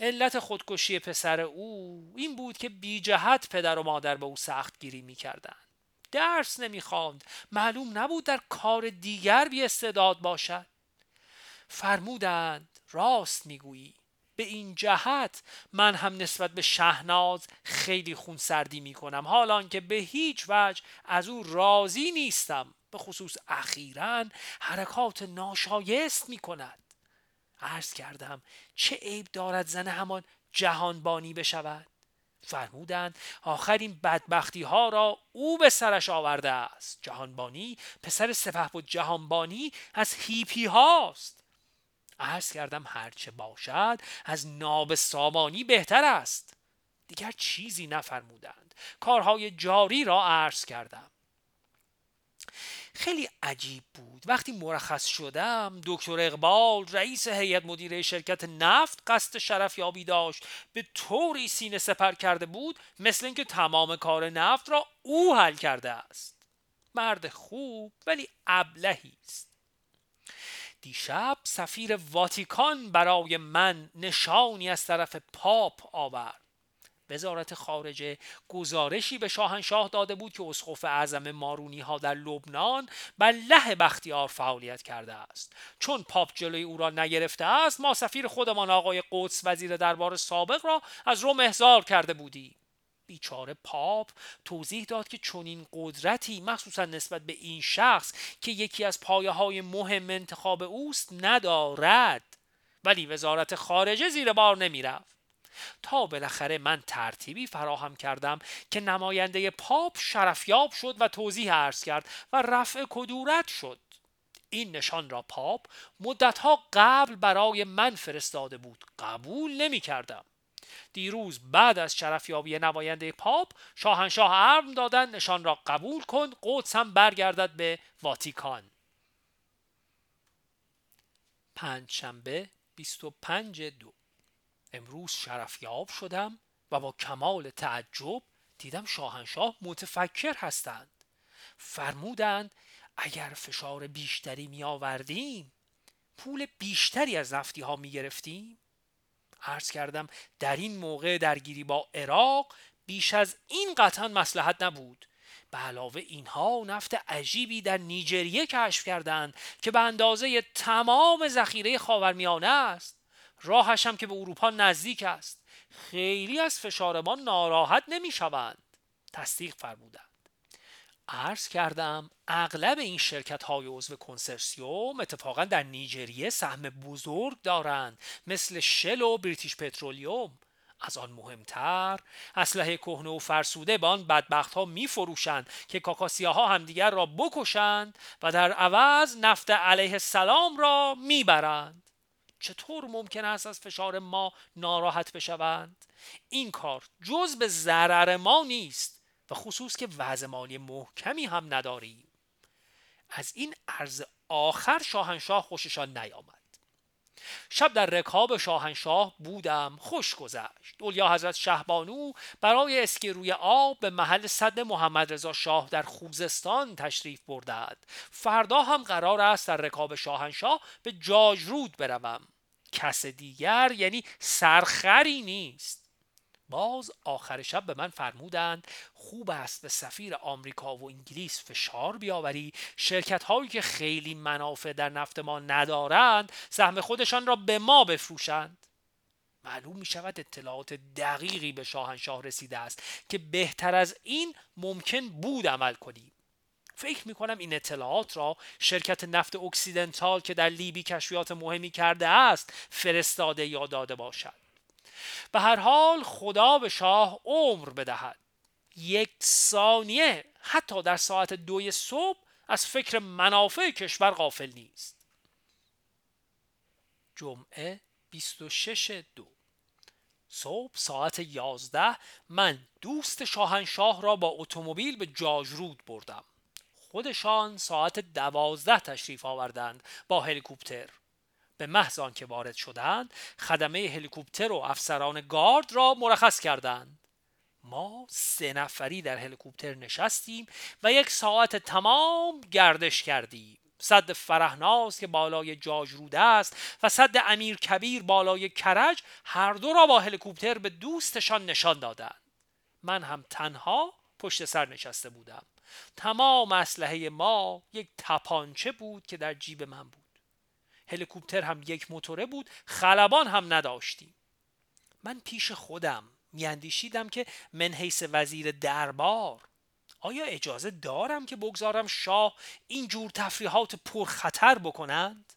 علت 0.00 0.38
خودکشی 0.38 0.98
پسر 0.98 1.40
او 1.40 2.12
این 2.16 2.36
بود 2.36 2.58
که 2.58 2.68
بی 2.68 3.00
جهت 3.00 3.48
پدر 3.48 3.78
و 3.78 3.82
مادر 3.82 4.14
به 4.14 4.26
او 4.26 4.36
سخت 4.36 4.78
گیری 4.78 5.02
می 5.02 5.14
کردن. 5.14 5.56
درس 6.12 6.60
نمی‌خواند. 6.60 7.24
معلوم 7.52 7.98
نبود 7.98 8.24
در 8.24 8.40
کار 8.48 8.90
دیگر 8.90 9.48
بی 9.48 9.64
استعداد 9.64 10.18
باشد. 10.18 10.66
فرمودند 11.68 12.77
راست 12.90 13.46
می‌گویی. 13.46 13.94
به 14.36 14.44
این 14.44 14.74
جهت 14.74 15.42
من 15.72 15.94
هم 15.94 16.16
نسبت 16.16 16.50
به 16.50 16.62
شهناز 16.62 17.46
خیلی 17.64 18.14
خونسردی 18.14 18.80
می 18.80 18.94
کنم 18.94 19.26
حالان 19.26 19.68
که 19.68 19.80
به 19.80 19.94
هیچ 19.94 20.44
وجه 20.48 20.82
از 21.04 21.28
او 21.28 21.42
راضی 21.42 22.12
نیستم. 22.12 22.74
به 22.90 22.98
خصوص 22.98 23.36
اخیرا 23.48 24.24
حرکات 24.60 25.22
ناشایست 25.22 26.28
می 26.28 26.38
کند 26.38 26.82
عرض 27.60 27.92
کردم 27.92 28.42
چه 28.74 28.96
عیب 28.96 29.26
دارد 29.32 29.66
زن 29.66 29.88
همان 29.88 30.24
جهانبانی 30.52 31.34
بشود؟ 31.34 31.86
فرمودند 32.42 33.18
آخرین 33.42 34.00
بدبختی 34.02 34.62
ها 34.62 34.88
را 34.88 35.18
او 35.32 35.58
به 35.58 35.70
سرش 35.70 36.08
آورده 36.08 36.50
است. 36.50 36.98
جهانبانی 37.02 37.78
پسر 38.02 38.32
سپه 38.32 38.70
و 38.74 38.80
جهانبانی 38.80 39.72
از 39.94 40.14
هیپی 40.14 40.66
هاست. 40.66 41.44
عرض 42.20 42.52
کردم 42.52 42.84
هرچه 42.86 43.30
باشد 43.30 44.00
از 44.24 44.46
ناب 44.46 44.94
سامانی 44.94 45.64
بهتر 45.64 46.04
است. 46.04 46.54
دیگر 47.08 47.32
چیزی 47.36 47.86
نفرمودند. 47.86 48.74
کارهای 49.00 49.50
جاری 49.50 50.04
را 50.04 50.26
عرض 50.26 50.64
کردم. 50.64 51.10
خیلی 52.94 53.28
عجیب 53.42 53.82
بود. 53.94 54.22
وقتی 54.26 54.52
مرخص 54.52 55.06
شدم 55.06 55.80
دکتر 55.86 56.20
اقبال 56.20 56.86
رئیس 56.92 57.28
هیئت 57.28 57.64
مدیره 57.64 58.02
شرکت 58.02 58.44
نفت 58.44 59.02
قصد 59.06 59.38
شرف 59.38 59.78
یابی 59.78 60.04
داشت. 60.04 60.46
به 60.72 60.86
طوری 60.94 61.48
سینه 61.48 61.78
سپر 61.78 62.12
کرده 62.12 62.46
بود 62.46 62.78
مثل 62.98 63.26
اینکه 63.26 63.44
تمام 63.44 63.96
کار 63.96 64.30
نفت 64.30 64.70
را 64.70 64.86
او 65.02 65.36
حل 65.36 65.54
کرده 65.54 65.90
است. 65.90 66.36
مرد 66.94 67.28
خوب 67.28 67.92
ولی 68.06 68.28
ابلهی 68.46 69.12
است. 69.24 69.47
دیشب 70.80 71.38
سفیر 71.44 71.98
واتیکان 72.10 72.92
برای 72.92 73.36
من 73.36 73.90
نشانی 73.94 74.70
از 74.70 74.86
طرف 74.86 75.16
پاپ 75.32 75.94
آورد. 75.96 76.40
وزارت 77.10 77.54
خارجه 77.54 78.18
گزارشی 78.48 79.18
به 79.18 79.28
شاهنشاه 79.28 79.88
داده 79.88 80.14
بود 80.14 80.32
که 80.32 80.42
اسقف 80.42 80.84
اعظم 80.84 81.30
مارونی 81.30 81.80
ها 81.80 81.98
در 81.98 82.14
لبنان 82.14 82.88
بر 83.18 83.32
له 83.32 83.74
بختیار 83.74 84.28
فعالیت 84.28 84.82
کرده 84.82 85.14
است. 85.14 85.52
چون 85.78 86.02
پاپ 86.02 86.30
جلوی 86.34 86.62
او 86.62 86.76
را 86.76 86.90
نگرفته 86.90 87.44
است 87.44 87.80
ما 87.80 87.94
سفیر 87.94 88.28
خودمان 88.28 88.70
آقای 88.70 89.02
قدس 89.10 89.40
وزیر 89.44 89.76
دربار 89.76 90.16
سابق 90.16 90.66
را 90.66 90.82
از 91.06 91.20
روم 91.20 91.40
احضار 91.40 91.84
کرده 91.84 92.14
بودیم. 92.14 92.54
بیچاره 93.08 93.54
پاپ 93.64 94.10
توضیح 94.44 94.84
داد 94.84 95.08
که 95.08 95.18
چنین 95.18 95.66
قدرتی 95.72 96.40
مخصوصا 96.40 96.84
نسبت 96.84 97.22
به 97.22 97.32
این 97.32 97.60
شخص 97.60 98.12
که 98.40 98.50
یکی 98.50 98.84
از 98.84 99.00
پایه 99.00 99.30
های 99.30 99.60
مهم 99.60 100.10
انتخاب 100.10 100.62
اوست 100.62 101.08
ندارد. 101.12 102.36
ولی 102.84 103.06
وزارت 103.06 103.54
خارجه 103.54 104.08
زیر 104.08 104.32
بار 104.32 104.56
نمی‌رفت. 104.56 105.18
تا 105.82 106.06
بالاخره 106.06 106.58
من 106.58 106.82
ترتیبی 106.86 107.46
فراهم 107.46 107.96
کردم 107.96 108.38
که 108.70 108.80
نماینده 108.80 109.50
پاپ 109.50 109.98
شرفیاب 109.98 110.72
شد 110.72 110.96
و 111.00 111.08
توضیح 111.08 111.52
عرض 111.52 111.84
کرد 111.84 112.08
و 112.32 112.42
رفع 112.42 112.84
کدورت 112.90 113.48
شد. 113.48 113.78
این 114.50 114.76
نشان 114.76 115.10
را 115.10 115.22
پاپ 115.22 115.66
مدتها 116.00 116.62
قبل 116.72 117.14
برای 117.14 117.64
من 117.64 117.94
فرستاده 117.94 118.56
بود. 118.56 118.84
قبول 118.98 119.52
نمی 119.52 119.80
کردم 119.80 120.24
دیروز 120.92 121.40
بعد 121.50 121.78
از 121.78 121.96
شرفیابی 121.96 122.58
نماینده 122.58 123.12
پاپ 123.12 123.52
شاهنشاه 123.74 124.30
ارم 124.32 124.74
دادن 124.74 125.10
نشان 125.10 125.44
را 125.44 125.58
قبول 125.66 126.02
کن 126.02 126.30
قدس 126.42 126.76
هم 126.76 126.94
برگردد 126.94 127.50
به 127.50 127.78
واتیکان. 128.02 128.70
پنجشنبه 131.54 132.50
25 132.74 133.62
دو. 133.62 133.92
امروز 134.72 135.10
شرفیاب 135.10 135.88
شدم 135.88 136.38
و 136.72 136.80
با 136.80 136.92
کمال 136.92 137.50
تعجب 137.50 138.22
دیدم 138.58 138.84
شاهنشاه 138.84 139.56
متفکر 139.62 140.34
هستند. 140.36 141.04
فرمودند 141.56 142.50
اگر 142.96 143.32
فشار 143.36 143.86
بیشتری 143.86 144.46
می 144.46 144.64
آوردیم 144.64 145.52
پول 146.16 146.46
بیشتری 146.58 147.16
از 147.16 147.34
نفتی 147.34 147.60
ها 147.60 147.76
می 147.76 147.90
گرفتیم 147.90 148.58
عرض 149.42 149.70
کردم 149.70 150.06
در 150.38 150.56
این 150.56 150.76
موقع 150.76 151.18
درگیری 151.18 151.64
با 151.64 151.88
عراق 151.94 152.54
بیش 152.86 153.14
از 153.14 153.36
این 153.46 153.74
قطعا 153.74 154.08
مسلحت 154.08 154.62
نبود. 154.62 155.08
به 155.50 155.58
علاوه 155.58 156.00
اینها 156.00 156.62
نفت 156.66 156.94
عجیبی 156.94 157.62
در 157.62 157.78
نیجریه 157.78 158.46
کشف 158.46 158.84
کردند 158.84 159.34
که 159.62 159.70
به 159.70 159.80
اندازه 159.80 160.42
تمام 160.54 161.28
ذخیره 161.28 161.78
خاورمیانه 161.78 162.48
است. 162.48 162.98
راهش 163.42 163.86
هم 163.86 163.96
که 163.96 164.06
به 164.06 164.14
اروپا 164.14 164.50
نزدیک 164.50 165.02
است. 165.02 165.42
خیلی 165.70 166.40
از 166.40 166.58
فشار 166.60 167.00
ما 167.00 167.14
ناراحت 167.14 167.84
نمی 167.88 168.10
شوند 168.10 168.62
تصدیق 169.12 169.54
فرمودند. 169.54 170.07
عرض 171.08 171.48
کردم 171.48 172.10
اغلب 172.28 172.78
این 172.78 172.98
شرکت 172.98 173.42
های 173.42 173.66
عضو 173.66 173.96
کنسرسیوم 173.96 175.00
اتفاقا 175.00 175.44
در 175.44 175.62
نیجریه 175.62 176.30
سهم 176.30 176.62
بزرگ 176.62 177.42
دارند 177.42 177.98
مثل 178.26 178.60
شل 178.60 179.02
و 179.02 179.18
بریتیش 179.18 179.56
پترولیوم. 179.56 180.38
از 180.80 180.98
آن 180.98 181.12
مهمتر 181.12 182.00
اسلحه 182.34 182.76
کهنه 182.76 183.10
و 183.10 183.18
فرسوده 183.18 183.78
به 183.78 183.86
آن 183.86 184.06
بدبخت 184.06 184.54
ها 184.54 184.64
می 184.64 184.86
فروشند 184.86 185.50
که 185.68 185.80
کاکاسیا 185.80 186.32
ها 186.32 186.46
همدیگر 186.46 186.90
را 186.90 187.06
بکشند 187.06 187.98
و 188.22 188.32
در 188.32 188.52
عوض 188.52 189.16
نفت 189.16 189.50
علیه 189.50 189.92
السلام 189.92 190.56
را 190.56 190.94
می‌برند. 190.98 191.82
چطور 192.40 192.84
ممکن 192.84 193.24
است 193.24 193.46
از 193.46 193.60
فشار 193.60 193.98
ما 193.98 194.32
ناراحت 194.56 195.12
بشوند؟ 195.12 195.84
این 196.28 196.50
کار 196.50 196.84
جز 197.02 197.36
به 197.36 197.48
ضرر 197.48 198.16
ما 198.16 198.44
نیست. 198.46 198.97
و 199.30 199.34
خصوص 199.34 199.76
که 199.76 199.88
وضع 199.98 200.26
مالی 200.26 200.58
محکمی 200.58 201.26
هم 201.26 201.54
نداریم. 201.54 202.08
از 203.10 203.32
این 203.34 203.54
عرض 203.68 204.02
آخر 204.28 204.82
شاهنشاه 204.82 205.42
خوششان 205.42 205.98
نیامد. 205.98 206.38
شب 207.50 207.72
در 207.72 207.86
رکاب 207.86 208.36
شاهنشاه 208.36 209.14
بودم 209.18 209.76
خوش 209.80 210.14
گذشت. 210.14 210.74
اولیا 210.80 211.08
حضرت 211.14 211.34
شهبانو 211.34 212.12
برای 212.40 212.82
اسکی 212.82 213.10
روی 213.10 213.32
آب 213.32 213.80
به 213.80 213.90
محل 213.90 214.26
صد 214.26 214.60
محمد 214.60 215.12
رضا 215.12 215.32
شاه 215.32 215.68
در 215.70 215.82
خوزستان 215.82 216.76
تشریف 216.76 217.20
بردند. 217.28 217.86
فردا 218.10 218.62
هم 218.62 218.82
قرار 218.82 219.20
است 219.20 219.48
در 219.48 219.56
رکاب 219.56 219.94
شاهنشاه 219.94 220.60
به 220.82 220.92
جاجرود 220.92 221.76
بروم. 221.76 222.28
کس 222.72 223.06
دیگر 223.06 223.72
یعنی 223.76 224.04
سرخری 224.18 225.22
نیست. 225.22 225.87
باز 226.48 226.90
آخر 227.04 227.42
شب 227.42 227.66
به 227.66 227.74
من 227.74 227.88
فرمودند 227.88 228.66
خوب 228.94 229.30
است 229.30 229.62
به 229.62 229.68
سفیر 229.68 230.14
آمریکا 230.14 230.76
و 230.76 230.88
انگلیس 230.88 231.44
فشار 231.44 231.98
بیاوری 231.98 232.52
شرکت 232.76 233.22
هایی 233.22 233.48
که 233.48 233.60
خیلی 233.60 234.14
منافع 234.14 234.72
در 234.72 234.88
نفت 234.88 235.18
ما 235.18 235.40
ندارند 235.40 236.32
سهم 236.50 236.80
خودشان 236.80 237.26
را 237.26 237.36
به 237.36 237.58
ما 237.58 237.84
بفروشند. 237.84 238.58
معلوم 239.44 239.76
می 239.76 239.86
شود 239.86 240.20
اطلاعات 240.20 240.72
دقیقی 240.74 241.52
به 241.52 241.64
شاهنشاه 241.64 242.22
رسیده 242.22 242.58
است 242.58 242.82
که 243.08 243.18
بهتر 243.18 243.74
از 243.74 243.96
این 244.02 244.34
ممکن 244.56 245.08
بود 245.08 245.46
عمل 245.46 245.74
کنیم. 245.74 246.12
فکر 246.74 247.08
می 247.08 247.14
کنم 247.14 247.38
این 247.38 247.54
اطلاعات 247.54 248.16
را 248.16 248.36
شرکت 248.58 249.04
نفت 249.04 249.36
اکسیدنتال 249.36 250.20
که 250.20 250.34
در 250.34 250.48
لیبی 250.48 250.82
کشفیات 250.82 251.32
مهمی 251.32 251.70
کرده 251.70 252.08
است 252.08 252.52
فرستاده 252.70 253.46
یا 253.46 253.66
داده 253.66 253.94
باشد. 253.94 254.47
به 255.32 255.40
هر 255.40 255.56
حال 255.56 256.02
خدا 256.02 256.58
به 256.58 256.68
شاه 256.68 257.20
عمر 257.24 257.70
بدهد. 257.70 258.18
یک 258.76 259.10
ثانیه 259.22 260.24
حتی 260.40 260.82
در 260.82 260.96
ساعت 260.96 261.32
دوی 261.32 261.70
صبح 261.70 262.18
از 262.48 262.66
فکر 262.66 262.98
منافع 262.98 263.70
کشور 263.70 264.10
غافل 264.10 264.52
نیست. 264.54 264.96
جمعه 267.16 267.80
26 268.10 269.02
دو. 269.16 269.26
صبح 270.28 270.72
ساعت 270.74 271.18
11 271.18 271.96
من 272.28 272.68
دوست 272.80 273.24
شاهنشاه 273.24 274.02
را 274.02 274.16
با 274.16 274.28
اتومبیل 274.28 274.96
به 274.96 275.06
جاجرود 275.06 275.82
بردم. 275.86 276.24
خودشان 276.90 277.56
ساعت 277.56 277.98
دوازده 277.98 278.80
تشریف 278.80 279.24
آوردند 279.24 279.82
با 280.08 280.20
هلیکوپتر. 280.20 280.90
به 281.58 281.66
محض 281.66 282.00
که 282.14 282.26
وارد 282.26 282.54
شدند 282.54 283.14
خدمه 283.38 283.90
هلیکوپتر 283.94 284.52
و 284.52 284.56
افسران 284.56 285.20
گارد 285.20 285.72
را 285.72 285.94
مرخص 285.94 286.40
کردند. 286.40 286.98
ما 287.64 288.06
سه 288.08 288.52
نفری 288.52 289.02
در 289.02 289.16
هلیکوپتر 289.16 289.74
نشستیم 289.74 290.46
و 290.82 290.92
یک 290.92 291.10
ساعت 291.10 291.56
تمام 291.56 292.40
گردش 292.40 293.02
کردیم. 293.02 293.58
صد 293.80 294.12
فرهناز 294.12 294.98
که 294.98 295.06
بالای 295.06 295.56
جاجرود 295.56 296.14
است 296.14 296.56
و 296.82 296.88
صد 296.88 297.16
امیر 297.26 297.56
کبیر 297.56 298.02
بالای 298.02 298.48
کرج 298.48 299.02
هر 299.24 299.52
دو 299.52 299.72
را 299.72 299.86
با 299.86 300.00
هلیکوپتر 300.00 300.58
به 300.58 300.70
دوستشان 300.70 301.46
نشان 301.46 301.78
دادند. 301.78 302.22
من 302.82 303.02
هم 303.02 303.24
تنها 303.30 303.94
پشت 304.18 304.44
سر 304.44 304.68
نشسته 304.68 305.10
بودم. 305.10 305.46
تمام 305.96 306.52
اسلحه 306.52 307.08
ما 307.08 307.62
یک 307.72 307.88
تپانچه 307.98 308.72
بود 308.72 309.06
که 309.06 309.16
در 309.16 309.34
جیب 309.34 309.62
من 309.62 309.82
بود. 309.82 310.07
هلیکوپتر 310.88 311.42
هم 311.42 311.62
یک 311.66 311.90
موتوره 311.90 312.26
بود 312.26 312.50
خلبان 312.66 313.26
هم 313.26 313.52
نداشتیم. 313.52 314.14
من 315.02 315.20
پیش 315.24 315.52
خودم 315.52 316.04
میاندیشیدم 316.32 317.08
که 317.08 317.26
من 317.52 317.74
حیث 317.74 318.02
وزیر 318.12 318.50
دربار 318.50 319.40
آیا 320.00 320.24
اجازه 320.24 320.70
دارم 320.70 321.26
که 321.26 321.36
بگذارم 321.36 321.86
شاه 321.86 322.34
این 322.66 322.88
جور 322.88 323.10
تفریحات 323.10 323.74
پرخطر 323.74 324.58
بکنند؟ 324.58 325.32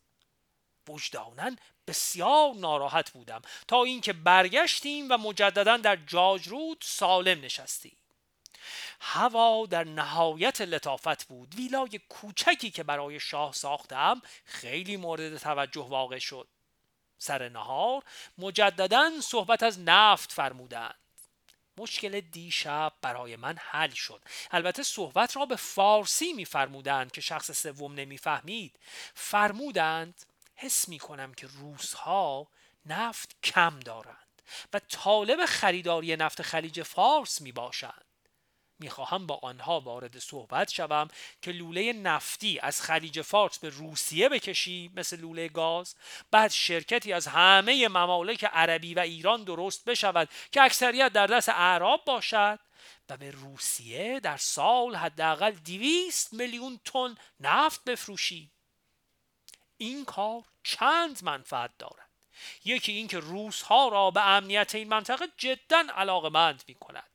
وجدانن 0.90 1.58
بسیار 1.88 2.54
ناراحت 2.56 3.12
بودم. 3.12 3.42
تا 3.68 3.84
اینکه 3.84 4.14
برگشتیم 4.14 5.08
و 5.10 5.18
مجددا 5.18 5.78
در 5.78 5.96
جاجرود 5.96 6.78
سالم 6.82 7.42
نشستیم. 7.42 7.98
هوا 9.02 9.66
در 9.66 9.84
نهایت 9.84 10.62
لطافت 10.62 11.28
بود. 11.28 11.56
ویلای 11.56 12.00
کوچکی 12.10 12.72
که 12.72 12.84
برای 12.84 13.20
شاه 13.20 13.54
ساختم 13.54 14.22
خیلی 14.46 14.98
مورد 14.98 15.38
توجه 15.38 15.88
واقع 15.88 16.20
شد. 16.20 16.48
سر 17.18 17.50
نهار 17.50 18.04
مجددا 18.38 19.12
صحبت 19.22 19.64
از 19.64 19.80
نفت 19.80 20.32
فرمودند. 20.32 20.96
مشکل 21.78 22.22
دیشب 22.22 22.94
برای 23.02 23.36
من 23.36 23.58
حل 23.60 23.90
شد. 23.90 24.22
البته 24.52 24.84
صحبت 24.84 25.36
را 25.36 25.46
به 25.46 25.56
فارسی 25.56 26.34
میفرمودند 26.34 27.12
که 27.12 27.22
شخص 27.22 27.52
سوم 27.52 27.94
نمی‌فهمید. 27.94 28.76
فرمودند 29.14 30.26
حس 30.56 30.90
می 30.90 31.00
کنم 31.00 31.34
که 31.34 31.48
روزها 31.48 32.48
نفت 32.86 33.36
کم 33.44 33.80
دارند 33.80 34.42
و 34.74 34.80
طالب 34.80 35.46
خریداری 35.46 36.16
نفت 36.16 36.42
خلیج 36.42 36.84
فارس 36.84 37.42
می 37.42 37.52
باشند 37.52 38.06
می‌خواهم 38.82 39.28
با 39.28 39.40
آنها 39.44 39.80
وارد 39.80 40.20
صحبت 40.20 40.72
شوم 40.72 41.08
که 41.42 41.52
لوله 41.52 41.94
نفتی 41.94 42.60
از 42.60 42.82
خلیج 42.82 43.22
فارس 43.22 43.60
به 43.60 43.70
روسیه 43.70 44.30
بکشی 44.30 44.92
مثل 44.96 45.20
لوله 45.20 45.48
گاز. 45.48 45.96
بعد 46.32 46.52
شرکتی 46.52 47.14
از 47.14 47.28
همه 47.28 47.88
ممالک 47.88 48.44
عربی 48.44 48.94
و 48.94 49.00
ایران 49.00 49.44
درست 49.44 49.86
بشود 49.86 50.30
که 50.52 50.62
اکثریت 50.62 51.14
در 51.14 51.28
دست 51.28 51.50
اعراب 51.50 52.06
باشد 52.06 52.60
و 53.10 53.18
به 53.18 53.32
روسیه 53.32 54.20
در 54.20 54.38
سال 54.38 54.96
حداقل 54.96 55.52
200 55.52 56.34
میلیون 56.34 56.80
تن 56.86 57.16
نفت 57.40 57.84
بفروشی. 57.84 58.52
این 59.78 60.06
کار 60.06 60.44
چند 60.64 61.24
منفعت 61.24 61.72
دارد؟ 61.80 62.10
یکی 62.66 62.92
اینکه 62.92 63.20
روس 63.20 63.62
ها 63.62 63.88
را 63.88 64.12
به 64.12 64.28
امنیت 64.28 64.76
این 64.76 64.90
منطقه 64.90 65.28
جدا 65.38 65.84
علاقمند 65.96 66.64
می 66.68 66.76
کند 66.76 67.11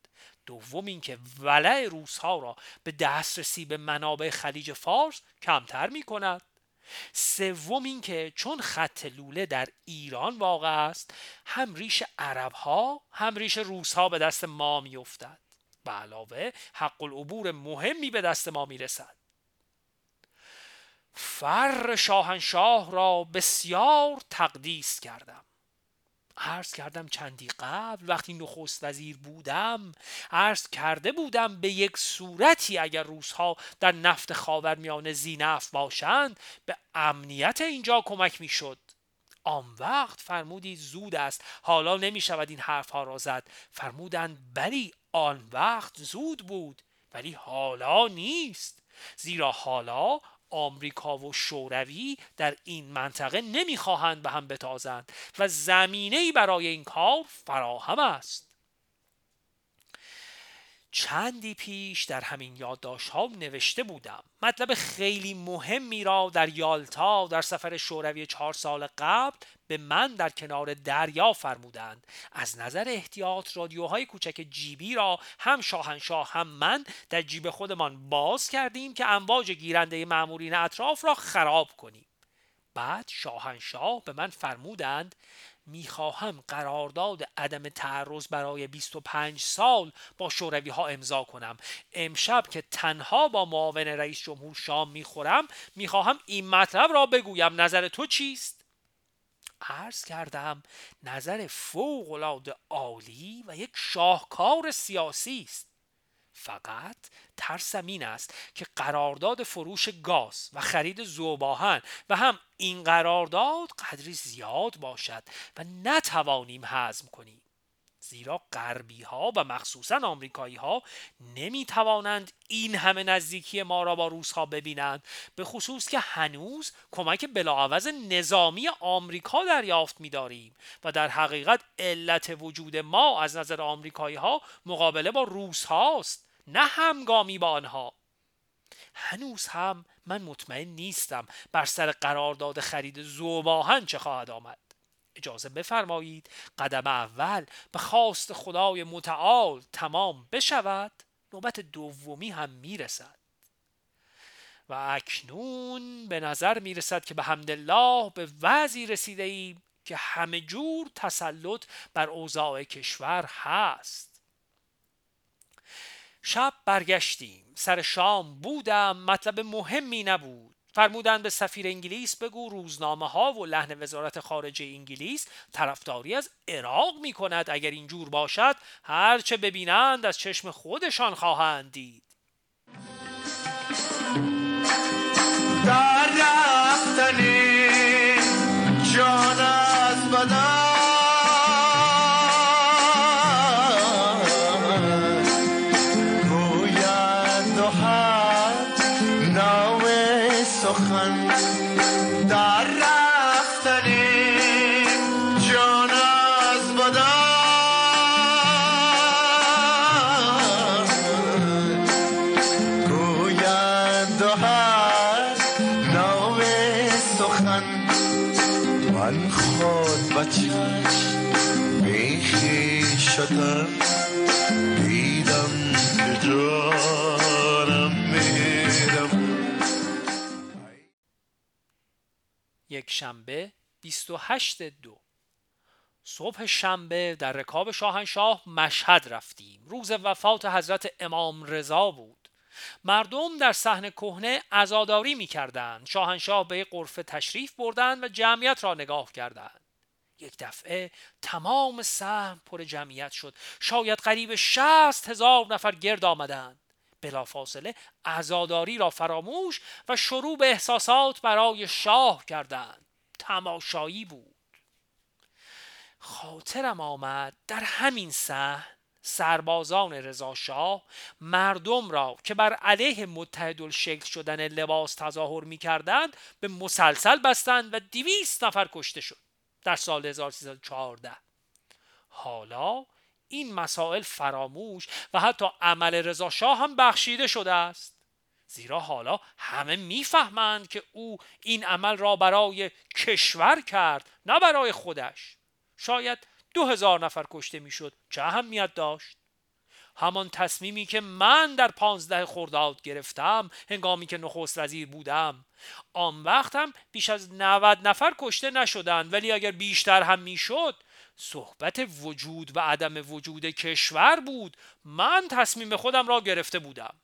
دوم 0.46 0.86
اینکه 0.86 1.18
ولع 1.40 1.88
روسها 1.90 2.38
را 2.38 2.56
به 2.84 2.92
دسترسی 2.92 3.64
به 3.64 3.76
منابع 3.76 4.30
خلیج 4.30 4.72
فارس 4.72 5.22
کمتر 5.42 5.88
می 5.90 6.02
کند 6.02 6.42
سوم 7.12 7.84
اینکه 7.84 8.32
چون 8.36 8.60
خط 8.60 9.04
لوله 9.04 9.46
در 9.46 9.68
ایران 9.84 10.38
واقع 10.38 10.68
است 10.68 11.14
هم 11.46 11.74
ریش 11.74 12.02
عرب 12.18 12.52
ها 12.52 13.02
هم 13.10 13.36
ریش 13.36 13.58
روس 13.58 13.94
ها 13.94 14.08
به 14.08 14.18
دست 14.18 14.44
ما 14.44 14.80
می 14.80 14.96
افتد 14.96 15.38
به 15.84 15.90
علاوه 15.90 16.50
حق 16.72 17.02
العبور 17.02 17.52
مهمی 17.52 18.10
به 18.10 18.20
دست 18.20 18.48
ما 18.48 18.64
می 18.64 18.78
رسد 18.78 19.16
فر 21.14 21.96
شاهنشاه 21.96 22.90
را 22.90 23.24
بسیار 23.24 24.20
تقدیس 24.30 25.00
کردم. 25.00 25.44
عرض 26.38 26.72
کردم 26.72 27.08
چندی 27.08 27.48
قبل 27.58 28.08
وقتی 28.08 28.34
نخست 28.34 28.84
وزیر 28.84 29.16
بودم 29.16 29.92
عرض 30.30 30.68
کرده 30.68 31.12
بودم 31.12 31.60
به 31.60 31.68
یک 31.68 31.96
صورتی 31.96 32.78
اگر 32.78 33.02
روزها 33.02 33.56
در 33.80 33.92
نفت 33.92 34.32
خاورمیانه 34.32 35.12
زینف 35.12 35.70
باشند 35.70 36.40
به 36.66 36.76
امنیت 36.94 37.60
اینجا 37.60 38.00
کمک 38.00 38.40
می‌شد. 38.40 38.78
آن 39.44 39.74
وقت 39.78 40.20
فرمودید 40.20 40.78
زود 40.78 41.14
است. 41.14 41.44
حالا 41.62 41.96
نمی 41.96 42.20
شود 42.20 42.50
این 42.50 42.60
حرف 42.60 42.90
ها 42.90 43.02
را 43.02 43.18
زد. 43.18 43.48
فرمودند 43.70 44.38
بلی 44.54 44.94
آن 45.12 45.48
وقت 45.52 45.98
زود 45.98 46.46
بود 46.46 46.82
ولی 47.14 47.32
حالا 47.32 48.08
نیست. 48.08 48.82
زیرا 49.16 49.52
حالا 49.52 50.18
آمریکا 50.50 51.18
و 51.18 51.32
شوروی 51.32 52.16
در 52.36 52.56
این 52.64 52.92
منطقه 52.92 53.40
نمی‌خواهند 53.40 54.22
به 54.22 54.30
هم 54.30 54.48
بتازند 54.48 55.12
و 55.38 55.48
زمینه 55.48 56.32
برای 56.32 56.66
این 56.66 56.84
کار 56.84 57.24
فراهم 57.28 57.98
است. 57.98 58.45
چندی 60.98 61.54
پیش 61.54 62.04
در 62.04 62.20
همین 62.20 62.56
یادداشت 62.56 63.08
ها 63.08 63.30
نوشته 63.38 63.82
بودم. 63.82 64.24
مطلب 64.42 64.74
خیلی 64.74 65.34
مهمی 65.34 66.04
را 66.04 66.30
در 66.34 66.48
یالتا 66.48 67.26
در 67.26 67.42
سفر 67.42 67.76
شوروی 67.76 68.26
چهار 68.26 68.52
سال 68.52 68.88
قبل 68.98 69.36
به 69.66 69.78
من 69.78 70.14
در 70.14 70.28
کنار 70.28 70.74
دریا 70.74 71.32
فرمودند. 71.32 72.06
از 72.32 72.58
نظر 72.58 72.84
احتیاط 72.86 73.56
رادیوهای 73.56 74.06
کوچک 74.06 74.46
جیبی 74.50 74.94
را 74.94 75.18
هم 75.38 75.60
شاهنشاه 75.60 76.32
هم 76.32 76.46
من 76.48 76.84
در 77.10 77.22
جیب 77.22 77.50
خودمان 77.50 78.08
باز 78.08 78.48
کردیم 78.48 78.94
که 78.94 79.06
امواج 79.06 79.50
گیرنده 79.50 80.04
معمورین 80.04 80.54
اطراف 80.54 81.04
را 81.04 81.14
خراب 81.14 81.70
کنیم. 81.76 82.06
بعد 82.74 83.08
شاهنشاه 83.08 84.02
به 84.04 84.12
من 84.12 84.28
فرمودند 84.28 85.14
می‌خواهم 85.66 86.44
قرارداد 86.48 87.22
عدم 87.36 87.68
تعرض 87.68 88.28
برای 88.30 88.66
25 88.66 89.40
سال 89.40 89.92
با 90.18 90.28
شوروی 90.28 90.70
ها 90.70 90.86
امضا 90.86 91.24
کنم. 91.24 91.56
امشب 91.92 92.44
که 92.50 92.62
تنها 92.62 93.28
با 93.28 93.44
معاون 93.44 93.88
رئیس 93.88 94.22
جمهور 94.22 94.54
شام 94.54 94.90
می‌خورم 94.90 95.48
می‌خواهم 95.76 96.18
این 96.26 96.48
مطلب 96.48 96.92
را 96.92 97.06
بگویم. 97.06 97.60
نظر 97.60 97.88
تو 97.88 98.06
چیست؟ 98.06 98.64
عرض 99.60 100.04
کردم 100.04 100.62
نظر 101.02 101.46
فوق 101.46 102.12
العاده 102.12 102.54
عالی 102.70 103.44
و 103.46 103.56
یک 103.56 103.70
شاهکار 103.74 104.70
سیاسی 104.70 105.44
است. 105.48 105.75
فقط 106.38 106.96
ترسم 107.36 107.86
این 107.86 108.04
است 108.04 108.34
که 108.54 108.66
قرارداد 108.76 109.42
فروش 109.42 109.88
گاز 110.02 110.50
و 110.52 110.60
خرید 110.60 111.04
زوباهن 111.04 111.82
و 112.08 112.16
هم 112.16 112.38
این 112.56 112.84
قرارداد 112.84 113.68
قدری 113.68 114.12
زیاد 114.12 114.76
باشد 114.76 115.22
و 115.56 115.64
نتوانیم 115.64 116.62
هضم 116.64 117.08
کنیم. 117.12 117.42
زیرا 118.08 118.40
غربی 118.52 119.02
ها 119.02 119.32
و 119.36 119.44
مخصوصا 119.44 120.00
آمریکایی 120.02 120.56
ها 120.56 120.82
نمی 121.36 121.64
توانند 121.64 122.32
این 122.48 122.74
همه 122.74 123.02
نزدیکی 123.02 123.62
ما 123.62 123.82
را 123.82 123.94
با 123.94 124.08
روس 124.08 124.32
ها 124.32 124.46
ببینند 124.46 125.04
به 125.36 125.44
خصوص 125.44 125.88
که 125.88 125.98
هنوز 125.98 126.72
کمک 126.92 127.26
بلاعوض 127.34 127.86
نظامی 127.86 128.68
آمریکا 128.80 129.44
دریافت 129.44 130.00
می 130.00 130.10
داریم 130.10 130.54
و 130.84 130.92
در 130.92 131.08
حقیقت 131.08 131.60
علت 131.78 132.36
وجود 132.40 132.76
ما 132.76 133.22
از 133.22 133.36
نظر 133.36 133.62
آمریکایی 133.62 134.16
ها 134.16 134.40
مقابله 134.66 135.10
با 135.10 135.22
روس 135.22 135.64
هاست 135.64 136.25
نه 136.46 136.66
همگامی 136.66 137.38
با 137.38 137.50
آنها. 137.50 137.92
هنوز 138.94 139.46
هم 139.46 139.84
من 140.06 140.22
مطمئن 140.22 140.68
نیستم 140.68 141.26
بر 141.52 141.64
سر 141.64 141.90
قرارداد 141.90 142.60
خرید 142.60 143.02
زوباهن 143.02 143.86
چه 143.86 143.98
خواهد 143.98 144.30
آمد. 144.30 144.58
اجازه 145.16 145.48
بفرمایید 145.48 146.30
قدم 146.58 146.86
اول 146.86 147.46
به 147.72 147.78
خواست 147.78 148.32
خدای 148.32 148.84
متعال 148.84 149.62
تمام 149.72 150.28
بشود 150.32 150.92
نوبت 151.32 151.60
دومی 151.60 152.30
هم 152.30 152.50
می‌رسد. 152.50 153.18
و 154.68 154.74
اکنون 154.74 156.08
به 156.08 156.20
نظر 156.20 156.58
می‌رسد 156.58 157.04
که 157.04 157.14
به 157.14 157.22
حمدالله 157.22 158.10
به 158.14 158.28
وضعی 158.42 158.86
رسیده 158.86 159.22
ایم 159.22 159.62
که 159.84 159.96
همه 159.96 160.40
جور 160.40 160.90
تسلط 160.94 161.64
بر 161.94 162.10
اوضاع 162.10 162.62
کشور 162.62 163.24
هست. 163.28 164.15
شب 166.28 166.52
برگشتیم. 166.64 167.44
سر 167.54 167.82
شام 167.82 168.40
بودم 168.40 168.96
مطلب 168.96 169.40
مهمی 169.40 170.04
نبود. 170.04 170.56
فرمودند 170.72 171.22
به 171.22 171.30
سفیر 171.30 171.66
انگلیس 171.66 172.16
بگو 172.16 172.48
روزنامه 172.48 173.08
ها 173.08 173.32
و 173.32 173.46
لحن 173.46 173.82
وزارت 173.82 174.20
خارجه 174.20 174.64
انگلیس 174.64 175.28
طرفداری 175.52 176.14
از 176.14 176.30
عراق 176.48 176.94
می 177.02 177.12
کند 177.12 177.50
اگر 177.50 177.70
اینجور 177.70 178.08
باشد 178.08 178.56
هرچه 178.82 179.36
ببینند 179.36 180.06
از 180.06 180.18
چشم 180.18 180.50
خودشان 180.50 181.14
خواهند 181.14 181.72
دید. 181.72 182.02
در 185.66 186.08
رفتنی 186.20 187.68
جان 188.94 189.40
از 189.40 190.10
بدن 190.10 190.65
شنبه 232.96 233.52
28 233.80 234.62
دو. 234.62 235.00
صبح 236.04 236.46
شنبه 236.46 237.16
در 237.18 237.32
رکاب 237.32 237.70
شاهنشاه 237.70 238.42
مشهد 238.48 239.08
رفتیم. 239.08 239.64
روز 239.66 239.90
وفات 239.90 240.44
حضرت 240.44 240.86
امام 241.00 241.44
رضا 241.44 241.90
بود. 241.90 242.28
مردم 242.84 243.38
در 243.38 243.52
صحن 243.52 243.90
کهنه 243.90 244.42
عزاداری 244.52 245.14
می 245.14 245.26
کردند 245.26 245.86
شاهنشاه 245.86 246.48
به 246.48 246.64
قرفه 246.64 247.02
تشریف 247.02 247.52
بردند 247.52 248.04
و 248.04 248.08
جمعیت 248.08 248.64
را 248.64 248.74
نگاه 248.74 249.12
کردند. 249.12 249.60
یک 250.18 250.34
دفعه 250.38 250.90
تمام 251.22 251.82
صحن 251.82 252.40
پر 252.46 252.64
جمعیت 252.64 253.12
شد. 253.12 253.36
شاید 253.60 253.98
قریب 253.98 254.34
شست 254.34 255.08
هزار 255.08 255.46
نفر 255.46 255.74
گرد 255.74 256.04
آمدند. 256.04 256.60
بلافاصله 257.00 257.74
عزاداری 258.04 258.78
را 258.78 258.90
فراموش 258.90 259.60
و 259.88 259.96
شروع 259.96 260.36
به 260.36 260.46
احساسات 260.46 261.20
برای 261.20 261.68
شاه 261.68 262.24
کردند. 262.24 262.85
تماشایی 263.26 264.04
بود. 264.04 264.36
خاطرم 265.98 266.80
آمد 266.80 267.36
در 267.46 267.60
همین 267.60 268.10
صحن 268.10 268.76
سربازان 269.02 269.92
رضاشاه 269.92 270.82
مردم 271.20 271.90
را 271.90 272.16
که 272.24 272.34
بر 272.34 272.52
علیه 272.52 273.06
متحدالشکل 273.06 274.04
شدن 274.04 274.48
لباس 274.48 274.94
تظاهر 274.94 275.44
می 275.44 275.58
کردند 275.58 276.16
به 276.40 276.48
مسلسل 276.48 277.16
بستند 277.16 277.74
و 277.74 277.80
دویست 277.80 278.44
نفر 278.44 278.68
کشته 278.72 279.00
شد 279.00 279.18
در 279.64 279.76
سال 279.76 280.06
1314 280.06 281.16
حالا 282.08 282.86
این 283.28 283.54
مسائل 283.54 284.02
فراموش 284.02 284.88
و 285.14 285.20
حتی 285.20 285.46
عمل 285.60 285.94
رضا 285.94 286.30
شاه 286.30 286.58
هم 286.58 286.76
بخشیده 286.76 287.26
شده 287.26 287.52
است. 287.52 287.95
زیرا 288.46 288.80
حالا 288.80 289.20
همه 289.38 289.76
می‌فهمند 289.76 290.68
که 290.68 290.82
او 290.92 291.18
این 291.42 291.64
عمل 291.64 291.96
را 291.96 292.16
برای 292.16 292.70
کشور 292.96 293.60
کرد 293.60 294.10
نه 294.26 294.40
برای 294.40 294.72
خودش. 294.72 295.36
شاید 295.76 296.18
دو 296.54 296.66
هزار 296.66 297.04
نفر 297.04 297.24
کشته 297.30 297.60
می‌شد. 297.60 297.92
چه 298.10 298.22
اهمیت 298.22 298.74
داشت؟ 298.74 299.16
همان 299.96 300.28
تصمیمی 300.28 300.86
که 300.86 301.00
من 301.00 301.54
در 301.54 301.68
پانزده 301.68 302.26
خرداد 302.26 302.82
گرفتم 302.82 303.50
هنگامی 303.70 304.06
که 304.06 304.18
نخست 304.18 304.58
وزیر 304.58 304.88
بودم. 304.88 305.44
آن 305.92 306.22
وقت 306.22 306.56
هم 306.56 306.72
بیش 306.92 307.10
از 307.10 307.32
90 307.32 307.88
نفر 307.88 308.14
کشته 308.18 308.50
نشدند 308.50 309.12
ولی 309.12 309.32
اگر 309.32 309.50
بیشتر 309.50 310.02
هم 310.02 310.18
می‌شد 310.18 310.82
صحبت 311.16 311.86
وجود 312.00 312.56
و 312.56 312.60
عدم 312.60 313.12
وجود 313.12 313.44
کشور 313.44 314.20
بود. 314.20 314.56
من 314.84 315.28
تصمیم 315.30 315.76
خودم 315.76 316.08
را 316.08 316.20
گرفته 316.20 316.58
بودم. 316.58 316.94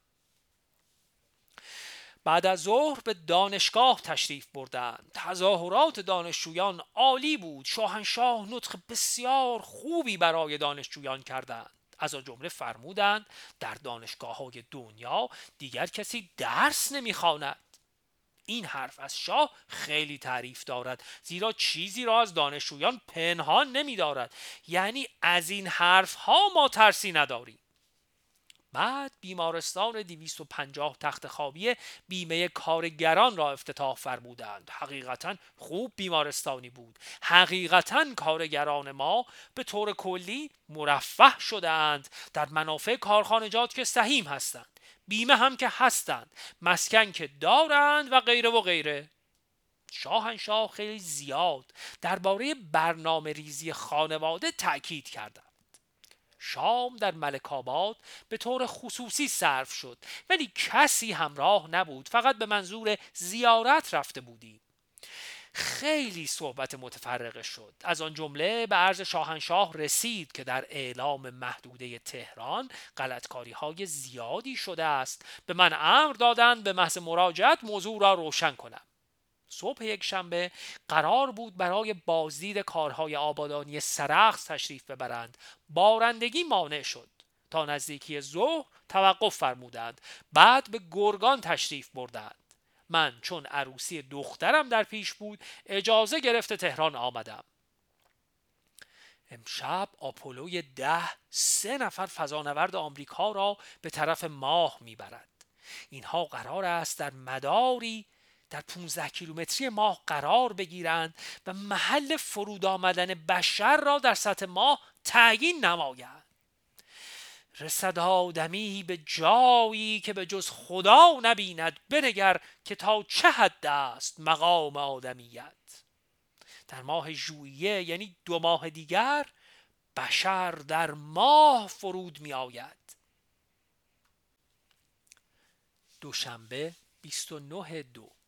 بعد 2.24 2.46
از 2.46 2.62
ظهر 2.62 3.00
به 3.04 3.14
دانشگاه 3.14 4.00
تشریف 4.00 4.46
بردند. 4.54 5.10
تظاهرات 5.14 6.00
دانشجویان 6.00 6.82
عالی 6.94 7.36
بود. 7.36 7.66
شاهنشاه 7.66 8.48
نطق 8.48 8.78
بسیار 8.88 9.60
خوبی 9.62 10.16
برای 10.16 10.58
دانشجویان 10.58 11.22
کردند. 11.22 11.70
از 11.98 12.14
آن 12.14 12.24
جمله 12.24 12.48
فرمودند 12.48 13.26
در 13.60 13.74
دانشگاه 13.74 14.36
های 14.36 14.64
دنیا 14.70 15.28
دیگر 15.58 15.86
کسی 15.86 16.30
درس 16.36 16.92
نمی‌خواند. 16.92 17.58
این 18.46 18.64
حرف 18.64 19.00
از 19.00 19.18
شاه 19.18 19.50
خیلی 19.68 20.18
تعریف 20.18 20.64
دارد 20.64 21.04
زیرا 21.22 21.52
چیزی 21.52 22.04
را 22.04 22.20
از 22.20 22.34
دانشجویان 22.34 23.00
پنهان 23.08 23.72
نمی 23.72 23.96
دارد 23.96 24.34
یعنی 24.68 25.06
از 25.22 25.50
این 25.50 25.66
حرف 25.66 26.14
ها 26.14 26.48
ما 26.54 26.68
ترسی 26.68 27.12
نداریم. 27.12 27.58
بعد 28.72 29.12
بیمارستان 29.20 30.02
250 30.02 30.96
تخت 31.00 31.26
خوابی 31.26 31.74
بیمه 32.08 32.48
کارگران 32.48 33.36
را 33.36 33.52
افتتاح 33.52 33.94
فرمودند. 33.94 34.70
حقیقتا 34.70 35.36
خوب 35.56 35.92
بیمارستانی 35.96 36.70
بود. 36.70 36.98
حقیقتا 37.22 38.14
کارگران 38.16 38.90
ما 38.90 39.26
به 39.54 39.64
طور 39.64 39.92
کلی 39.92 40.50
مرفه 40.68 41.38
شدهاند. 41.38 42.08
در 42.32 42.48
منافع 42.48 42.96
کارخانجات 42.96 43.74
که 43.74 43.84
سهیم 43.84 44.26
هستند. 44.26 44.80
بیمه 45.08 45.36
هم 45.36 45.56
که 45.56 45.68
هستند. 45.70 46.34
مسکن 46.62 47.12
که 47.12 47.26
دارند 47.26 48.12
و 48.12 48.20
غیره 48.20 48.50
و 48.50 48.60
غیره. 48.60 49.10
شاهنشاه 49.92 50.70
خیلی 50.70 50.98
زیاد 50.98 51.72
درباره 52.00 52.54
برنامه 52.54 53.32
ریزی 53.32 53.72
خانواده 53.72 54.52
تأکید 54.52 55.08
کردند. 55.08 55.51
شام 56.45 56.97
در 56.97 57.14
ملک 57.14 57.53
آباد 57.53 57.97
به 58.28 58.36
طور 58.36 58.66
خصوصی 58.66 59.28
صرف 59.28 59.72
شد 59.72 59.99
ولی 60.30 60.53
کسی 60.55 61.12
همراه 61.12 61.70
نبود 61.70 62.09
فقط 62.09 62.36
به 62.36 62.47
منظور 62.47 62.97
زیارت 63.14 63.95
رفته 63.95 64.20
بودیم. 64.20 64.61
خیلی 65.55 66.26
صحبت 66.26 66.74
متفرقه 66.74 67.43
شد. 67.43 67.74
از 67.84 68.03
آن 68.03 68.14
جمله 68.14 68.66
به 68.66 68.76
عرض 68.76 69.01
شاهنشاه 69.01 69.72
رسید 69.72 70.32
که 70.32 70.45
در 70.45 70.66
اعلام 70.70 71.30
محدوده 71.30 71.99
تهران 71.99 72.68
غلطکاری 72.97 73.53
های 73.53 73.86
زیادی 73.86 74.57
شده 74.57 74.84
است. 74.84 75.24
به 75.47 75.55
من 75.55 75.72
امر 75.72 76.12
دادند 76.12 76.64
به 76.64 76.72
محض 76.72 76.99
مراجعت 76.99 77.64
موضوع 77.64 78.01
را 78.01 78.14
روشن 78.14 78.55
کنم. 78.55 78.82
صبح 79.53 79.84
یک 79.84 80.05
شنبه 80.05 80.50
قرار 80.88 81.32
بود 81.32 81.57
برای 81.57 81.92
بازدید 81.92 82.59
کارهای 82.59 83.16
آبادانی 83.16 83.80
سرخص 83.80 84.44
تشریف 84.44 84.90
ببرند. 84.90 85.38
بارندگی 85.68 86.42
مانع 86.42 86.82
شد. 86.82 87.09
تا 87.50 87.64
نزدیکی 87.64 88.20
ظهر 88.20 88.64
توقف 88.88 89.36
فرمودند. 89.36 90.00
بعد 90.32 90.70
به 90.70 90.80
گرگان 90.90 91.40
تشریف 91.40 91.90
بردند. 91.94 92.34
من 92.88 93.18
چون 93.22 93.46
عروسی 93.46 94.03
دخترم 94.03 94.68
در 94.68 94.82
پیش 94.82 95.14
بود 95.14 95.44
اجازه 95.66 96.20
گرفته 96.20 96.57
تهران 96.57 96.96
آمدم. 96.96 97.44
امشب 99.30 99.88
آپولوی 99.98 100.62
ده 100.62 101.11
سه 101.30 101.78
نفر 101.78 102.07
فضانورد 102.07 102.76
آمریکا 102.76 103.32
را 103.32 103.59
به 103.80 103.90
طرف 103.90 104.24
ماه 104.24 104.78
می‌برد. 104.80 105.28
اینها 105.90 106.24
قرار 106.24 106.64
است 106.64 106.98
در 106.98 107.11
مداری 107.11 108.07
در 108.53 108.61
15 108.61 109.09
کیلومتری 109.09 109.68
ماه 109.68 110.03
قرار 110.07 110.53
بگیرند 110.53 111.14
و 111.46 111.53
محل 111.53 112.16
فرود 112.16 112.64
آمدن 112.64 113.07
بشر 113.07 113.76
را 113.76 113.98
در 113.98 114.14
سطح 114.14 114.46
ماه 114.46 114.80
تعیین 115.05 115.64
نمایند. 115.64 116.22
رسد 117.61 117.98
آدمی 117.98 118.82
به 118.82 118.96
جایی 118.96 120.00
که 120.00 120.12
به 120.12 120.26
جز 120.26 120.50
خدا 120.50 121.20
نبیند 121.22 121.80
بنگر 121.88 122.40
که 122.64 122.74
تا 122.74 123.03
چه 123.03 123.30
حد 123.30 123.66
است 123.66 124.20
مقام 124.20 124.76
آدمیت. 124.76 125.53
در 126.68 126.82
ماه 126.82 127.12
ژوئیه 127.12 127.82
یعنی 127.82 128.16
دو 128.24 128.38
ماه 128.38 128.70
دیگر 128.70 129.26
بشر 129.96 130.50
در 130.50 130.90
ماه 130.90 131.66
فرود 131.66 132.20
می 132.20 132.32
آید 132.32 132.96
دوشنبه 136.00 136.74
29 137.03 137.82
دو. 137.82 138.21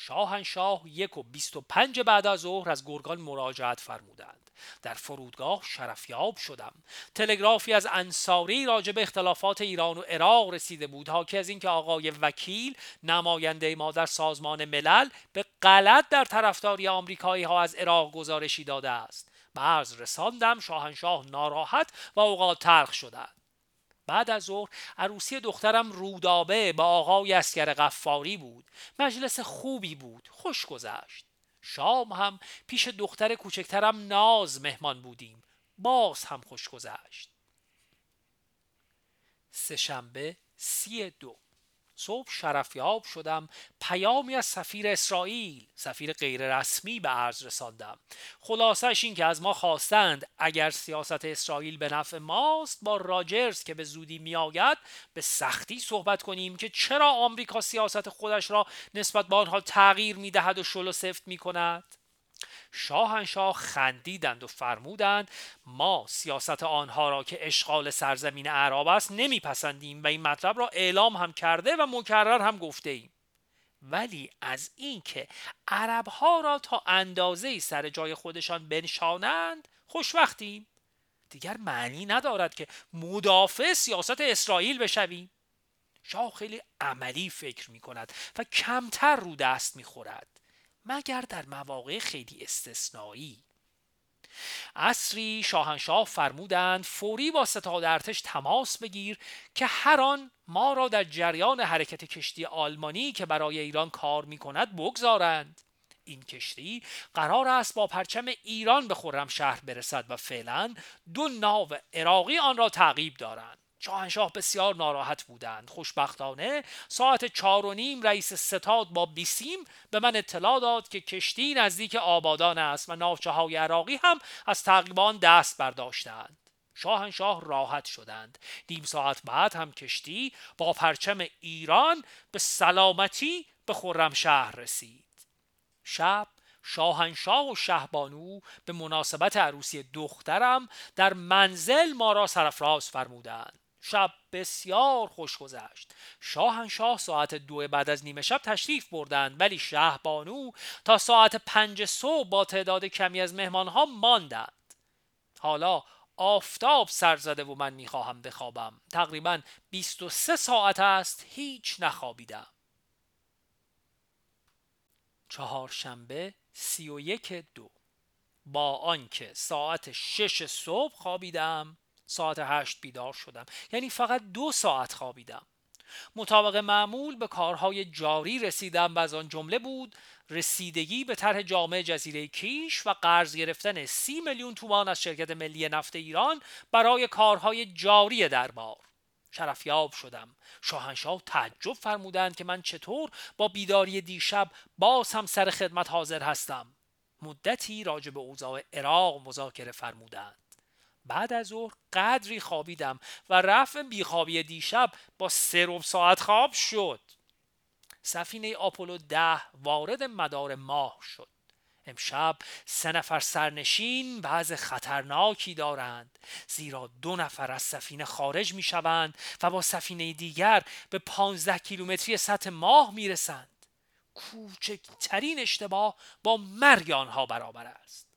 شاهنشاه 0.00 0.82
یک 0.84 1.16
و 1.16 1.22
بیست 1.22 1.56
و 1.56 1.60
پنج 1.60 2.00
بعد 2.00 2.26
از 2.26 2.40
ظهر 2.40 2.70
از 2.70 2.84
گرگان 2.84 3.20
مراجعت 3.20 3.80
فرمودند. 3.80 4.50
در 4.82 4.94
فرودگاه 4.94 5.62
شرفیاب 5.64 6.36
شدم. 6.36 6.74
تلگرافی 7.14 7.72
از 7.72 7.88
انصاری 7.92 8.66
راجع 8.66 8.92
به 8.92 9.02
اختلافات 9.02 9.60
ایران 9.60 9.98
و 9.98 10.00
عراق 10.00 10.50
رسیده 10.50 10.86
بود. 10.86 11.08
حاکی 11.08 11.38
از 11.38 11.48
اینکه 11.48 11.68
آقای 11.68 12.10
وکیل 12.10 12.76
نماینده 13.02 13.74
ما 13.74 13.92
در 13.92 14.06
سازمان 14.06 14.64
ملل 14.64 15.08
به 15.32 15.44
غلط 15.62 16.08
در 16.08 16.24
طرفداری 16.24 16.88
آمریکایی 16.88 17.44
ها 17.44 17.62
از 17.62 17.74
عراق 17.74 18.12
گزارشی 18.12 18.64
داده 18.64 18.90
است. 18.90 19.30
مرز 19.54 20.00
رساندم 20.00 20.60
شاهنشاه 20.60 21.26
ناراحت 21.26 21.90
و 22.16 22.20
اوقات 22.20 22.58
تلخ 22.58 22.92
شدند. 22.92 23.37
بعد 24.08 24.30
از 24.30 24.44
ظهر 24.44 24.68
عروسی 24.98 25.40
دخترم 25.40 25.92
رودابه 25.92 26.72
با 26.72 26.84
آقای 26.84 27.32
اسکر 27.32 27.74
قفاری 27.74 28.36
بود. 28.36 28.64
مجلس 28.98 29.40
خوبی 29.40 29.94
بود. 29.94 30.28
خوش 30.32 30.66
گذشت. 30.66 31.24
شام 31.62 32.12
هم 32.12 32.40
پیش 32.66 32.88
دختر 32.88 33.34
کوچکترم 33.34 34.06
ناز 34.06 34.62
مهمان 34.62 35.02
بودیم. 35.02 35.42
باز 35.78 36.24
هم 36.24 36.40
خوش 36.40 36.68
گذشت. 36.68 37.30
سهشنبه 39.50 40.36
سی 40.56 41.10
دو. 41.10 41.36
صبح 41.98 42.30
شرفیاب 42.30 43.04
شدم 43.04 43.48
پیامی 43.80 44.34
از 44.34 44.46
سفیر 44.46 44.88
اسرائیل 44.88 45.66
سفیر 45.74 46.12
غیر 46.12 46.58
رسمی 46.58 47.00
به 47.00 47.08
عرض 47.08 47.46
رساندم. 47.46 47.98
خلاصش 48.40 49.04
این 49.04 49.14
که 49.14 49.24
از 49.24 49.42
ما 49.42 49.52
خواستند 49.52 50.26
اگر 50.38 50.70
سیاست 50.70 51.24
اسرائیل 51.24 51.76
به 51.76 51.94
نفع 51.94 52.18
ماست 52.18 52.78
با 52.82 52.96
راجرز 52.96 53.62
که 53.62 53.74
به 53.74 53.84
زودی 53.84 54.18
میآید 54.18 54.78
به 55.14 55.20
سختی 55.20 55.78
صحبت 55.78 56.22
کنیم 56.22 56.56
که 56.56 56.68
چرا 56.68 57.10
آمریکا 57.10 57.60
سیاست 57.60 58.08
خودش 58.08 58.50
را 58.50 58.66
نسبت 58.94 59.26
به 59.26 59.36
آنها 59.36 59.60
تغییر 59.60 60.16
می‌دهد 60.16 60.58
و 60.58 60.64
شل 60.64 60.88
و 60.88 60.92
سفت 60.92 61.22
می 61.26 61.36
کند 61.36 61.84
شاهنشاه 62.72 63.54
خندیدند 63.54 64.42
و 64.42 64.46
فرمودند 64.46 65.30
ما 65.66 66.04
سیاست 66.08 66.62
آنها 66.62 67.10
را 67.10 67.24
که 67.24 67.46
اشغال 67.46 67.90
سرزمین 67.90 68.48
اعراب 68.48 68.88
است 68.88 69.12
نمیپسندیم 69.12 70.02
و 70.02 70.06
این 70.06 70.22
مطلب 70.22 70.58
را 70.58 70.68
اعلام 70.68 71.16
هم 71.16 71.32
کرده 71.32 71.76
و 71.76 71.86
مکرر 71.86 72.40
هم 72.40 72.58
گفته 72.58 72.90
ایم. 72.90 73.12
ولی 73.82 74.30
از 74.40 74.70
اینکه 74.76 75.28
عرب 75.68 76.08
ها 76.08 76.40
را 76.40 76.58
تا 76.58 76.82
اندازه 76.86 77.58
سر 77.58 77.88
جای 77.88 78.14
خودشان 78.14 78.68
بنشانند 78.68 79.68
خوشوقتیم 79.86 80.66
دیگر 81.30 81.56
معنی 81.56 82.06
ندارد 82.06 82.54
که 82.54 82.66
مدافع 82.92 83.74
سیاست 83.74 84.20
اسرائیل 84.20 84.78
بشویم. 84.78 85.30
شاه 86.02 86.30
خیلی 86.30 86.60
عملی 86.80 87.30
فکر 87.30 87.70
می 87.70 87.80
کند 87.80 88.12
و 88.38 88.44
کمتر 88.44 89.16
رو 89.16 89.36
دست 89.36 89.76
می 89.76 89.84
خورد 89.84 90.40
مگر 90.88 91.20
در 91.20 91.46
مواقع 91.46 91.98
خیلی 91.98 92.38
استثنایی؟ 92.42 93.44
اصری 94.76 95.42
شاهنشاه 95.42 96.04
فرمودند 96.04 96.84
فوری 96.84 97.30
با 97.30 97.44
ستاد 97.44 97.84
ارتش 97.84 98.20
تماس 98.20 98.78
بگیر 98.78 99.18
که 99.54 99.66
هر 99.66 100.00
آن 100.00 100.30
ما 100.48 100.72
را 100.72 100.88
در 100.88 101.04
جریان 101.04 101.60
حرکت 101.60 102.04
کشتی 102.04 102.44
آلمانی 102.44 103.12
که 103.12 103.26
برای 103.26 103.58
ایران 103.58 103.90
کار 103.90 104.24
می 104.24 104.38
کند 104.38 104.76
بگذارند. 104.76 105.60
این 106.04 106.22
کشتی 106.22 106.82
قرار 107.14 107.48
است 107.48 107.74
با 107.74 107.86
پرچم 107.86 108.26
ایران 108.42 108.88
به 108.88 108.94
خرمشهر 108.94 109.60
برسد 109.60 110.04
و 110.08 110.16
فعلا 110.16 110.74
دو 111.14 111.28
ناو 111.28 111.68
عراقی 111.92 112.38
آن 112.38 112.56
را 112.56 112.68
تعقیب 112.68 113.16
دارند. 113.16 113.67
شاهنشاه 113.78 114.32
بسیار 114.32 114.74
ناراحت 114.74 115.22
بودند. 115.22 115.70
خوشبختانه 115.70 116.64
ساعت 116.88 117.24
چار 117.24 117.66
و 117.66 117.74
نیم 117.74 118.02
رئیس 118.02 118.32
ستاد 118.32 118.88
با 118.88 119.06
بیسیم 119.06 119.58
به 119.90 120.00
من 120.00 120.16
اطلاع 120.16 120.60
داد 120.60 120.88
که 120.88 121.00
کشتی 121.00 121.54
نزدیک 121.54 121.94
آبادان 121.94 122.58
است 122.58 122.88
و 122.88 122.96
ناوچه 122.96 123.30
های 123.30 123.56
عراقی 123.56 124.00
هم 124.04 124.18
از 124.46 124.62
تعقیبان 124.62 125.16
دست 125.16 125.58
برداشتند. 125.58 126.38
شاهنشاه 126.74 127.44
راحت 127.44 127.84
شدند. 127.84 128.38
نیم 128.70 128.84
ساعت 128.84 129.20
بعد 129.24 129.56
هم 129.56 129.72
کشتی 129.72 130.32
با 130.58 130.72
پرچم 130.72 131.18
ایران 131.40 132.04
به 132.30 132.38
سلامتی 132.38 133.46
به 133.66 133.74
خرمشهر 133.74 134.56
رسید. 134.56 135.04
شب 135.84 136.28
شاهنشاه 136.62 137.50
و 137.50 137.54
شهبانو 137.54 138.40
به 138.64 138.72
مناسبت 138.72 139.36
عروسی 139.36 139.82
دخترم 139.82 140.68
در 140.96 141.14
منزل 141.14 141.92
ما 141.92 142.12
را 142.12 142.26
سرفراز 142.26 142.88
فرمودند. 142.88 143.67
شب 143.80 144.10
بسیار 144.32 145.08
خوش 145.08 145.38
گذشت. 145.38 145.94
شاهنشاه 146.20 146.98
ساعت 146.98 147.34
دو 147.34 147.68
بعد 147.68 147.90
از 147.90 148.04
نیمه 148.04 148.22
شب 148.22 148.38
تشریف 148.38 148.88
بردند 148.88 149.40
ولی 149.40 149.58
شهبانو 149.58 150.50
تا 150.84 150.98
ساعت 150.98 151.36
پنج 151.36 151.84
صبح 151.84 152.28
با 152.28 152.44
تعداد 152.44 152.84
کمی 152.84 153.20
از 153.20 153.34
مهمانها 153.34 153.84
ماندند. 153.84 154.74
حالا 155.38 155.82
آفتاب 156.16 156.88
سر 156.88 157.16
زده 157.16 157.44
و 157.44 157.54
من 157.54 157.72
می‌خواهم 157.72 158.22
بخوابم. 158.22 158.80
تقریبا 158.92 159.40
23 159.70 160.36
ساعت 160.36 160.80
است 160.80 161.24
هیچ 161.28 161.76
نخوابیدم. 161.80 162.46
چهارشنبه 165.28 166.34
سی 166.52 166.88
و 166.88 167.00
یک 167.00 167.32
دو. 167.54 167.70
با 168.46 168.76
آنکه 168.76 169.34
ساعت 169.34 169.92
شش 169.92 170.46
صبح 170.46 170.94
خوابیدم 170.94 171.78
ساعت 172.08 172.38
هشت 172.38 172.80
بیدار 172.80 173.12
شدم. 173.12 173.44
یعنی 173.72 173.90
فقط 173.90 174.22
دو 174.34 174.52
ساعت 174.52 174.92
خوابیدم. 174.92 175.46
مطابق 176.16 176.56
معمول 176.56 177.16
به 177.16 177.26
کارهای 177.26 177.84
جاری 177.84 178.38
رسیدم 178.38 178.94
و 178.94 178.98
از 178.98 179.14
آن 179.14 179.28
جمله 179.28 179.58
بود 179.58 179.96
رسیدگی 180.30 181.04
به 181.04 181.14
طرح 181.14 181.42
جامعه 181.42 181.82
جزیره 181.82 182.26
کیش 182.26 182.86
و 182.86 182.92
قرض 182.92 183.36
گرفتن 183.36 183.86
سی 183.86 184.20
میلیون 184.20 184.54
تومان 184.54 184.88
از 184.88 185.02
شرکت 185.02 185.30
ملی 185.30 185.68
نفت 185.68 185.96
ایران 185.96 186.40
برای 186.72 187.08
کارهای 187.08 187.66
جاری 187.66 188.28
دربار. 188.28 188.76
شرفیاب 189.30 189.92
شدم. 189.92 190.36
شاهنشاه 190.62 191.22
تعجب 191.26 191.72
فرمودند 191.72 192.36
که 192.36 192.44
من 192.44 192.62
چطور 192.62 193.10
با 193.36 193.48
بیداری 193.48 194.00
دیشب 194.00 194.50
باز 194.78 195.12
هم 195.12 195.26
سر 195.26 195.50
خدمت 195.50 195.90
حاضر 195.90 196.22
هستم. 196.22 196.74
مدتی 197.22 197.84
راجع 197.84 198.10
به 198.10 198.20
اوضاع 198.20 198.62
عراق 198.72 199.28
مذاکره 199.28 199.72
فرمودند. 199.72 200.47
بعد 201.08 201.32
از 201.32 201.46
ظهر 201.46 201.72
قدری 201.92 202.40
خوابیدم 202.40 203.00
و 203.30 203.34
رفع 203.34 203.82
بیخوابی 203.82 204.42
دیشب 204.42 204.92
با 205.18 205.28
سه 205.28 205.80
ساعت 205.84 206.20
خواب 206.20 206.52
شد. 206.52 207.00
سفینه 208.02 208.56
آپولو 208.56 208.98
ده 208.98 209.40
وارد 209.54 210.02
مدار 210.02 210.54
ماه 210.54 210.98
شد. 211.02 211.28
امشب 211.86 212.36
سه 212.66 212.92
نفر 212.92 213.20
سرنشین 213.20 214.20
بعض 214.20 214.52
خطرناکی 214.52 215.54
دارند. 215.54 216.18
زیرا 216.48 216.90
دو 217.02 217.16
نفر 217.16 217.52
از 217.52 217.62
سفینه 217.62 218.04
خارج 218.04 218.54
می 218.54 218.62
شوند 218.62 219.18
و 219.42 219.50
با 219.50 219.62
سفینه 219.62 220.12
دیگر 220.12 220.62
به 220.90 220.98
پانزده 220.98 221.58
کیلومتری 221.58 222.16
سطح 222.16 222.50
ماه 222.50 222.94
می 222.94 223.08
رسند 223.08 223.48
کوچکترین 224.14 225.38
اشتباه 225.38 225.96
با 226.24 226.36
مرگ 226.36 226.90
آنها 226.90 227.26
برابر 227.26 227.66
است. 227.66 228.08